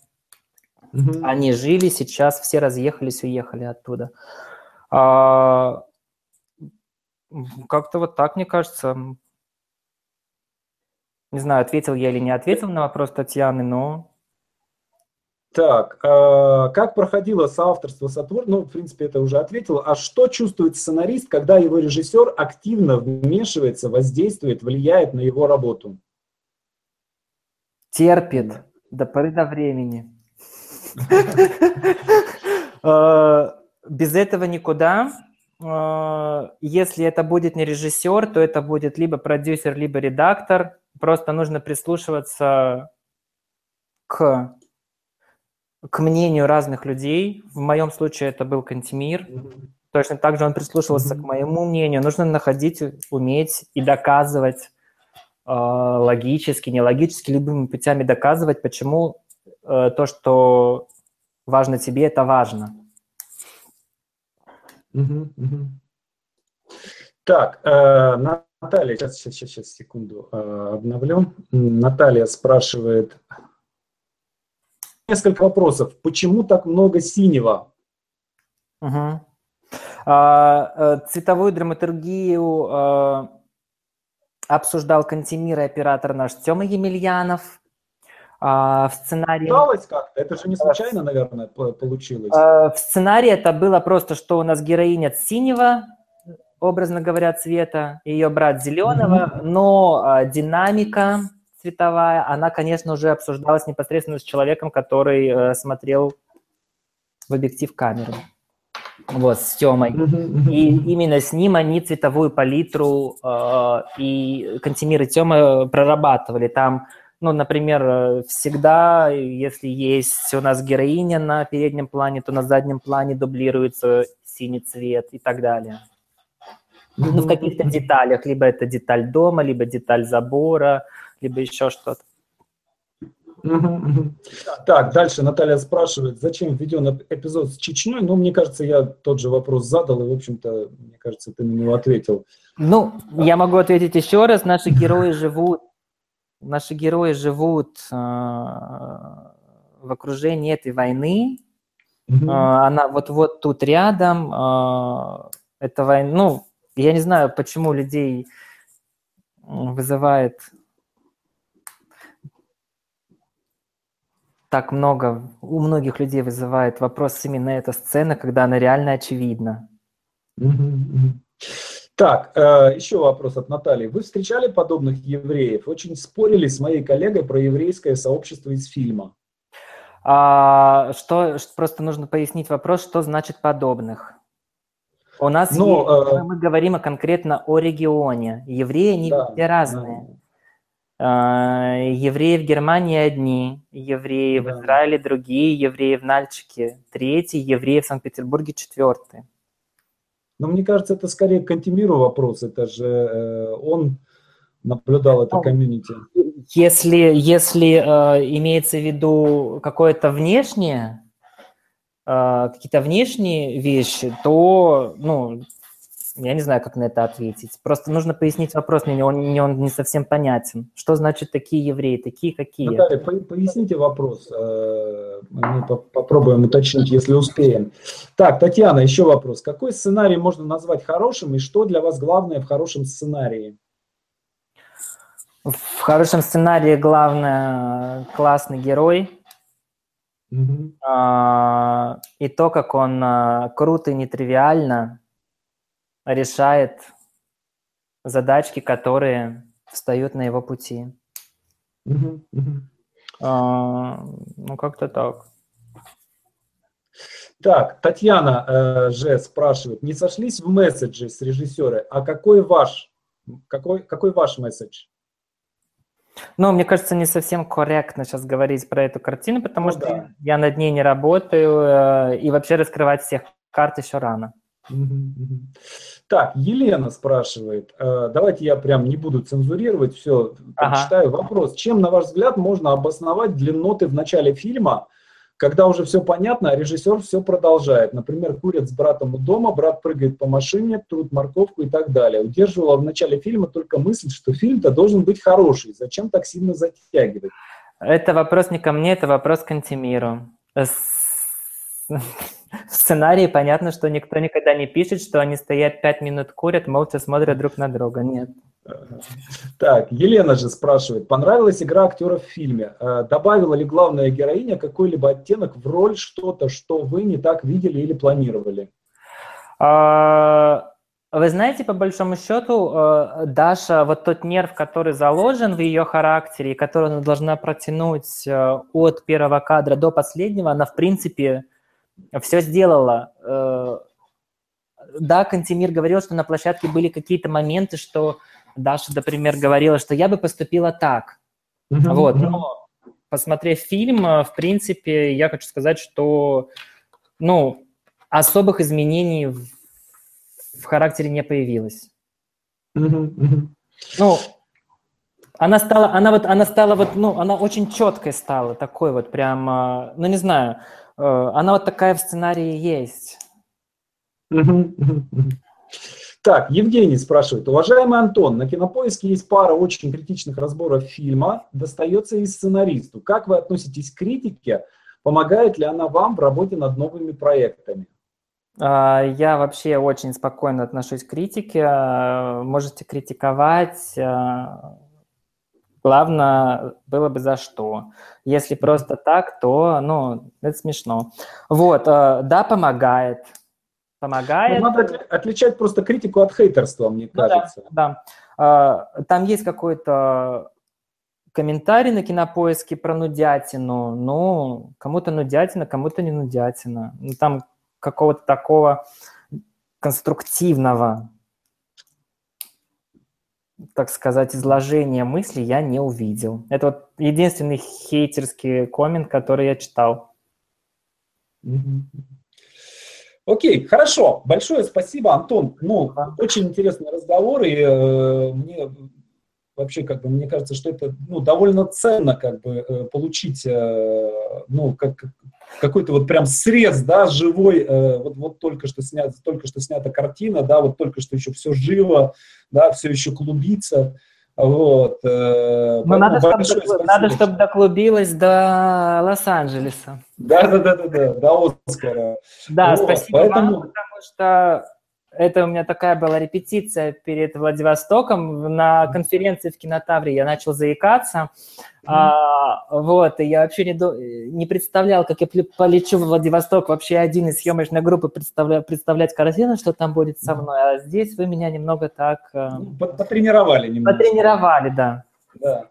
mm-hmm. 0.92 1.20
они 1.22 1.52
жили, 1.52 1.88
сейчас 1.88 2.40
все 2.40 2.58
разъехались, 2.58 3.22
уехали 3.22 3.62
оттуда. 3.62 4.10
А, 4.90 5.84
как-то 7.68 8.00
вот 8.00 8.16
так, 8.16 8.34
мне 8.36 8.44
кажется. 8.44 8.96
Не 11.32 11.38
знаю, 11.38 11.62
ответил 11.62 11.94
я 11.94 12.10
или 12.10 12.18
не 12.18 12.32
ответил 12.32 12.68
на 12.68 12.82
вопрос 12.82 13.10
Татьяны, 13.10 13.62
но... 13.62 14.10
Так, 15.52 15.98
э, 16.04 16.70
как 16.72 16.94
проходило 16.94 17.48
соавторство 17.48 18.06
сотвор? 18.06 18.44
Ну, 18.46 18.60
в 18.62 18.70
принципе, 18.70 19.06
это 19.06 19.20
уже 19.20 19.38
ответил. 19.38 19.82
А 19.84 19.96
что 19.96 20.28
чувствует 20.28 20.76
сценарист, 20.76 21.28
когда 21.28 21.58
его 21.58 21.78
режиссер 21.78 22.34
активно 22.36 22.98
вмешивается, 22.98 23.88
воздействует, 23.88 24.62
влияет 24.62 25.12
на 25.12 25.20
его 25.20 25.48
работу? 25.48 25.98
Терпит 27.90 28.62
до 28.90 29.06
поры 29.06 29.30
до 29.32 29.44
времени. 29.44 30.10
Э, 32.82 33.50
без 33.86 34.14
этого 34.14 34.44
никуда. 34.44 35.12
Э, 35.62 36.48
если 36.62 37.04
это 37.04 37.22
будет 37.22 37.56
не 37.56 37.66
режиссер, 37.66 38.28
то 38.28 38.40
это 38.40 38.62
будет 38.62 38.96
либо 38.96 39.18
продюсер, 39.18 39.76
либо 39.76 39.98
редактор. 39.98 40.79
Просто 41.00 41.32
нужно 41.32 41.60
прислушиваться 41.60 42.90
к, 44.06 44.54
к 45.88 45.98
мнению 45.98 46.46
разных 46.46 46.84
людей. 46.84 47.42
В 47.54 47.58
моем 47.58 47.90
случае 47.90 48.28
это 48.28 48.44
был 48.44 48.62
Кантемир. 48.62 49.26
Точно 49.92 50.16
так 50.18 50.38
же 50.38 50.44
он 50.44 50.52
прислушивался 50.52 51.16
к 51.16 51.20
моему 51.20 51.64
мнению. 51.64 52.02
Нужно 52.02 52.24
находить, 52.26 52.82
уметь 53.10 53.64
и 53.72 53.80
доказывать 53.80 54.70
э, 55.46 55.52
логически, 55.52 56.68
нелогически, 56.68 57.32
любыми 57.32 57.66
путями 57.66 58.04
доказывать, 58.04 58.60
почему 58.60 59.16
э, 59.64 59.90
то, 59.96 60.06
что 60.06 60.88
важно 61.46 61.78
тебе, 61.78 62.04
это 62.04 62.24
важно. 62.24 62.76
Mm-hmm. 64.94 65.34
Mm-hmm. 65.36 65.66
Так, 67.24 67.60
э, 67.64 68.16
Наталья, 68.60 68.96
сейчас, 68.96 69.16
сейчас, 69.16 69.50
сейчас, 69.50 69.66
секунду, 69.68 70.28
э, 70.32 70.70
обновлю. 70.74 71.32
Наталья 71.50 72.26
спрашивает 72.26 73.16
несколько 75.08 75.42
вопросов. 75.42 75.96
Почему 76.02 76.44
так 76.44 76.66
много 76.66 77.00
синего? 77.00 77.72
Угу. 78.80 79.20
А, 80.06 80.98
цветовую 81.08 81.52
драматургию 81.52 82.66
а, 82.70 83.28
обсуждал 84.48 85.04
Кантемир 85.04 85.60
и 85.60 85.64
оператор 85.64 86.14
наш 86.14 86.34
Тёма 86.34 86.64
Емельянов. 86.64 87.60
А, 88.40 88.88
в 88.88 88.94
сценарии... 88.94 89.46
Удалось 89.46 89.86
как-то? 89.86 90.20
Это 90.20 90.36
же 90.36 90.48
не 90.48 90.56
случайно, 90.56 91.02
наверное, 91.02 91.46
получилось. 91.46 92.32
В 92.32 92.74
сценарии 92.76 93.30
это 93.30 93.52
было 93.52 93.80
просто, 93.80 94.14
что 94.14 94.38
у 94.38 94.42
нас 94.42 94.62
героиня 94.62 95.12
синего, 95.12 95.84
образно 96.60 97.00
говоря, 97.00 97.32
цвета, 97.32 98.00
ее 98.04 98.28
брат 98.28 98.62
зеленого, 98.62 99.32
mm-hmm. 99.34 99.42
но 99.42 100.02
а, 100.04 100.24
динамика 100.24 101.30
цветовая, 101.60 102.26
она, 102.28 102.50
конечно, 102.50 102.92
уже 102.92 103.10
обсуждалась 103.10 103.66
непосредственно 103.66 104.18
с 104.18 104.22
человеком, 104.22 104.70
который 104.70 105.28
э, 105.28 105.54
смотрел 105.54 106.14
в 107.28 107.34
объектив 107.34 107.74
камеры. 107.74 108.14
Вот, 109.08 109.38
с 109.38 109.56
Тёмой. 109.56 109.90
Mm-hmm. 109.90 110.50
И 110.50 110.68
именно 110.90 111.20
с 111.20 111.34
ним 111.34 111.56
они 111.56 111.82
цветовую 111.82 112.30
палитру 112.30 113.16
э, 113.22 113.82
и 113.98 114.58
Кантемир 114.62 115.02
и 115.02 115.06
Тёма 115.06 115.66
прорабатывали. 115.66 116.48
Там, 116.48 116.86
ну, 117.20 117.32
например, 117.32 118.24
всегда, 118.26 119.08
если 119.10 119.68
есть 119.68 120.32
у 120.32 120.40
нас 120.40 120.62
героиня 120.62 121.18
на 121.18 121.44
переднем 121.44 121.88
плане, 121.88 122.22
то 122.22 122.32
на 122.32 122.42
заднем 122.42 122.80
плане 122.80 123.14
дублируется 123.14 124.06
синий 124.24 124.60
цвет 124.60 125.08
и 125.12 125.18
так 125.18 125.42
далее 125.42 125.80
ну, 127.00 127.22
в 127.22 127.26
каких-то 127.26 127.64
деталях. 127.64 128.26
Либо 128.26 128.46
это 128.46 128.66
деталь 128.66 129.10
дома, 129.10 129.42
либо 129.42 129.64
деталь 129.64 130.04
забора, 130.04 130.84
либо 131.20 131.40
еще 131.40 131.70
что-то. 131.70 132.02
Так, 134.66 134.92
дальше 134.92 135.22
Наталья 135.22 135.56
спрашивает, 135.56 136.20
зачем 136.20 136.56
введен 136.56 137.00
эпизод 137.08 137.48
с 137.48 137.56
Чечней? 137.56 138.00
Ну, 138.02 138.16
мне 138.16 138.32
кажется, 138.32 138.64
я 138.64 138.82
тот 138.82 139.20
же 139.20 139.30
вопрос 139.30 139.66
задал, 139.66 140.02
и, 140.02 140.08
в 140.08 140.12
общем-то, 140.12 140.70
мне 140.78 140.98
кажется, 140.98 141.32
ты 141.32 141.44
на 141.44 141.52
него 141.52 141.74
ответил. 141.74 142.26
Ну, 142.58 142.92
я 143.16 143.36
могу 143.36 143.56
ответить 143.56 143.94
еще 143.94 144.26
раз. 144.26 144.44
Наши 144.44 144.70
герои 144.80 145.12
живут, 145.12 145.60
наши 146.40 146.74
герои 146.74 147.12
живут 147.12 147.78
э, 147.90 147.94
в 147.94 149.90
окружении 149.90 150.52
этой 150.52 150.72
войны. 150.72 151.38
Э, 152.08 152.14
она 152.26 152.88
вот-вот 152.88 153.40
тут 153.40 153.62
рядом. 153.62 154.32
Э, 154.34 155.30
это 155.60 155.84
война, 155.84 156.10
ну, 156.12 156.46
я 156.80 156.92
не 156.92 157.00
знаю, 157.00 157.32
почему 157.34 157.72
людей 157.72 158.26
вызывает 159.42 160.40
так 164.50 164.72
много, 164.72 165.22
у 165.40 165.60
многих 165.60 166.00
людей 166.00 166.22
вызывает 166.22 166.80
вопрос 166.80 167.24
именно 167.24 167.50
эта 167.50 167.72
сцена, 167.72 168.16
когда 168.16 168.44
она 168.44 168.58
реально 168.58 168.92
очевидна. 168.92 169.68
Так, 171.94 172.32
э, 172.34 172.74
еще 172.76 172.98
вопрос 172.98 173.36
от 173.36 173.48
Натальи. 173.48 173.86
Вы 173.86 174.00
встречали 174.00 174.50
подобных 174.50 174.96
евреев? 175.04 175.68
Очень 175.68 175.96
спорили 175.96 176.46
с 176.46 176.58
моей 176.58 176.82
коллегой 176.82 177.24
про 177.24 177.38
еврейское 177.38 177.94
сообщество 177.94 178.50
из 178.50 178.68
фильма. 178.68 179.14
А, 180.02 180.92
что, 180.94 181.36
просто 181.56 181.82
нужно 181.82 182.06
пояснить 182.06 182.48
вопрос, 182.48 182.82
что 182.82 183.02
значит 183.02 183.42
подобных. 183.42 184.14
У 185.20 185.28
нас 185.28 185.56
Но, 185.56 186.02
есть, 186.02 186.12
э... 186.14 186.22
мы 186.22 186.36
говорим 186.36 186.80
конкретно 186.80 187.42
о 187.46 187.58
регионе. 187.58 188.44
Евреи, 188.46 188.94
они 188.94 189.10
да, 189.10 189.30
все 189.32 189.46
разные. 189.46 190.18
Да. 190.98 191.76
Евреи 191.76 192.38
в 192.38 192.42
Германии 192.42 192.98
одни, 192.98 193.62
евреи 193.70 194.38
да. 194.38 194.44
в 194.44 194.56
Израиле 194.56 194.98
другие, 194.98 195.54
евреи 195.54 195.96
в 195.96 196.04
Нальчике 196.04 196.78
третий, 196.90 197.38
евреи 197.38 197.80
в 197.80 197.86
Санкт-Петербурге 197.86 198.52
четвертый. 198.52 199.22
Но 200.38 200.48
мне 200.48 200.64
кажется, 200.64 200.94
это 200.94 201.06
скорее 201.08 201.40
Кантемиру 201.40 201.98
вопрос. 201.98 202.42
Это 202.42 202.66
же 202.66 202.86
э, 202.86 203.52
он 203.62 203.98
наблюдал 204.62 205.22
это 205.22 205.36
ну, 205.36 205.42
комьюнити. 205.42 205.94
Если, 206.54 207.12
если 207.14 207.72
э, 207.72 208.36
имеется 208.36 208.78
в 208.78 208.84
виду 208.84 209.60
какое-то 209.62 210.10
внешнее, 210.10 210.86
а, 210.86 211.09
какие-то 212.10 212.80
внешние 212.80 213.60
вещи, 213.60 214.12
то, 214.24 214.94
ну, 214.98 215.42
я 216.16 216.34
не 216.34 216.40
знаю, 216.40 216.60
как 216.60 216.76
на 216.76 216.84
это 216.84 217.04
ответить. 217.04 217.52
Просто 217.62 217.90
нужно 217.90 218.14
пояснить 218.14 218.54
вопрос, 218.54 218.86
мне 218.86 219.04
он, 219.04 219.16
мне 219.16 219.42
он 219.42 219.60
не 219.60 219.68
совсем 219.68 220.04
понятен. 220.04 220.70
Что 220.74 220.96
значит 220.96 221.30
такие 221.30 221.64
евреи, 221.64 221.96
такие 221.96 222.34
какие? 222.34 222.68
Наталья, 222.68 222.98
поясните 222.98 223.76
вопрос. 223.76 224.30
Э, 224.30 225.20
мы 225.30 225.64
попробуем 225.66 226.44
уточнить, 226.44 226.90
если 226.90 227.12
успеем. 227.12 227.72
Так, 228.16 228.40
Татьяна, 228.40 228.80
еще 228.80 229.04
вопрос. 229.04 229.42
Какой 229.42 229.72
сценарий 229.72 230.16
можно 230.16 230.44
назвать 230.44 230.84
хорошим 230.84 231.34
и 231.34 231.38
что 231.38 231.64
для 231.64 231.80
вас 231.80 231.98
главное 231.98 232.40
в 232.40 232.46
хорошем 232.46 232.84
сценарии? 232.84 233.56
В 235.44 235.80
хорошем 235.80 236.20
сценарии 236.20 236.76
главное 236.76 238.06
классный 238.14 238.58
герой, 238.58 239.19
Угу. 240.32 240.76
и 242.20 242.28
то, 242.28 242.50
как 242.50 242.74
он 242.74 243.02
а, 243.02 243.48
круто 243.48 243.90
и 243.90 243.94
нетривиально 243.94 245.00
решает 246.04 246.80
задачки, 248.04 248.60
которые 248.60 249.44
встают 249.66 250.14
на 250.14 250.22
его 250.22 250.40
пути. 250.40 250.86
А, 253.20 254.04
ну, 254.36 254.56
как-то 254.56 254.88
так. 254.88 255.26
Так, 257.42 257.80
Татьяна 257.80 258.44
э, 258.46 258.90
же 258.90 259.18
спрашивает, 259.18 259.82
не 259.82 259.94
сошлись 259.94 260.40
в 260.40 260.48
месседже 260.48 261.08
с 261.08 261.22
режиссером, 261.22 261.84
а 261.90 262.02
какой 262.02 262.42
ваш, 262.42 262.92
какой, 263.48 263.82
какой 263.82 264.12
ваш 264.12 264.38
месседж? 264.38 264.86
Ну, 266.36 266.52
мне 266.52 266.64
кажется, 266.64 266.94
не 266.94 267.06
совсем 267.06 267.44
корректно 267.44 268.04
сейчас 268.04 268.24
говорить 268.24 268.68
про 268.68 268.84
эту 268.84 269.00
картину, 269.00 269.42
потому 269.42 269.66
ну, 269.66 269.72
что 269.72 269.80
да. 269.80 270.08
я 270.20 270.38
над 270.38 270.56
ней 270.56 270.70
не 270.70 270.82
работаю, 270.82 271.60
э, 271.60 272.18
и 272.18 272.30
вообще 272.30 272.56
раскрывать 272.56 273.02
всех 273.02 273.22
карт 273.50 273.78
еще 273.78 273.98
рано. 273.98 274.32
Так, 276.08 276.32
Елена 276.34 276.90
спрашивает, 276.90 277.72
э, 277.78 278.10
давайте 278.12 278.44
я 278.44 278.56
прям 278.56 278.84
не 278.84 278.96
буду 278.96 279.20
цензурировать, 279.20 279.94
все, 279.94 280.34
прочитаю 280.56 281.08
ага. 281.08 281.16
вопрос. 281.18 281.54
Чем, 281.54 281.80
на 281.80 281.90
ваш 281.90 282.06
взгляд, 282.06 282.36
можно 282.36 282.72
обосновать 282.72 283.36
длинноты 283.36 283.86
в 283.86 283.94
начале 283.94 284.34
фильма, 284.34 284.88
когда 285.40 285.66
уже 285.66 285.84
все 285.86 286.02
понятно, 286.02 286.50
а 286.50 286.56
режиссер 286.56 287.00
все 287.00 287.22
продолжает. 287.22 287.94
Например, 287.94 288.34
курят 288.34 288.68
с 288.68 288.72
братом 288.72 289.14
у 289.14 289.18
дома, 289.18 289.52
брат 289.52 289.80
прыгает 289.80 290.18
по 290.18 290.26
машине, 290.26 290.84
трут 290.86 291.12
морковку 291.12 291.62
и 291.62 291.68
так 291.68 291.90
далее. 291.92 292.20
Удерживала 292.22 292.76
в 292.76 292.84
начале 292.84 293.18
фильма 293.18 293.46
только 293.46 293.78
мысль, 293.78 294.10
что 294.10 294.34
фильм-то 294.34 294.70
должен 294.70 295.02
быть 295.02 295.22
хороший. 295.22 295.72
Зачем 295.72 296.10
так 296.10 296.26
сильно 296.26 296.52
затягивать? 296.52 297.32
Это 297.80 298.12
вопрос 298.12 298.50
не 298.50 298.58
ко 298.58 298.72
мне, 298.72 298.92
это 298.92 299.06
вопрос 299.06 299.38
к 299.40 299.50
Антимиру. 299.50 300.28
В 302.68 302.74
сценарии 302.74 303.26
понятно, 303.26 303.70
что 303.70 303.88
никто 303.88 304.18
никогда 304.18 304.54
не 304.54 304.66
пишет, 304.66 305.02
что 305.02 305.20
они 305.20 305.36
стоят 305.36 305.82
пять 305.82 306.00
минут 306.00 306.32
курят, 306.32 306.66
молча 306.66 306.98
смотрят 306.98 307.38
друг 307.38 307.56
на 307.56 307.68
друга. 307.68 308.02
Нет. 308.02 308.30
Так, 309.58 309.90
Елена 309.90 310.34
же 310.34 310.48
спрашивает, 310.48 311.08
понравилась 311.08 311.62
игра 311.62 311.84
актера 311.84 312.18
в 312.18 312.24
фильме? 312.24 312.74
Э, 312.78 313.04
добавила 313.08 313.54
ли 313.54 313.64
главная 313.64 314.10
героиня 314.10 314.56
какой-либо 314.56 315.10
оттенок 315.10 315.56
в 315.56 315.66
роль, 315.66 315.96
что-то, 315.96 316.48
что 316.48 316.82
вы 316.82 317.04
не 317.04 317.16
так 317.16 317.44
видели 317.44 317.80
или 317.80 317.92
планировали? 317.94 318.70
А, 319.58 320.72
вы 321.12 321.28
знаете, 321.30 321.64
по 321.64 321.72
большому 321.72 322.16
счету, 322.16 322.70
э, 322.72 323.26
Даша, 323.26 323.84
вот 323.84 324.04
тот 324.04 324.24
нерв, 324.24 324.54
который 324.54 324.92
заложен 324.92 325.54
в 325.54 325.58
ее 325.58 325.84
характере, 325.84 326.52
и 326.52 326.54
который 326.54 326.90
она 326.90 327.00
должна 327.00 327.36
протянуть 327.36 328.26
э, 328.26 328.58
от 328.72 329.04
первого 329.06 329.40
кадра 329.40 329.74
до 329.74 329.90
последнего, 329.90 330.50
она, 330.50 330.66
в 330.66 330.74
принципе, 330.74 331.44
все 332.20 332.40
сделала. 332.40 333.12
Да, 334.98 335.24
Кантемир 335.24 335.70
говорил, 335.70 336.00
что 336.00 336.14
на 336.14 336.24
площадке 336.24 336.66
были 336.68 336.88
какие-то 336.88 337.28
моменты, 337.28 337.76
что 337.76 338.18
Даша, 338.56 338.92
например, 338.94 339.36
говорила, 339.36 339.78
что 339.78 339.94
я 339.94 340.08
бы 340.08 340.16
поступила 340.16 340.72
так. 340.72 341.18
Mm-hmm. 341.72 341.94
Вот, 341.94 342.16
но 342.16 342.66
посмотрев 343.08 343.58
фильм, 343.58 344.04
э, 344.06 344.24
в 344.24 344.34
принципе, 344.34 345.14
я 345.14 345.28
хочу 345.28 345.46
сказать, 345.46 345.78
что, 345.78 346.48
ну, 347.18 347.66
особых 348.08 348.60
изменений 348.60 349.26
в, 349.26 349.46
в 350.58 350.64
характере 350.64 351.10
не 351.10 351.22
появилось. 351.22 351.90
Mm-hmm. 352.76 353.46
Ну, 353.98 354.18
она 355.38 355.58
стала, 355.58 355.92
она 355.92 356.10
вот, 356.10 356.26
она 356.26 356.44
стала 356.44 356.74
вот, 356.74 356.96
ну, 356.96 357.20
она 357.20 357.36
очень 357.36 357.70
четкой 357.70 358.12
стала, 358.12 358.54
такой 358.54 358.92
вот 358.92 359.10
прям, 359.10 359.48
э, 359.48 359.92
ну, 359.96 360.06
не 360.06 360.16
знаю, 360.16 360.56
э, 360.56 360.56
она 361.00 361.52
вот 361.52 361.64
такая 361.64 361.94
в 361.94 362.00
сценарии 362.00 362.56
есть. 362.56 363.18
Так, 366.22 366.50
Евгений 366.50 366.98
спрашивает. 366.98 367.48
Уважаемый 367.48 367.98
Антон, 367.98 368.36
на 368.36 368.46
Кинопоиске 368.46 369.08
есть 369.08 369.26
пара 369.26 369.54
очень 369.54 369.90
критичных 369.90 370.36
разборов 370.36 370.84
фильма, 370.84 371.46
достается 371.52 372.18
и 372.18 372.26
сценаристу. 372.26 373.00
Как 373.00 373.26
вы 373.26 373.38
относитесь 373.38 373.90
к 373.90 373.98
критике? 373.98 374.64
Помогает 375.02 375.56
ли 375.56 375.64
она 375.64 375.88
вам 375.88 376.16
в 376.16 376.20
работе 376.20 376.56
над 376.56 376.76
новыми 376.76 377.12
проектами? 377.12 377.86
А, 378.60 379.02
я 379.02 379.38
вообще 379.38 379.78
очень 379.78 380.12
спокойно 380.12 380.62
отношусь 380.62 381.04
к 381.04 381.08
критике. 381.08 381.66
Можете 382.42 382.84
критиковать. 382.84 383.94
Главное 385.82 386.74
было 386.86 387.08
бы 387.08 387.20
за 387.20 387.36
что. 387.36 387.86
Если 388.24 388.54
просто 388.54 388.96
так, 388.96 389.40
то, 389.40 389.80
ну, 389.80 390.30
это 390.42 390.56
смешно. 390.56 391.12
Вот, 391.48 391.84
да, 391.84 392.46
помогает 392.48 393.26
помогает. 394.00 394.60
Ну, 394.60 394.70
надо 394.70 395.06
отличать 395.10 395.58
просто 395.58 395.82
критику 395.82 396.20
от 396.20 396.32
хейтерства, 396.34 396.88
мне 396.88 397.08
ну, 397.12 397.28
кажется. 397.28 397.62
Да, 397.70 398.02
да. 398.36 399.04
Там 399.06 399.24
есть 399.24 399.44
какой-то 399.44 400.50
комментарий 401.32 401.92
на 401.92 402.02
кинопоиске 402.02 402.76
про 402.76 402.94
нудятину. 402.94 403.94
Ну, 403.94 404.72
кому-то 404.78 405.10
нудятина, 405.10 405.66
кому-то 405.66 406.02
не 406.02 406.10
нудятина. 406.10 406.94
Ну, 406.98 407.12
там 407.18 407.44
какого-то 407.78 408.24
такого 408.26 408.86
конструктивного, 409.78 411.10
так 413.74 413.90
сказать, 413.90 414.34
изложения 414.34 415.04
мысли 415.04 415.40
я 415.40 415.62
не 415.62 415.80
увидел. 415.80 416.44
Это 416.50 416.66
вот 416.66 416.88
единственный 416.98 417.56
хейтерский 417.56 418.66
коммент, 418.66 419.08
который 419.08 419.46
я 419.46 419.56
читал. 419.56 420.12
Окей, 423.26 423.64
хорошо. 423.64 424.22
Большое 424.24 424.64
спасибо, 424.64 425.14
Антон. 425.14 425.56
Ну, 425.60 425.92
очень 426.18 426.48
интересный 426.48 426.90
разговор, 426.90 427.42
и 427.42 427.54
э, 427.54 428.32
мне 428.32 428.70
вообще, 429.56 429.82
как 429.84 430.02
бы, 430.02 430.08
мне 430.08 430.26
кажется, 430.26 430.54
что 430.54 430.70
это, 430.70 430.94
ну, 431.08 431.20
довольно 431.20 431.66
ценно, 431.66 432.16
как 432.16 432.40
бы, 432.40 432.64
э, 432.66 432.84
получить, 432.86 433.46
э, 433.46 434.10
ну, 434.48 434.74
как, 434.74 435.04
какой-то 435.60 435.92
вот 435.92 436.06
прям 436.06 436.26
срез, 436.26 436.82
да, 436.82 437.06
живой, 437.06 437.60
э, 437.60 437.98
вот, 437.98 438.16
вот 438.16 438.38
только 438.38 438.66
что 438.66 438.82
снят, 438.82 439.12
только 439.24 439.46
что 439.46 439.60
снята 439.60 439.90
картина, 439.90 440.42
да, 440.42 440.60
вот 440.60 440.76
только 440.76 441.00
что 441.00 441.16
еще 441.16 441.32
все 441.32 441.52
живо, 441.52 442.14
да, 442.50 442.70
все 442.72 442.90
еще 442.90 443.12
клубится. 443.12 443.96
Вот. 444.36 445.00
Э, 445.04 445.82
Но 445.84 445.98
надо, 445.98 446.44
чтобы, 446.44 446.84
надо, 446.84 447.10
чтобы 447.10 447.36
доклубилось 447.36 448.12
до 448.12 449.00
Лос-Анджелеса. 449.04 450.02
Да, 450.16 450.46
да, 450.46 450.58
да, 450.58 450.76
да, 450.76 450.88
да, 450.88 451.12
до 451.14 451.56
Оскара. 451.66 452.16
Да, 452.48 452.70
вот, 452.70 452.84
спасибо 452.84 453.18
поэтому... 453.18 453.52
вам, 453.52 453.62
потому 453.62 454.02
что 454.02 454.66
это 455.10 455.44
у 455.44 455.46
меня 455.48 455.64
такая 455.64 455.96
была 455.96 456.18
репетиция 456.18 456.92
перед 456.92 457.34
Владивостоком. 457.34 458.54
На 458.54 458.86
конференции 458.86 459.50
в 459.50 459.58
Кинотавре 459.58 460.14
я 460.14 460.24
начал 460.24 460.52
заикаться. 460.52 461.30
Mm-hmm. 461.82 461.86
А, 461.86 462.66
вот, 462.70 463.18
и 463.20 463.24
я 463.24 463.42
вообще 463.42 463.64
не, 463.64 464.30
не 464.30 464.46
представлял, 464.46 465.04
как 465.04 465.20
я 465.20 465.26
полечу 465.56 465.98
в 465.98 466.02
Владивосток 466.02 466.68
вообще 466.68 466.98
один 466.98 467.28
из 467.28 467.40
съемочной 467.40 467.80
группы 467.80 468.08
представля, 468.08 468.60
представлять 468.60 469.14
картину, 469.14 469.56
что 469.56 469.72
там 469.72 469.94
будет 469.94 470.20
со 470.20 470.34
мной. 470.34 470.74
А 470.74 470.78
здесь 470.78 471.16
вы 471.16 471.26
меня 471.26 471.50
немного 471.50 471.88
так... 471.88 472.30
Э, 472.32 472.50
ну, 472.58 472.74
Потренировали 472.76 473.68
немного. 473.68 473.98
Потренировали, 473.98 474.70
да. 474.70 475.04
Да. 475.40 475.66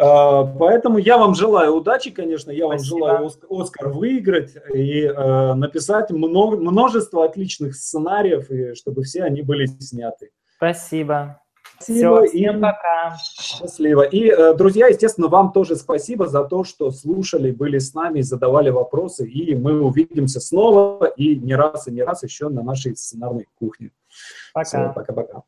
А, 0.00 0.44
поэтому 0.44 0.98
я 0.98 1.18
вам 1.18 1.34
желаю 1.34 1.74
удачи, 1.74 2.10
конечно, 2.10 2.50
я 2.50 2.66
Спасибо. 2.66 2.94
вам 2.94 3.08
желаю 3.18 3.30
Оскар 3.50 3.88
выиграть 3.88 4.54
и 4.74 5.02
э, 5.02 5.54
написать 5.54 6.10
много, 6.10 6.56
множество 6.56 7.24
отличных 7.24 7.74
сценариев, 7.74 8.50
и 8.50 8.74
чтобы 8.74 9.02
все 9.02 9.24
они 9.24 9.42
были 9.42 9.66
сняты. 9.66 10.30
Спасибо. 10.56 11.40
Спасибо. 11.80 12.26
Все, 12.26 12.28
всем 12.28 12.58
и... 12.58 12.60
пока. 12.60 13.16
Счастливо. 13.18 14.02
И, 14.02 14.28
э, 14.28 14.54
друзья, 14.54 14.88
естественно, 14.88 15.28
вам 15.28 15.52
тоже 15.52 15.76
спасибо 15.76 16.26
за 16.28 16.44
то, 16.44 16.64
что 16.64 16.90
слушали, 16.90 17.50
были 17.50 17.78
с 17.78 17.94
нами, 17.94 18.20
задавали 18.20 18.70
вопросы, 18.70 19.26
и 19.26 19.54
мы 19.54 19.80
увидимся 19.80 20.40
снова 20.40 21.06
и 21.06 21.36
не 21.36 21.54
раз, 21.54 21.88
и 21.88 21.92
не 21.92 22.02
раз 22.02 22.22
еще 22.22 22.48
на 22.48 22.62
нашей 22.62 22.96
сценарной 22.96 23.46
кухне. 23.58 23.90
Пока. 24.52 24.92
Пока-пока. 24.92 25.42